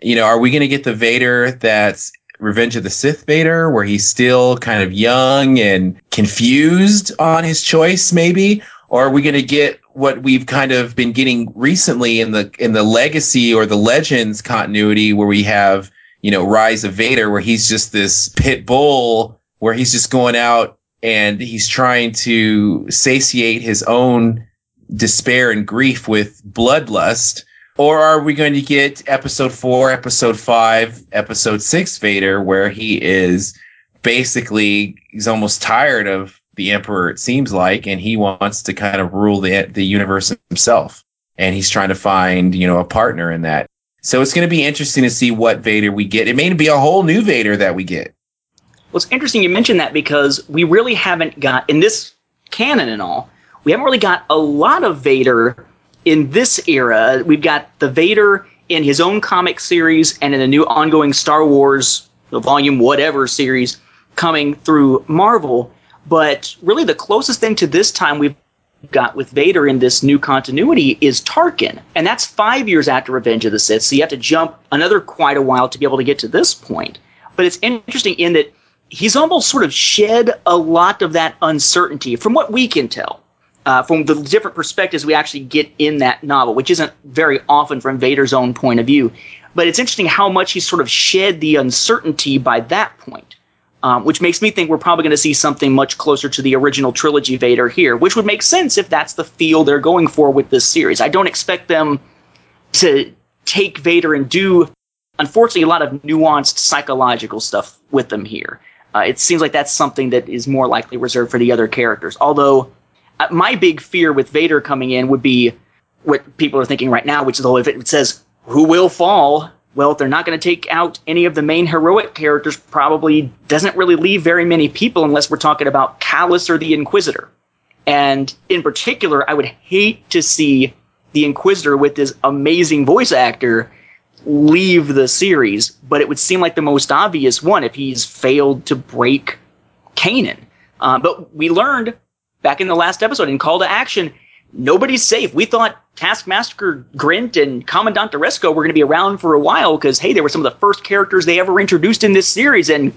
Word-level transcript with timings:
You 0.02 0.16
know, 0.16 0.24
are 0.24 0.40
we 0.40 0.50
going 0.50 0.62
to 0.62 0.68
get 0.68 0.86
the 0.86 0.94
Vader 0.94 1.52
that's 1.52 2.12
Revenge 2.40 2.76
of 2.76 2.84
the 2.84 2.90
Sith 2.90 3.26
Vader, 3.26 3.70
where 3.70 3.84
he's 3.84 4.08
still 4.08 4.58
kind 4.58 4.82
of 4.82 4.94
young 4.94 5.60
and 5.60 6.00
confused 6.10 7.12
on 7.20 7.44
his 7.44 7.62
choice, 7.62 8.14
maybe? 8.14 8.64
Or 8.88 9.04
are 9.04 9.10
we 9.12 9.22
going 9.22 9.36
to 9.36 9.44
get 9.44 9.80
what 9.94 10.24
we've 10.24 10.46
kind 10.46 10.72
of 10.72 10.96
been 10.96 11.12
getting 11.12 11.52
recently 11.54 12.22
in 12.22 12.32
the 12.32 12.50
in 12.58 12.74
the 12.74 12.84
legacy 12.84 13.54
or 13.54 13.68
the 13.68 13.76
legends 13.76 14.42
continuity, 14.42 15.14
where 15.14 15.28
we 15.28 15.44
have 15.44 15.92
you 16.22 16.32
know 16.32 16.44
Rise 16.44 16.84
of 16.84 16.94
Vader, 16.94 17.30
where 17.30 17.42
he's 17.42 17.70
just 17.70 17.92
this 17.92 18.30
pit 18.30 18.66
bull, 18.66 19.40
where 19.60 19.76
he's 19.76 19.92
just 19.92 20.10
going 20.10 20.36
out 20.36 20.79
and 21.02 21.40
he's 21.40 21.68
trying 21.68 22.12
to 22.12 22.90
satiate 22.90 23.62
his 23.62 23.84
own 23.84 24.46
despair 24.96 25.52
and 25.52 25.68
grief 25.68 26.08
with 26.08 26.42
bloodlust 26.52 27.44
or 27.80 28.00
are 28.00 28.20
we 28.20 28.34
going 28.34 28.54
to 28.56 28.62
get 28.62 29.08
episode 29.08 29.54
four, 29.54 29.90
episode 29.90 30.38
five, 30.38 31.02
episode 31.14 31.62
six 31.62 31.98
Vader, 31.98 32.44
where 32.44 32.68
he 32.68 33.02
is 33.02 33.58
basically 34.02 34.98
he's 35.12 35.30
almost 35.30 35.62
tired 35.62 36.06
of 36.06 36.42
the 36.56 36.72
Emperor, 36.72 37.10
it 37.10 37.20
seems 37.20 37.54
like, 37.54 37.88
and 37.88 38.02
he 38.02 38.18
wants 38.18 38.62
to 38.64 38.74
kind 38.74 39.00
of 39.00 39.14
rule 39.14 39.40
the 39.40 39.66
the 39.72 39.86
universe 39.86 40.36
himself. 40.50 41.06
And 41.38 41.56
he's 41.56 41.70
trying 41.70 41.88
to 41.88 41.96
find, 41.96 42.54
you 42.54 42.68
know, 42.68 42.80
a 42.80 42.84
partner 42.84 43.32
in 43.32 43.44
that. 43.44 43.68
So 44.02 44.22
it's 44.22 44.34
going 44.34 44.46
to 44.46 44.54
be 44.54 44.66
interesting 44.66 45.06
to 45.06 45.10
see 45.10 45.32
what 45.32 45.60
Vader 45.60 45.94
we 45.94 46.04
get. 46.04 46.28
It 46.28 46.36
may 46.36 46.52
be 46.52 46.68
a 46.68 46.78
whole 46.78 47.04
new 47.04 47.22
Vader 47.22 47.56
that 47.56 47.76
we 47.76 47.86
get. 47.86 48.14
Well, 48.92 48.98
it's 48.98 49.12
interesting 49.12 49.44
you 49.44 49.50
mentioned 49.50 49.80
that 49.80 49.94
because 49.94 50.48
we 50.50 50.64
really 50.64 50.94
haven't 50.94 51.40
got 51.40 51.70
in 51.70 51.80
this 51.80 52.14
canon 52.50 52.90
and 52.90 53.02
all. 53.02 53.30
We 53.64 53.72
haven't 53.72 53.86
really 53.86 54.00
got 54.00 54.26
a 54.30 54.38
lot 54.38 54.84
of 54.84 55.00
Vader 55.00 55.66
in 56.06 56.32
this 56.32 56.68
era, 56.68 57.22
we've 57.26 57.42
got 57.42 57.70
the 57.80 57.90
Vader 57.90 58.48
in 58.70 58.84
his 58.84 59.02
own 59.02 59.22
comic 59.22 59.60
series 59.60 60.18
and 60.20 60.34
in 60.34 60.40
the 60.40 60.48
new 60.48 60.66
ongoing 60.66 61.14
Star 61.14 61.46
Wars 61.46 62.10
the 62.30 62.40
volume 62.40 62.80
whatever 62.80 63.28
series 63.28 63.78
coming 64.16 64.56
through 64.56 65.04
Marvel. 65.08 65.72
But 66.08 66.56
really, 66.62 66.84
the 66.84 66.96
closest 66.96 67.40
thing 67.40 67.56
to 67.56 67.68
this 67.68 67.92
time 67.92 68.20
we've 68.20 68.36
got 68.92 69.16
with 69.16 69.30
Vader 69.32 69.68
in 69.68 69.80
this 69.80 70.04
new 70.04 70.18
continuity 70.18 70.98
is 71.02 71.22
Tarkin, 71.22 71.80
and 71.96 72.08
that's 72.08 72.26
five 72.26 72.70
years 72.70 72.88
after 72.88 73.12
Revenge 73.12 73.46
of 73.46 73.52
the 73.52 73.60
Sith. 73.60 73.84
So 73.84 73.96
you 73.96 74.02
have 74.02 74.10
to 74.10 74.18
jump 74.18 74.56
another 74.72 75.02
quite 75.02 75.38
a 75.38 75.42
while 75.42 75.68
to 75.68 75.78
be 75.78 75.86
able 75.86 75.98
to 75.98 76.04
get 76.04 76.20
to 76.20 76.28
this 76.28 76.54
point. 76.54 77.00
But 77.36 77.46
it's 77.46 77.60
interesting 77.62 78.16
in 78.16 78.34
that 78.34 78.54
he's 78.90 79.16
almost 79.16 79.50
sort 79.50 79.64
of 79.64 79.74
shed 79.74 80.32
a 80.46 80.58
lot 80.58 81.02
of 81.02 81.14
that 81.14 81.36
uncertainty 81.42 82.16
from 82.16 82.34
what 82.34 82.52
we 82.52 82.68
can 82.68 82.88
tell 82.88 83.22
uh, 83.66 83.84
from 83.84 84.06
the 84.06 84.16
different 84.16 84.56
perspectives 84.56 85.06
we 85.06 85.14
actually 85.14 85.42
get 85.42 85.70
in 85.78 85.98
that 85.98 86.24
novel, 86.24 86.56
which 86.56 86.72
isn't 86.72 86.92
very 87.06 87.40
often 87.48 87.82
from 87.82 87.98
Vader's 87.98 88.34
own 88.34 88.54
point 88.54 88.80
of 88.80 88.86
view. 88.88 89.12
But 89.56 89.68
it's 89.68 89.80
interesting 89.80 90.06
how 90.06 90.30
much 90.30 90.54
he's 90.54 90.68
sort 90.68 90.82
of 90.82 90.90
shed 90.90 91.42
the 91.42 91.56
uncertainty 91.56 92.38
by 92.38 92.62
that 92.62 92.98
point, 93.00 93.36
um, 93.84 94.06
which 94.06 94.22
makes 94.22 94.42
me 94.42 94.52
think 94.52 94.70
we're 94.70 94.78
probably 94.78 95.04
going 95.04 95.12
to 95.12 95.18
see 95.18 95.34
something 95.34 95.74
much 95.74 95.98
closer 95.98 96.30
to 96.30 96.42
the 96.42 96.56
original 96.56 96.92
trilogy 96.92 97.36
Vader 97.36 97.68
here, 97.68 97.98
which 97.98 98.16
would 98.16 98.26
make 98.26 98.42
sense 98.42 98.78
if 98.78 98.90
that's 98.90 99.14
the 99.14 99.24
feel 99.24 99.64
they're 99.64 99.80
going 99.80 100.08
for 100.08 100.32
with 100.32 100.50
this 100.50 100.66
series. 100.66 101.02
I 101.02 101.10
don't 101.10 101.28
expect 101.28 101.68
them 101.68 102.00
to 102.74 103.14
take 103.46 103.80
Vader 103.80 104.14
and 104.14 104.30
do, 104.30 104.72
unfortunately, 105.18 105.64
a 105.64 105.68
lot 105.68 105.82
of 105.82 105.94
nuanced 106.04 106.58
psychological 106.58 107.40
stuff 107.40 107.78
with 107.92 108.10
them 108.10 108.26
here. 108.26 108.60
Uh, 108.96 109.00
it 109.00 109.20
seems 109.20 109.42
like 109.42 109.52
that's 109.52 109.72
something 109.72 110.10
that 110.10 110.28
is 110.28 110.48
more 110.48 110.68
likely 110.68 110.98
reserved 110.98 111.32
for 111.32 111.38
the 111.38 111.52
other 111.52 111.68
characters. 111.68 112.18
Although 112.20 112.72
uh, 113.20 113.28
my 113.32 113.56
big 113.56 113.82
fear 113.82 114.12
with 114.12 114.30
Vader 114.30 114.62
coming 114.62 114.92
in 114.92 115.08
would 115.10 115.22
be 115.22 115.54
what 116.04 116.38
people 116.38 116.60
are 116.60 116.66
thinking 116.66 116.90
right 116.90 117.06
now, 117.06 117.24
which 117.24 117.40
is, 117.40 117.46
oh, 117.46 117.58
if 117.58 117.68
it 117.68 117.88
says 117.88 118.24
who 118.46 118.64
will 118.64 118.90
fall, 118.90 119.52
well, 119.76 119.92
if 119.92 119.98
they're 119.98 120.08
not 120.08 120.26
going 120.26 120.38
to 120.38 120.44
take 120.44 120.68
out 120.72 121.00
any 121.06 121.26
of 121.26 121.36
the 121.36 121.42
main 121.42 121.68
heroic 121.68 122.16
characters, 122.16 122.58
probably 122.58 123.32
doesn't 123.48 123.76
really 123.76 123.96
leave 123.96 124.24
very 124.24 124.46
many 124.46 124.68
people 124.68 125.04
unless 125.04 125.30
we're 125.30 125.38
talking 125.38 125.68
about 125.68 126.02
Kallus 126.02 126.50
or 126.50 126.58
the 126.58 126.74
Inquisitor. 126.74 127.30
And 127.86 128.34
in 128.50 128.64
particular, 128.64 129.30
I 129.30 129.34
would 129.34 129.46
hate 129.46 130.10
to 130.10 130.22
see 130.22 130.74
the 131.14 131.26
Inquisitor 131.26 131.78
with 131.78 131.96
this 131.96 132.14
amazing 132.24 132.86
voice 132.86 133.12
actor 133.12 133.72
leave 134.26 134.88
the 134.88 135.08
series, 135.08 135.70
but 135.70 136.02
it 136.02 136.08
would 136.08 136.20
seem 136.20 136.42
like 136.42 136.56
the 136.56 136.62
most 136.62 136.92
obvious 136.92 137.42
one 137.42 137.64
if 137.64 137.76
he's 137.76 138.06
failed 138.06 138.66
to 138.66 138.76
break 138.76 139.38
Kanan. 139.96 140.38
Uh, 140.80 141.00
but 141.00 141.34
we 141.36 141.50
learned 141.50 141.94
back 142.42 142.62
in 142.62 142.68
the 142.68 142.76
last 142.76 143.04
episode 143.04 143.30
in 143.30 143.38
Call 143.38 143.60
to 143.60 143.70
Action, 143.70 144.14
nobody's 144.54 145.04
safe. 145.04 145.34
We 145.34 145.46
thought 145.46 145.78
Taskmaster 145.96 146.86
Grint 146.96 147.42
and 147.42 147.66
Commandant 147.68 148.12
Aresko 148.14 148.50
were 148.50 148.64
going 148.64 148.70
to 148.70 148.74
be 148.74 148.84
around 148.84 149.18
for 149.18 149.34
a 149.34 149.40
while 149.40 149.78
because, 149.78 150.00
hey, 150.00 150.14
they 150.14 150.22
were 150.22 150.30
some 150.30 150.46
of 150.46 150.52
the 150.52 150.60
first 150.60 150.84
characters 150.84 151.26
they 151.26 151.40
ever 151.40 151.60
introduced 151.60 152.04
in 152.04 152.14
this 152.14 152.28
series, 152.28 152.70
and 152.70 152.94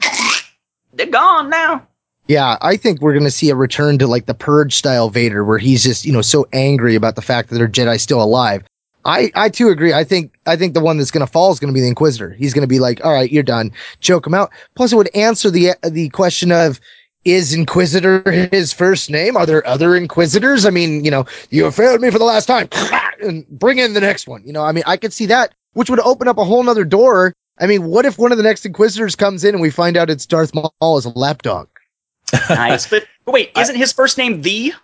they're 0.95 1.07
gone 1.07 1.51
now. 1.51 1.87
Yeah, 2.29 2.57
I 2.61 2.77
think 2.77 3.01
we're 3.01 3.13
going 3.13 3.25
to 3.25 3.31
see 3.31 3.51
a 3.51 3.57
return 3.57 3.99
to 3.99 4.07
like 4.07 4.27
the 4.27 4.35
Purge 4.35 4.75
style 4.77 5.11
Vader, 5.11 5.45
where 5.45 5.59
he's 5.59 5.83
just 5.83 6.05
you 6.05 6.13
know 6.13 6.23
so 6.23 6.47
angry 6.53 6.95
about 6.95 7.17
the 7.17 7.23
fact 7.23 7.51
that 7.51 7.57
their 7.57 7.69
Jedi 7.69 7.99
still 7.99 8.23
alive. 8.23 8.63
I 9.05 9.31
I 9.35 9.49
too 9.49 9.69
agree. 9.69 9.93
I 9.93 10.05
think 10.05 10.33
I 10.47 10.57
think 10.57 10.75
the 10.75 10.81
one 10.81 10.99
that's 10.99 11.11
going 11.11 11.27
to 11.27 11.31
fall 11.31 11.53
is 11.53 11.59
going 11.59 11.73
to 11.73 11.75
be 11.75 11.81
the 11.81 11.89
Inquisitor. 11.89 12.31
He's 12.31 12.55
going 12.55 12.63
to 12.63 12.69
be 12.69 12.79
like, 12.79 13.05
all 13.05 13.13
right, 13.13 13.31
you're 13.31 13.43
done, 13.43 13.73
choke 14.01 14.27
him 14.27 14.35
out. 14.35 14.51
Plus, 14.75 14.93
it 14.93 14.97
would 14.97 15.15
answer 15.15 15.51
the 15.51 15.73
the 15.83 16.09
question 16.11 16.53
of 16.53 16.81
is 17.25 17.55
Inquisitor 17.55 18.49
his 18.51 18.73
first 18.73 19.11
name? 19.11 19.37
Are 19.37 19.47
there 19.47 19.67
other 19.67 19.97
Inquisitors? 19.97 20.67
I 20.67 20.71
mean, 20.71 21.05
you 21.05 21.11
know, 21.11 21.25
you 21.51 21.65
have 21.65 21.75
failed 21.75 22.01
me 22.01 22.11
for 22.11 22.19
the 22.19 22.25
last 22.25 22.47
time, 22.47 22.69
and 23.23 23.47
bring 23.49 23.79
in 23.79 23.95
the 23.95 24.01
next 24.01 24.27
one. 24.27 24.43
You 24.45 24.53
know, 24.53 24.63
I 24.63 24.73
mean, 24.73 24.85
I 24.87 24.97
could 24.97 25.13
see 25.13 25.27
that, 25.27 25.55
which 25.75 25.91
would 25.91 26.01
open 26.01 26.29
up 26.29 26.39
a 26.39 26.45
whole 26.45 26.63
nother 26.63 26.85
door. 26.85 27.33
I 27.61 27.67
mean, 27.67 27.85
what 27.85 28.07
if 28.07 28.19
one 28.19 28.33
of 28.33 28.39
the 28.39 28.45
next 28.45 28.67
Inquisitors 28.67 29.15
comes 29.15 29.45
in 29.45 29.55
and 29.55 29.63
we 29.63 29.71
find 29.71 29.97
out 29.97 30.11
it's 30.11 30.27
Darth 30.27 30.53
Maul 30.55 30.97
as 30.97 31.05
a 31.05 31.11
lapdog? 31.11 31.69
nice. 32.51 32.87
But, 32.91 33.07
but 33.25 33.33
wait, 33.33 33.53
isn't 33.57 33.77
his 33.77 33.93
first 33.93 34.19
name 34.19 34.43
the? 34.43 34.75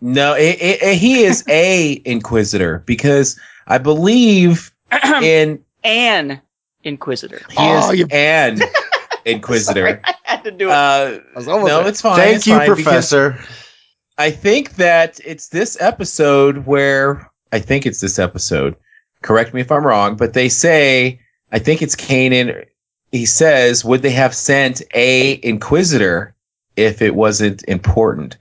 No, 0.00 0.34
it, 0.34 0.56
it, 0.60 0.82
it- 0.82 0.98
he 0.98 1.24
is 1.24 1.44
a 1.48 2.00
Inquisitor 2.04 2.82
because 2.86 3.38
I 3.66 3.78
believe 3.78 4.72
in 5.22 5.62
An 5.84 6.40
Inquisitor. 6.84 7.38
he 7.50 7.56
Oh, 7.58 7.90
is 7.92 7.98
you- 8.00 8.06
an 8.12 8.60
Inquisitor. 9.24 10.00
I 10.04 10.14
had 10.24 10.44
to 10.44 10.50
do 10.50 10.68
it. 10.68 10.72
Uh, 10.72 11.18
was 11.34 11.46
no, 11.46 11.64
there. 11.64 11.88
it's 11.88 12.00
fine. 12.00 12.16
Thank 12.16 12.36
it's 12.36 12.46
you, 12.46 12.56
fine 12.56 12.66
Professor. 12.66 13.38
I 14.18 14.30
think 14.30 14.76
that 14.76 15.20
it's 15.24 15.48
this 15.48 15.76
episode 15.80 16.66
where 16.66 17.30
I 17.52 17.58
think 17.58 17.86
it's 17.86 18.00
this 18.00 18.18
episode. 18.18 18.76
Correct 19.22 19.52
me 19.52 19.60
if 19.60 19.72
I'm 19.72 19.84
wrong, 19.84 20.16
but 20.16 20.32
they 20.34 20.48
say 20.48 21.20
I 21.52 21.58
think 21.58 21.82
it's 21.82 21.96
Kanan. 21.96 22.64
He 23.12 23.26
says, 23.26 23.84
"Would 23.84 24.02
they 24.02 24.10
have 24.10 24.34
sent 24.34 24.82
a 24.94 25.40
Inquisitor 25.42 26.34
if 26.76 27.02
it 27.02 27.14
wasn't 27.14 27.64
important?" 27.68 28.36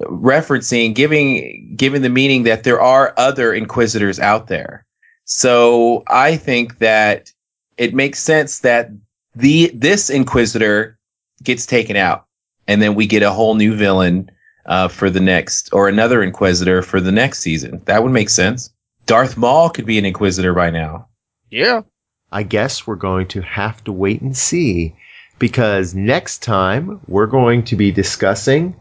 Referencing, 0.00 0.94
giving, 0.94 1.74
giving 1.76 2.02
the 2.02 2.08
meaning 2.10 2.42
that 2.44 2.64
there 2.64 2.80
are 2.80 3.14
other 3.16 3.52
Inquisitors 3.52 4.20
out 4.20 4.48
there. 4.48 4.84
So 5.24 6.04
I 6.06 6.36
think 6.36 6.78
that 6.78 7.32
it 7.76 7.94
makes 7.94 8.18
sense 8.20 8.60
that 8.60 8.90
the 9.34 9.70
this 9.74 10.08
Inquisitor 10.08 10.98
gets 11.42 11.66
taken 11.66 11.96
out, 11.96 12.26
and 12.66 12.80
then 12.80 12.94
we 12.94 13.06
get 13.06 13.22
a 13.22 13.32
whole 13.32 13.54
new 13.54 13.74
villain 13.74 14.30
uh, 14.66 14.88
for 14.88 15.10
the 15.10 15.20
next, 15.20 15.72
or 15.72 15.88
another 15.88 16.22
Inquisitor 16.22 16.82
for 16.82 17.00
the 17.00 17.12
next 17.12 17.40
season. 17.40 17.82
That 17.86 18.02
would 18.02 18.12
make 18.12 18.30
sense. 18.30 18.70
Darth 19.06 19.36
Maul 19.36 19.70
could 19.70 19.86
be 19.86 19.98
an 19.98 20.04
Inquisitor 20.04 20.54
by 20.54 20.70
now. 20.70 21.08
Yeah. 21.50 21.82
I 22.32 22.42
guess 22.42 22.86
we're 22.86 22.96
going 22.96 23.28
to 23.28 23.40
have 23.42 23.82
to 23.84 23.92
wait 23.92 24.20
and 24.20 24.36
see 24.36 24.96
because 25.38 25.94
next 25.94 26.42
time 26.42 27.00
we're 27.06 27.26
going 27.26 27.64
to 27.64 27.76
be 27.76 27.92
discussing 27.92 28.74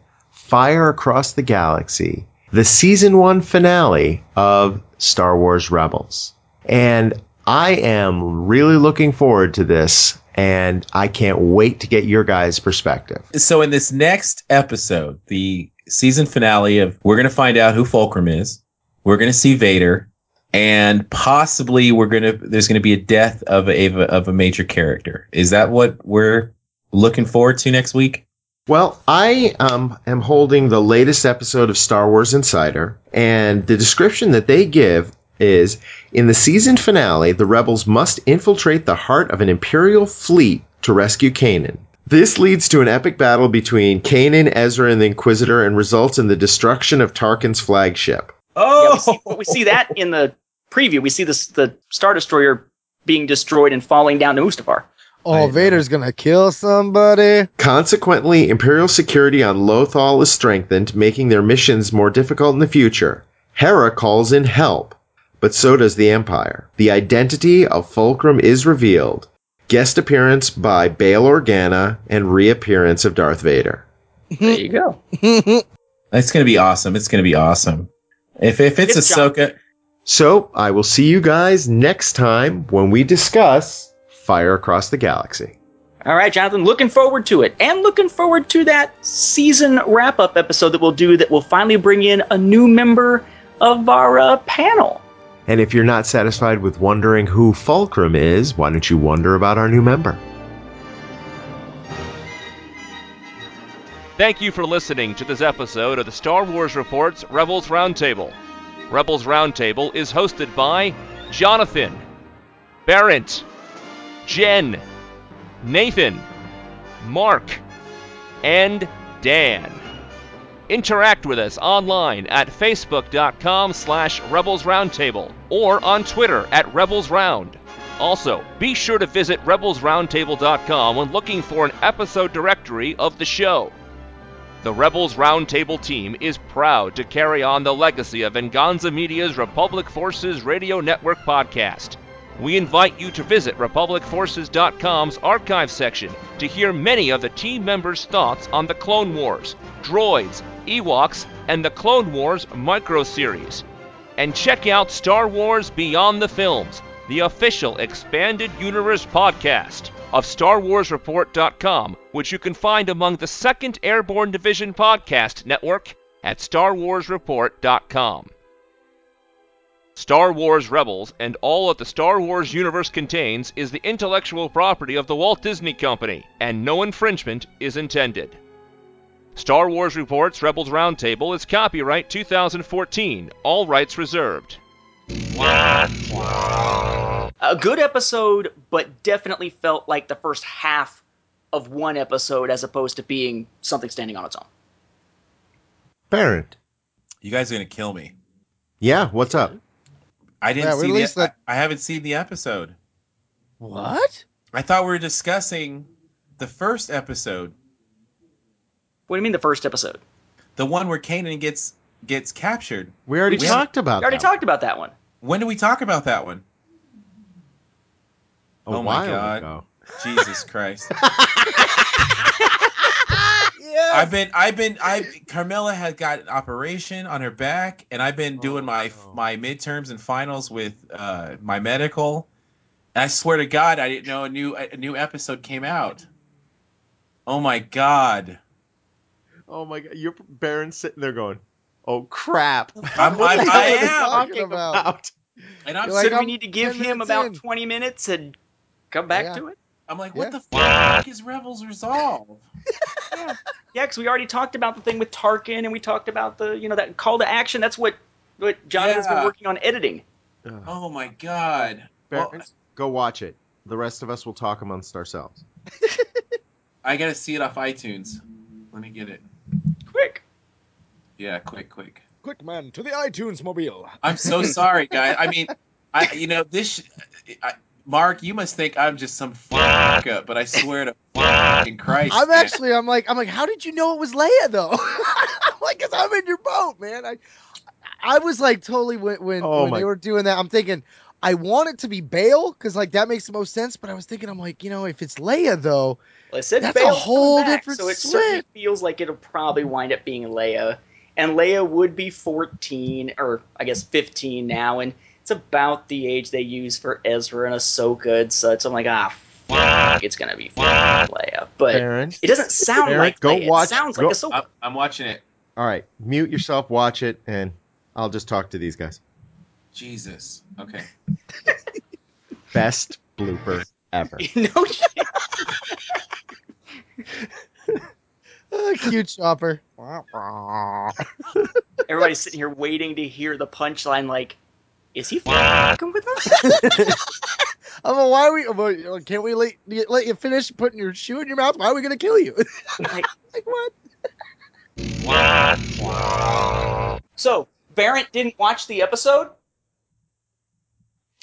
Fire 0.45 0.89
Across 0.89 1.33
the 1.33 1.41
Galaxy, 1.41 2.27
the 2.51 2.63
season 2.63 3.17
one 3.17 3.41
finale 3.41 4.23
of 4.35 4.79
Star 4.99 5.35
Wars 5.35 5.71
Rebels. 5.71 6.35
And 6.65 7.15
I 7.47 7.71
am 7.71 8.45
really 8.45 8.75
looking 8.75 9.11
forward 9.11 9.55
to 9.55 9.63
this 9.63 10.19
and 10.35 10.85
I 10.93 11.07
can't 11.07 11.39
wait 11.39 11.79
to 11.79 11.87
get 11.87 12.03
your 12.03 12.23
guys' 12.23 12.59
perspective. 12.59 13.23
So 13.33 13.63
in 13.63 13.71
this 13.71 13.91
next 13.91 14.43
episode, 14.51 15.19
the 15.27 15.71
season 15.87 16.27
finale 16.27 16.77
of, 16.77 16.99
we're 17.03 17.15
going 17.15 17.27
to 17.27 17.33
find 17.33 17.57
out 17.57 17.73
who 17.73 17.83
Fulcrum 17.83 18.27
is. 18.27 18.61
We're 19.03 19.17
going 19.17 19.29
to 19.29 19.37
see 19.37 19.55
Vader, 19.55 20.11
and 20.53 21.09
possibly 21.09 21.91
we're 21.91 22.05
going 22.05 22.23
to 22.23 22.33
there's 22.33 22.67
going 22.67 22.79
to 22.79 22.83
be 22.83 22.93
a 22.93 23.01
death 23.01 23.43
of 23.43 23.69
a 23.69 23.93
of 24.07 24.27
a 24.27 24.33
major 24.33 24.63
character. 24.63 25.27
Is 25.31 25.51
that 25.51 25.69
what 25.69 26.03
we're 26.05 26.53
looking 26.91 27.25
forward 27.25 27.57
to 27.59 27.71
next 27.71 27.93
week? 27.93 28.24
Well, 28.67 28.99
I 29.07 29.53
um, 29.59 29.99
am 30.07 30.21
holding 30.21 30.69
the 30.69 30.81
latest 30.81 31.23
episode 31.23 31.69
of 31.69 31.77
Star 31.77 32.09
Wars 32.09 32.33
Insider, 32.33 32.97
and 33.13 33.67
the 33.67 33.77
description 33.77 34.31
that 34.31 34.47
they 34.47 34.65
give 34.65 35.11
is 35.39 35.77
in 36.13 36.25
the 36.25 36.33
season 36.33 36.75
finale, 36.75 37.31
the 37.31 37.45
rebels 37.45 37.85
must 37.85 38.19
infiltrate 38.25 38.87
the 38.87 38.95
heart 38.95 39.29
of 39.29 39.41
an 39.41 39.49
Imperial 39.49 40.07
fleet 40.07 40.63
to 40.81 40.93
rescue 40.93 41.29
Kanan. 41.29 41.77
This 42.07 42.39
leads 42.39 42.67
to 42.69 42.81
an 42.81 42.87
epic 42.87 43.19
battle 43.19 43.49
between 43.49 44.01
Kanan, 44.01 44.51
Ezra, 44.55 44.91
and 44.91 44.99
the 44.99 45.05
Inquisitor 45.05 45.63
and 45.63 45.77
results 45.77 46.17
in 46.17 46.27
the 46.27 46.35
destruction 46.35 47.01
of 47.01 47.13
Tarkin's 47.13 47.59
flagship. 47.59 48.31
Yeah, 48.57 48.63
Oh, 48.63 48.91
we, 48.93 48.99
see, 48.99 49.19
we 49.37 49.45
see 49.45 49.63
that 49.65 49.95
in 49.95 50.09
the 50.09 50.33
preview. 50.71 51.03
We 51.03 51.11
see 51.11 51.23
this 51.23 51.47
the 51.47 51.77
Star 51.91 52.15
Destroyer 52.15 52.65
being 53.05 53.27
destroyed 53.27 53.73
and 53.73 53.83
falling 53.83 54.17
down 54.17 54.35
to 54.37 54.41
Mustafar. 54.41 54.85
Oh, 55.25 55.47
Vader's 55.47 55.89
gonna 55.89 56.11
kill 56.11 56.51
somebody. 56.51 57.47
Consequently, 57.57 58.49
Imperial 58.49 58.87
security 58.87 59.41
on 59.41 59.57
Lothal 59.65 60.21
is 60.21 60.31
strengthened, 60.31 60.95
making 60.95 61.29
their 61.29 61.41
missions 61.41 61.91
more 61.91 62.09
difficult 62.09 62.53
in 62.53 62.59
the 62.59 62.67
future. 62.67 63.23
Hera 63.53 63.89
calls 63.89 64.31
in 64.31 64.43
help, 64.43 64.93
but 65.39 65.55
so 65.55 65.77
does 65.77 65.95
the 65.95 66.09
Empire. 66.09 66.69
The 66.77 66.91
identity 66.91 67.65
of 67.65 67.89
Fulcrum 67.89 68.39
is 68.39 68.65
revealed. 68.65 69.27
Guest 69.67 69.97
appearance 69.97 70.49
by 70.51 70.89
Bail 70.89 71.23
Organa 71.23 71.97
and 72.07 72.31
reappearance 72.31 73.03
of 73.03 73.15
Darth 73.15 73.41
Vader. 73.41 73.83
There 74.39 74.59
you 74.59 74.69
go. 74.69 75.01
it's 75.11 76.31
going 76.31 76.45
to 76.45 76.51
be 76.51 76.57
awesome. 76.57 76.95
It's 76.95 77.07
going 77.07 77.23
to 77.23 77.27
be 77.27 77.35
awesome. 77.35 77.89
If 78.39 78.59
if 78.59 78.77
it's 78.77 78.95
Good 78.95 79.15
job. 79.15 79.33
Ahsoka, 79.33 79.55
So, 80.03 80.51
I 80.53 80.69
will 80.71 80.83
see 80.83 81.07
you 81.07 81.21
guys 81.21 81.67
next 81.67 82.13
time 82.13 82.65
when 82.69 82.91
we 82.91 83.03
discuss 83.03 83.91
Fire 84.25 84.55
Across 84.55 84.89
the 84.89 84.97
Galaxy. 84.97 85.59
All 86.03 86.15
right, 86.15 86.33
Jonathan, 86.33 86.63
looking 86.63 86.89
forward 86.89 87.25
to 87.27 87.43
it. 87.43 87.55
And 87.59 87.81
looking 87.81 88.09
forward 88.09 88.49
to 88.49 88.63
that 88.65 88.93
season 89.05 89.79
wrap 89.87 90.19
up 90.19 90.35
episode 90.35 90.69
that 90.69 90.81
we'll 90.81 90.91
do 90.91 91.15
that 91.17 91.29
will 91.29 91.41
finally 91.41 91.75
bring 91.75 92.03
in 92.03 92.23
a 92.31 92.37
new 92.37 92.67
member 92.67 93.23
of 93.61 93.87
our 93.87 94.19
uh, 94.19 94.37
panel. 94.39 95.01
And 95.47 95.61
if 95.61 95.75
you're 95.75 95.83
not 95.83 96.07
satisfied 96.07 96.59
with 96.59 96.79
wondering 96.79 97.27
who 97.27 97.53
Fulcrum 97.53 98.15
is, 98.15 98.57
why 98.57 98.71
don't 98.71 98.89
you 98.89 98.97
wonder 98.97 99.35
about 99.35 99.59
our 99.59 99.69
new 99.69 99.81
member? 99.81 100.17
Thank 104.17 104.41
you 104.41 104.51
for 104.51 104.65
listening 104.65 105.13
to 105.15 105.25
this 105.25 105.41
episode 105.41 105.99
of 105.99 106.05
the 106.05 106.11
Star 106.11 106.45
Wars 106.45 106.75
Reports 106.75 107.23
Rebels 107.29 107.67
Roundtable. 107.67 108.33
Rebels 108.89 109.25
Roundtable 109.25 109.93
is 109.93 110.11
hosted 110.11 110.55
by 110.55 110.95
Jonathan, 111.31 111.95
Barrett, 112.85 113.43
Jen, 114.25 114.79
Nathan, 115.63 116.21
Mark, 117.07 117.59
and 118.43 118.87
Dan. 119.21 119.71
Interact 120.67 121.25
with 121.25 121.37
us 121.37 121.57
online 121.59 122.25
at 122.27 122.47
facebook.com 122.47 123.73
slash 123.73 124.19
Rebels 124.23 124.63
Roundtable 124.63 125.31
or 125.49 125.83
on 125.83 126.03
Twitter 126.03 126.47
at 126.51 126.73
Rebels 126.73 127.11
Round. 127.11 127.57
Also, 127.99 128.43
be 128.59 128.73
sure 128.73 128.97
to 128.97 129.05
visit 129.05 129.39
rebelsroundtable.com 129.45 130.95
when 130.95 131.11
looking 131.11 131.41
for 131.41 131.65
an 131.65 131.71
episode 131.81 132.33
directory 132.33 132.95
of 132.95 133.17
the 133.17 133.25
show. 133.25 133.71
The 134.63 134.73
Rebels 134.73 135.13
Roundtable 135.13 135.79
team 135.79 136.15
is 136.19 136.39
proud 136.49 136.95
to 136.95 137.03
carry 137.03 137.43
on 137.43 137.63
the 137.63 137.73
legacy 137.73 138.23
of 138.23 138.33
Venganza 138.33 138.89
Media's 138.89 139.37
Republic 139.37 139.89
Forces 139.89 140.41
Radio 140.41 140.81
Network 140.81 141.19
podcast. 141.19 141.97
We 142.39 142.57
invite 142.57 142.99
you 142.99 143.11
to 143.11 143.23
visit 143.23 143.57
RepublicForces.com's 143.57 145.17
archive 145.19 145.71
section 145.71 146.13
to 146.39 146.47
hear 146.47 146.73
many 146.73 147.09
of 147.09 147.21
the 147.21 147.29
team 147.29 147.63
members' 147.63 148.05
thoughts 148.05 148.49
on 148.51 148.67
the 148.67 148.73
Clone 148.73 149.15
Wars, 149.15 149.55
droids, 149.81 150.41
Ewoks, 150.67 151.25
and 151.47 151.63
the 151.63 151.69
Clone 151.69 152.11
Wars 152.11 152.45
micro 152.53 153.03
series. 153.03 153.63
And 154.17 154.35
check 154.35 154.67
out 154.67 154.91
Star 154.91 155.29
Wars 155.29 155.69
Beyond 155.69 156.21
the 156.21 156.27
Films, 156.27 156.81
the 157.07 157.19
official 157.19 157.77
expanded 157.77 158.51
universe 158.59 159.05
podcast 159.05 159.91
of 160.11 160.25
StarWarsReport.com, 160.25 161.95
which 162.11 162.33
you 162.33 162.39
can 162.39 162.53
find 162.53 162.89
among 162.89 163.15
the 163.15 163.27
Second 163.27 163.79
Airborne 163.81 164.31
Division 164.31 164.73
podcast 164.73 165.45
network 165.45 165.95
at 166.23 166.39
StarWarsReport.com. 166.39 168.29
Star 169.97 170.33
Wars 170.33 170.69
Rebels 170.69 171.13
and 171.21 171.37
all 171.39 171.69
that 171.69 171.77
the 171.77 171.85
Star 171.85 172.19
Wars 172.19 172.53
universe 172.53 172.89
contains 172.89 173.53
is 173.55 173.71
the 173.71 173.79
intellectual 173.83 174.49
property 174.49 174.95
of 174.95 175.07
the 175.07 175.15
Walt 175.15 175.41
Disney 175.41 175.73
Company, 175.73 176.25
and 176.41 176.65
no 176.65 176.83
infringement 176.83 177.47
is 177.61 177.77
intended. 177.77 178.35
Star 179.35 179.69
Wars 179.69 179.95
Reports 179.95 180.41
Rebels 180.41 180.67
Roundtable 180.69 181.33
is 181.33 181.45
copyright 181.45 182.09
2014, 182.09 183.31
all 183.43 183.65
rights 183.67 183.97
reserved. 183.97 184.57
A 187.39 187.55
good 187.59 187.79
episode, 187.79 188.51
but 188.69 189.01
definitely 189.01 189.49
felt 189.49 189.87
like 189.87 190.09
the 190.09 190.15
first 190.15 190.43
half 190.43 191.05
of 191.53 191.69
one 191.69 191.95
episode 191.95 192.49
as 192.49 192.65
opposed 192.65 192.97
to 192.97 193.03
being 193.03 193.47
something 193.61 193.89
standing 193.89 194.17
on 194.17 194.25
its 194.25 194.35
own. 194.35 194.45
Barrett. 196.09 196.57
you 197.21 197.31
guys 197.31 197.49
are 197.49 197.55
going 197.55 197.67
to 197.67 197.75
kill 197.75 197.93
me. 197.93 198.11
Yeah, 198.79 199.09
what's 199.09 199.35
up? 199.35 199.53
I 200.41 200.53
didn't 200.53 200.69
Yeah, 200.71 200.75
see 200.79 200.87
release 200.87 201.13
the. 201.13 201.21
that- 201.21 201.35
I, 201.47 201.53
I 201.53 201.55
haven't 201.55 201.79
seen 201.79 202.03
the 202.03 202.15
episode. 202.15 202.75
What? 203.57 204.23
I 204.53 204.61
thought 204.61 204.83
we 204.83 204.87
were 204.89 204.97
discussing 204.99 205.85
the 206.37 206.47
first 206.47 206.89
episode, 206.91 207.53
What 209.07 209.15
do 209.15 209.19
you 209.19 209.23
mean 209.23 209.31
the 209.31 209.39
first 209.39 209.65
episode? 209.65 209.99
the 210.57 210.65
one 210.65 210.87
where 210.87 210.99
Kanan 210.99 211.39
gets 211.39 211.73
gets 212.05 212.31
captured. 212.31 212.91
We 213.07 213.19
already 213.19 213.37
We 213.37 213.47
talked 213.47 213.77
about 213.77 214.01
We 214.01 214.03
already 214.05 214.17
that 214.17 214.21
talked 214.23 214.43
about 214.43 214.61
that 214.61 214.77
one. 214.77 214.91
When 215.21 215.39
did 215.39 215.47
we 215.47 215.55
talk 215.55 215.81
about 215.81 216.05
that 216.05 216.25
one? 216.25 216.43
a 218.67 218.69
Oh 218.71 218.83
my 218.83 218.83
while 218.83 219.07
God. 219.07 219.37
ago. 219.37 219.63
Jesus 220.03 220.43
Christ! 220.43 220.91
Yes. 223.65 223.93
I've 223.95 224.11
been, 224.11 224.29
I've 224.33 224.55
been, 224.55 224.77
I 224.81 225.03
Carmela 225.27 225.73
has 225.73 225.93
got 225.95 226.19
an 226.19 226.29
operation 226.29 227.07
on 227.07 227.21
her 227.21 227.31
back, 227.31 227.85
and 227.91 228.01
I've 228.01 228.15
been 228.15 228.37
doing 228.39 228.65
my 228.65 228.87
no. 228.87 229.13
my 229.13 229.37
midterms 229.37 229.89
and 229.89 229.99
finals 229.99 230.51
with 230.51 230.73
uh, 230.91 231.37
my 231.41 231.59
medical. 231.59 232.27
And 232.93 233.03
I 233.03 233.07
swear 233.07 233.37
to 233.37 233.45
God, 233.45 233.79
I 233.79 233.89
didn't 233.89 234.07
know 234.07 234.23
a 234.23 234.29
new 234.29 234.55
a 234.55 234.77
new 234.77 234.95
episode 234.95 235.41
came 235.43 235.63
out. 235.63 236.05
Oh 237.27 237.39
my 237.39 237.59
God! 237.59 238.39
Oh 239.47 239.65
my 239.65 239.79
god, 239.79 239.93
you're 239.95 240.15
Baron's 240.29 240.77
sitting 240.77 241.01
there 241.01 241.11
going, 241.13 241.39
"Oh 241.85 242.03
crap!" 242.03 242.71
I'm, 242.97 243.17
What 243.17 243.39
I'm, 243.39 243.45
the 243.45 243.51
I 243.51 243.61
hell 243.61 243.83
is 243.83 243.89
am, 243.89 243.99
talking 243.99 244.35
talking 244.35 244.43
about? 244.43 244.75
about? 244.81 245.11
and 245.65 245.77
I'm 245.77 245.85
You're 245.87 245.95
like, 245.95 246.09
so 246.09 246.17
we 246.17 246.17
I'm 246.19 246.25
need 246.25 246.41
to 246.41 246.47
give 246.47 246.75
him 246.75 247.01
about 247.01 247.27
in. 247.27 247.33
20 247.33 247.65
minutes 247.65 248.09
and 248.09 248.37
come 248.91 249.07
back 249.07 249.25
Yeah. 249.25 249.33
to 249.33 249.47
it? 249.49 249.57
I'm 249.87 249.97
like, 249.97 250.15
what 250.15 250.25
Yeah. 250.25 250.29
the 250.31 250.39
fuck 250.39 251.07
is 251.07 251.21
Rebels 251.21 251.65
Resolve? 251.65 252.39
Yeah, 253.73 253.83
because 253.83 253.97
we 253.97 254.07
already 254.07 254.25
talked 254.25 254.55
about 254.55 254.75
the 254.77 254.81
thing 254.81 254.99
with 254.99 255.11
Tarkin, 255.11 255.59
and 255.59 255.71
we 255.71 255.81
talked 255.81 256.07
about 256.07 256.37
the 256.37 256.53
you 256.53 256.69
know 256.69 256.75
that 256.77 256.95
call 256.95 257.19
to 257.19 257.27
action. 257.29 257.59
That's 257.59 257.77
what 257.77 257.95
what 258.37 258.55
Jonathan's 258.69 259.05
been 259.07 259.23
working 259.23 259.47
on 259.47 259.57
editing. 259.57 260.01
Ugh. 260.45 260.63
Oh 260.65 260.89
my 260.89 261.07
God! 261.09 261.87
Well, 262.09 262.33
go 262.75 262.87
watch 262.87 263.21
it. 263.21 263.35
The 263.65 263.75
rest 263.75 264.01
of 264.01 264.09
us 264.09 264.25
will 264.25 264.33
talk 264.33 264.61
amongst 264.61 264.95
ourselves. 264.95 265.43
I 266.85 266.95
gotta 266.95 267.15
see 267.15 267.35
it 267.35 267.41
off 267.41 267.55
iTunes. 267.55 268.21
Let 268.71 268.81
me 268.81 268.89
get 268.89 269.09
it. 269.09 269.21
Quick, 269.91 270.21
Yeah, 271.17 271.39
quick, 271.39 271.69
quick. 271.69 272.01
Quick 272.21 272.43
man 272.43 272.71
to 272.71 272.83
the 272.83 272.91
iTunes 272.91 273.43
mobile. 273.43 273.89
I'm 274.01 274.15
so 274.17 274.43
sorry, 274.43 274.87
guys. 274.87 275.15
I 275.19 275.27
mean, 275.27 275.47
I 275.93 276.11
you 276.13 276.27
know 276.27 276.43
this. 276.43 276.81
I, 277.43 277.53
Mark, 277.85 278.23
you 278.23 278.33
must 278.33 278.55
think 278.55 278.77
I'm 278.77 278.97
just 278.97 279.15
some 279.15 279.33
fuck 279.33 280.07
up, 280.07 280.25
but 280.25 280.37
I 280.37 280.45
swear 280.45 280.85
to 280.85 280.95
fucking 281.47 281.77
Christ, 281.77 282.15
I'm 282.15 282.31
man. 282.33 282.39
actually, 282.39 282.73
I'm 282.73 282.85
like, 282.87 283.09
I'm 283.09 283.17
like, 283.17 283.27
how 283.27 283.45
did 283.45 283.65
you 283.65 283.71
know 283.73 283.93
it 283.93 283.99
was 283.99 284.13
Leia 284.13 284.49
though? 284.49 284.71
I'm 284.71 285.59
like, 285.61 285.79
cause 285.79 285.89
I'm 285.93 286.11
in 286.13 286.25
your 286.27 286.37
boat, 286.39 286.79
man. 286.79 287.05
I, 287.05 287.17
I 288.01 288.19
was 288.19 288.39
like 288.39 288.61
totally 288.63 288.97
when 288.97 289.17
when, 289.23 289.43
Oh 289.43 289.63
when 289.63 289.71
my- 289.71 289.79
they 289.79 289.83
were 289.83 289.95
doing 289.95 290.25
that. 290.25 290.37
I'm 290.37 290.49
thinking, 290.49 290.83
I 291.21 291.33
want 291.35 291.69
it 291.69 291.79
to 291.79 291.87
be 291.87 292.01
Bail 292.01 292.51
because 292.53 292.75
like 292.75 292.91
that 292.91 293.07
makes 293.07 293.25
the 293.27 293.33
most 293.33 293.53
sense. 293.53 293.77
But 293.77 293.89
I 293.89 293.93
was 293.93 294.05
thinking, 294.05 294.29
I'm 294.29 294.39
like, 294.39 294.63
you 294.63 294.69
know, 294.69 294.85
if 294.85 295.01
it's 295.01 295.15
Leia 295.15 295.61
though, 295.61 295.99
well, 296.31 296.39
it 296.39 296.43
said 296.43 296.61
That's 296.61 296.81
a 296.81 296.87
whole 296.87 297.43
coming 297.43 297.45
back, 297.45 297.65
different 297.65 297.79
so 297.79 297.87
it 297.89 297.97
certainly 297.97 298.43
feels 298.53 298.81
like 298.83 299.01
it'll 299.01 299.15
probably 299.15 299.63
wind 299.63 299.93
up 299.93 300.03
being 300.05 300.23
Leia, 300.23 300.79
and 301.17 301.33
Leia 301.33 301.67
would 301.67 301.95
be 301.95 302.09
14 302.09 303.13
or 303.17 303.41
I 303.57 303.63
guess 303.63 303.83
15 303.83 304.47
now, 304.47 304.79
and 304.79 304.93
it's 305.25 305.31
about 305.31 305.87
the 305.87 306.05
age 306.05 306.29
they 306.29 306.41
use 306.41 306.77
for 306.77 307.01
Ezra 307.03 307.47
and 307.51 307.55
Ahsoka 307.55 308.21
and 308.21 308.31
such. 308.31 308.63
I'm 308.63 308.73
like, 308.73 308.85
ah, 308.85 309.11
fuck, 309.47 310.03
it's 310.03 310.15
gonna 310.15 310.37
be 310.37 310.51
Leia, 310.55 311.47
but 311.57 311.73
Baron, 311.73 312.11
it 312.21 312.27
doesn't 312.27 312.51
sound 312.51 312.85
Baron, 312.89 312.99
like 312.99 313.19
go 313.19 313.35
Leia. 313.35 313.47
watch- 313.49 313.65
It 313.65 313.69
sounds 313.69 313.97
go- 313.97 314.05
like 314.09 314.15
Ahsoka. 314.15 314.29
I'm, 314.33 314.43
I'm 314.61 314.73
watching 314.75 315.07
it. 315.07 315.21
all 315.57 315.65
right, 315.65 315.83
mute 315.99 316.29
yourself, 316.29 316.69
watch 316.69 317.01
it, 317.01 317.19
and 317.25 317.51
I'll 317.95 318.09
just 318.09 318.27
talk 318.27 318.51
to 318.51 318.59
these 318.59 318.75
guys. 318.75 319.01
Jesus. 319.73 320.43
Okay. 320.59 320.83
Best 322.53 322.99
blooper 323.17 323.65
ever. 323.93 324.17
no 324.35 324.65
shit. 324.65 325.07
uh, 328.51 328.73
cute 328.77 329.07
chopper. 329.07 329.59
Everybody's 331.89 332.19
sitting 332.19 332.39
here 332.39 332.49
waiting 332.49 332.95
to 332.97 333.07
hear 333.07 333.37
the 333.37 333.47
punchline. 333.47 334.07
Like, 334.07 334.37
is 334.95 335.09
he 335.09 335.19
fucking 335.19 335.91
with 335.93 336.07
us? 336.07 336.31
I'm 337.83 337.95
like, 337.95 338.09
why 338.09 338.27
are 338.27 338.33
we? 338.33 338.47
I'm 338.47 338.57
like, 338.57 338.77
oh, 338.85 338.99
Can't 338.99 339.23
we 339.23 339.35
let, 339.35 339.53
let 339.67 340.07
you 340.07 340.15
finish 340.15 340.51
putting 340.55 340.79
your 340.79 340.93
shoe 340.95 341.21
in 341.21 341.27
your 341.27 341.37
mouth? 341.37 341.57
Why 341.57 341.67
are 341.67 341.75
we 341.75 341.81
gonna 341.81 341.97
kill 341.97 342.17
you? 342.17 342.35
Like, 342.79 343.05
like 343.33 343.45
what? 343.45 343.73
So 347.15 347.47
Barrett 347.75 348.11
didn't 348.11 348.37
watch 348.39 348.67
the 348.67 348.81
episode. 348.81 349.29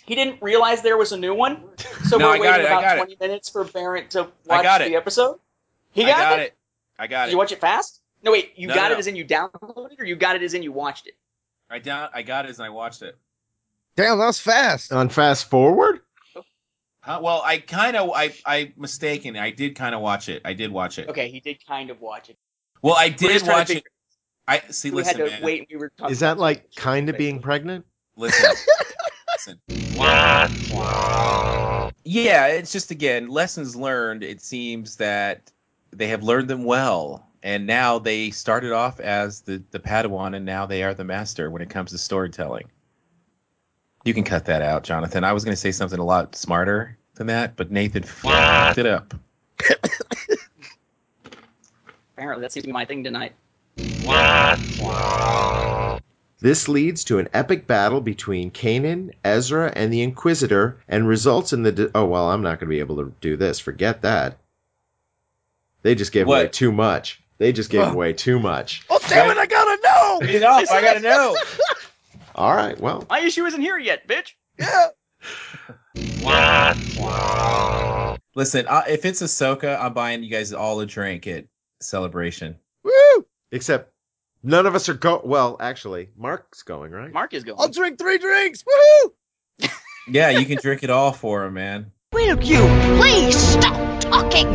He 0.05 0.15
didn't 0.15 0.43
realize 0.43 0.83
there 0.83 0.97
was 0.97 1.13
a 1.13 1.17
new 1.17 1.35
one. 1.35 1.63
So 2.05 2.19
No, 2.19 2.27
we're 2.29 2.35
I 2.35 2.39
got 2.39 2.43
waiting 2.43 2.61
it, 2.61 2.67
about 2.67 2.83
got 2.83 2.97
it. 2.97 3.01
twenty 3.01 3.17
minutes 3.21 3.49
for 3.49 3.65
Barrett 3.65 4.11
to 4.11 4.21
I 4.49 4.57
watch 4.57 4.63
got 4.65 4.79
the 4.81 4.87
it. 4.87 4.95
episode. 4.95 5.39
He 5.93 6.05
I 6.05 6.09
got, 6.09 6.19
got 6.19 6.39
it? 6.41 6.43
it. 6.43 6.57
I 6.99 7.07
got 7.07 7.25
Did 7.25 7.29
it. 7.29 7.33
you 7.33 7.39
watch 7.39 7.53
it 7.53 7.61
fast? 7.61 8.03
No, 8.23 8.33
wait. 8.33 8.53
You 8.57 8.69
No, 8.69 8.75
got 8.75 8.91
no, 8.91 8.97
it 8.97 8.99
as 9.01 9.07
in 9.07 9.17
you 9.17 9.25
downloaded, 9.25 9.93
it 9.93 10.01
or 10.01 10.05
you 10.05 10.17
got 10.17 10.37
it 10.37 10.43
as 10.43 10.55
in 10.55 10.63
you 10.63 10.73
watched 10.73 11.07
it? 11.07 11.15
I 11.71 11.79
down. 11.79 12.11
I 12.13 12.23
got 12.23 12.45
it 12.45 12.51
as 12.51 12.61
I 12.61 12.69
watched 12.69 13.03
it. 13.03 13.17
Damn, 13.97 14.19
that 14.19 14.27
was 14.27 14.39
fast. 14.39 14.93
On 14.93 15.09
fast 15.09 15.51
forward, 15.51 16.01
Huh? 17.03 17.19
Well, 17.21 17.43
I 17.45 17.59
kind 17.59 17.97
of. 17.97 18.11
I. 18.15 18.33
I 18.47 18.73
mistaken. 18.77 19.37
I 19.37 19.51
did 19.51 19.75
kind 19.75 19.95
of 19.95 20.01
watch 20.01 20.29
it. 20.29 20.41
I 20.45 20.53
did 20.53 20.71
watch 20.71 21.01
it. 21.01 21.09
Okay, 21.09 21.29
he 21.29 21.41
did 21.41 21.59
kind 21.67 21.91
of 21.91 22.01
watch 22.01 22.31
it. 22.31 22.37
Well, 22.81 22.95
I 22.97 23.09
did 23.09 23.33
just 23.33 23.45
trying 23.45 23.67
to 23.67 23.75
watch 23.75 23.83
it. 23.83 23.85
I 24.47 24.63
see. 24.71 24.91
We 24.91 24.99
Listen, 24.99 25.19
had 25.19 25.25
to 25.25 25.31
man. 25.33 25.43
wait. 25.43 25.67
We 25.69 25.79
were 25.79 25.91
talking 25.99 26.13
is 26.13 26.21
that 26.21 26.39
like 26.39 26.73
kind 26.77 27.09
of 27.09 27.19
being 27.19 27.41
pregnant? 27.41 27.85
Listen. 28.17 28.55
listen. 29.35 29.61
Yeah, 32.05 32.47
it's 32.47 32.73
just 32.73 32.93
again 32.93 33.29
lessons 33.29 33.75
learned. 33.75 34.23
It 34.23 34.41
seems 34.41 34.97
that 34.97 35.51
they 35.91 36.07
have 36.07 36.23
learned 36.23 36.47
them 36.49 36.63
well, 36.63 37.27
and 37.43 37.67
now 37.67 37.99
they 37.99 38.31
started 38.31 38.71
off 38.71 39.01
as 39.01 39.41
the 39.41 39.61
the 39.73 39.81
Padawan, 39.81 40.37
and 40.37 40.45
now 40.45 40.67
they 40.67 40.85
are 40.85 40.95
the 40.95 41.05
master 41.05 41.51
when 41.51 41.63
it 41.63 41.71
comes 41.71 41.91
to 41.91 41.99
storytelling. 41.99 42.71
You 44.05 44.15
can 44.15 44.25
cut 44.25 44.47
that 44.47 44.63
out, 44.63 44.83
Jonathan. 44.85 45.23
I 45.25 45.33
was 45.33 45.45
going 45.45 45.53
to 45.53 45.61
say 45.61 45.71
something 45.71 45.99
a 45.99 46.05
lot 46.05 46.35
smarter 46.35 46.97
than 47.15 47.29
that, 47.29 47.55
but 47.57 47.71
Nathan 47.71 48.03
fucked 48.03 48.79
it 48.79 48.87
up. 48.87 49.15
Apparently, 52.17 52.43
that 52.43 52.53
seems 52.53 52.65
to 52.65 52.69
be 52.69 52.73
my 52.73 52.85
thing 52.85 53.05
tonight. 53.05 53.33
This 56.41 56.69
leads 56.69 57.05
to 57.05 57.19
an 57.19 57.29
epic 57.33 57.69
battle 57.69 58.01
between 58.01 58.51
Kanan, 58.51 59.13
Ezra, 59.25 59.73
and 59.75 59.93
the 59.93 60.03
Inquisitor, 60.03 60.79
and 60.89 61.07
results 61.07 61.53
in 61.53 61.63
the. 61.63 61.71
De- 61.71 61.91
oh 61.95 62.07
well, 62.07 62.29
I'm 62.31 62.43
not 62.43 62.59
going 62.59 62.69
to 62.69 62.75
be 62.75 62.81
able 62.81 62.97
to 62.97 63.15
do 63.21 63.37
this. 63.37 63.61
Forget 63.61 64.03
that. 64.03 64.39
They 65.83 65.95
just 65.95 66.11
gave 66.11 66.27
away 66.27 66.49
too 66.49 66.73
much. 66.73 67.23
They 67.39 67.53
just 67.53 67.71
gave 67.71 67.83
Ugh. 67.83 67.95
away 67.95 68.13
too 68.13 68.41
much. 68.41 68.85
Oh 68.91 68.99
damn 69.09 69.31
it! 69.31 69.39
I 69.39 69.47
gotta 69.47 69.81
know. 69.83 70.21
You 70.29 70.41
know, 70.41 70.53
I 70.53 70.81
got 70.81 70.95
to 70.95 71.01
know. 71.01 71.37
All 72.35 72.55
right, 72.55 72.79
well, 72.81 73.07
My 73.11 73.21
issue 73.21 73.45
isn't 73.45 73.61
here 73.61 73.79
yet, 73.79 74.09
bitch. 74.09 74.33
Yeah. 74.59 74.89
Listen, 78.35 78.67
uh, 78.67 78.83
if 78.89 79.05
it's 79.05 79.21
Ahsoka, 79.21 79.79
I'm 79.79 79.93
buying 79.93 80.23
you 80.23 80.31
guys 80.31 80.53
all 80.53 80.81
a 80.81 80.87
drink 80.87 81.27
at 81.27 81.45
Celebration. 81.81 82.57
Woo! 82.85 83.27
except 83.53 83.93
none 84.43 84.67
of 84.67 84.75
us 84.75 84.89
are 84.89 84.95
going. 84.95 85.29
Well, 85.29 85.57
actually, 85.61 86.09
Mark's 86.17 86.63
going 86.63 86.91
right. 86.91 87.13
Mark 87.13 87.35
is 87.35 87.45
going. 87.45 87.59
I'll 87.61 87.69
drink 87.69 87.99
three 87.99 88.19
drinks. 88.19 88.65
Woohoo! 88.65 89.69
Yeah, 90.09 90.31
you 90.31 90.45
can 90.47 90.59
drink 90.61 90.83
it 90.83 90.91
all 90.91 91.13
for 91.13 91.45
him, 91.45 91.55
man. 91.55 91.93
Will 92.13 92.43
you 92.43 92.59
please 92.99 93.37
stop 93.37 94.01
talking? 94.01 94.53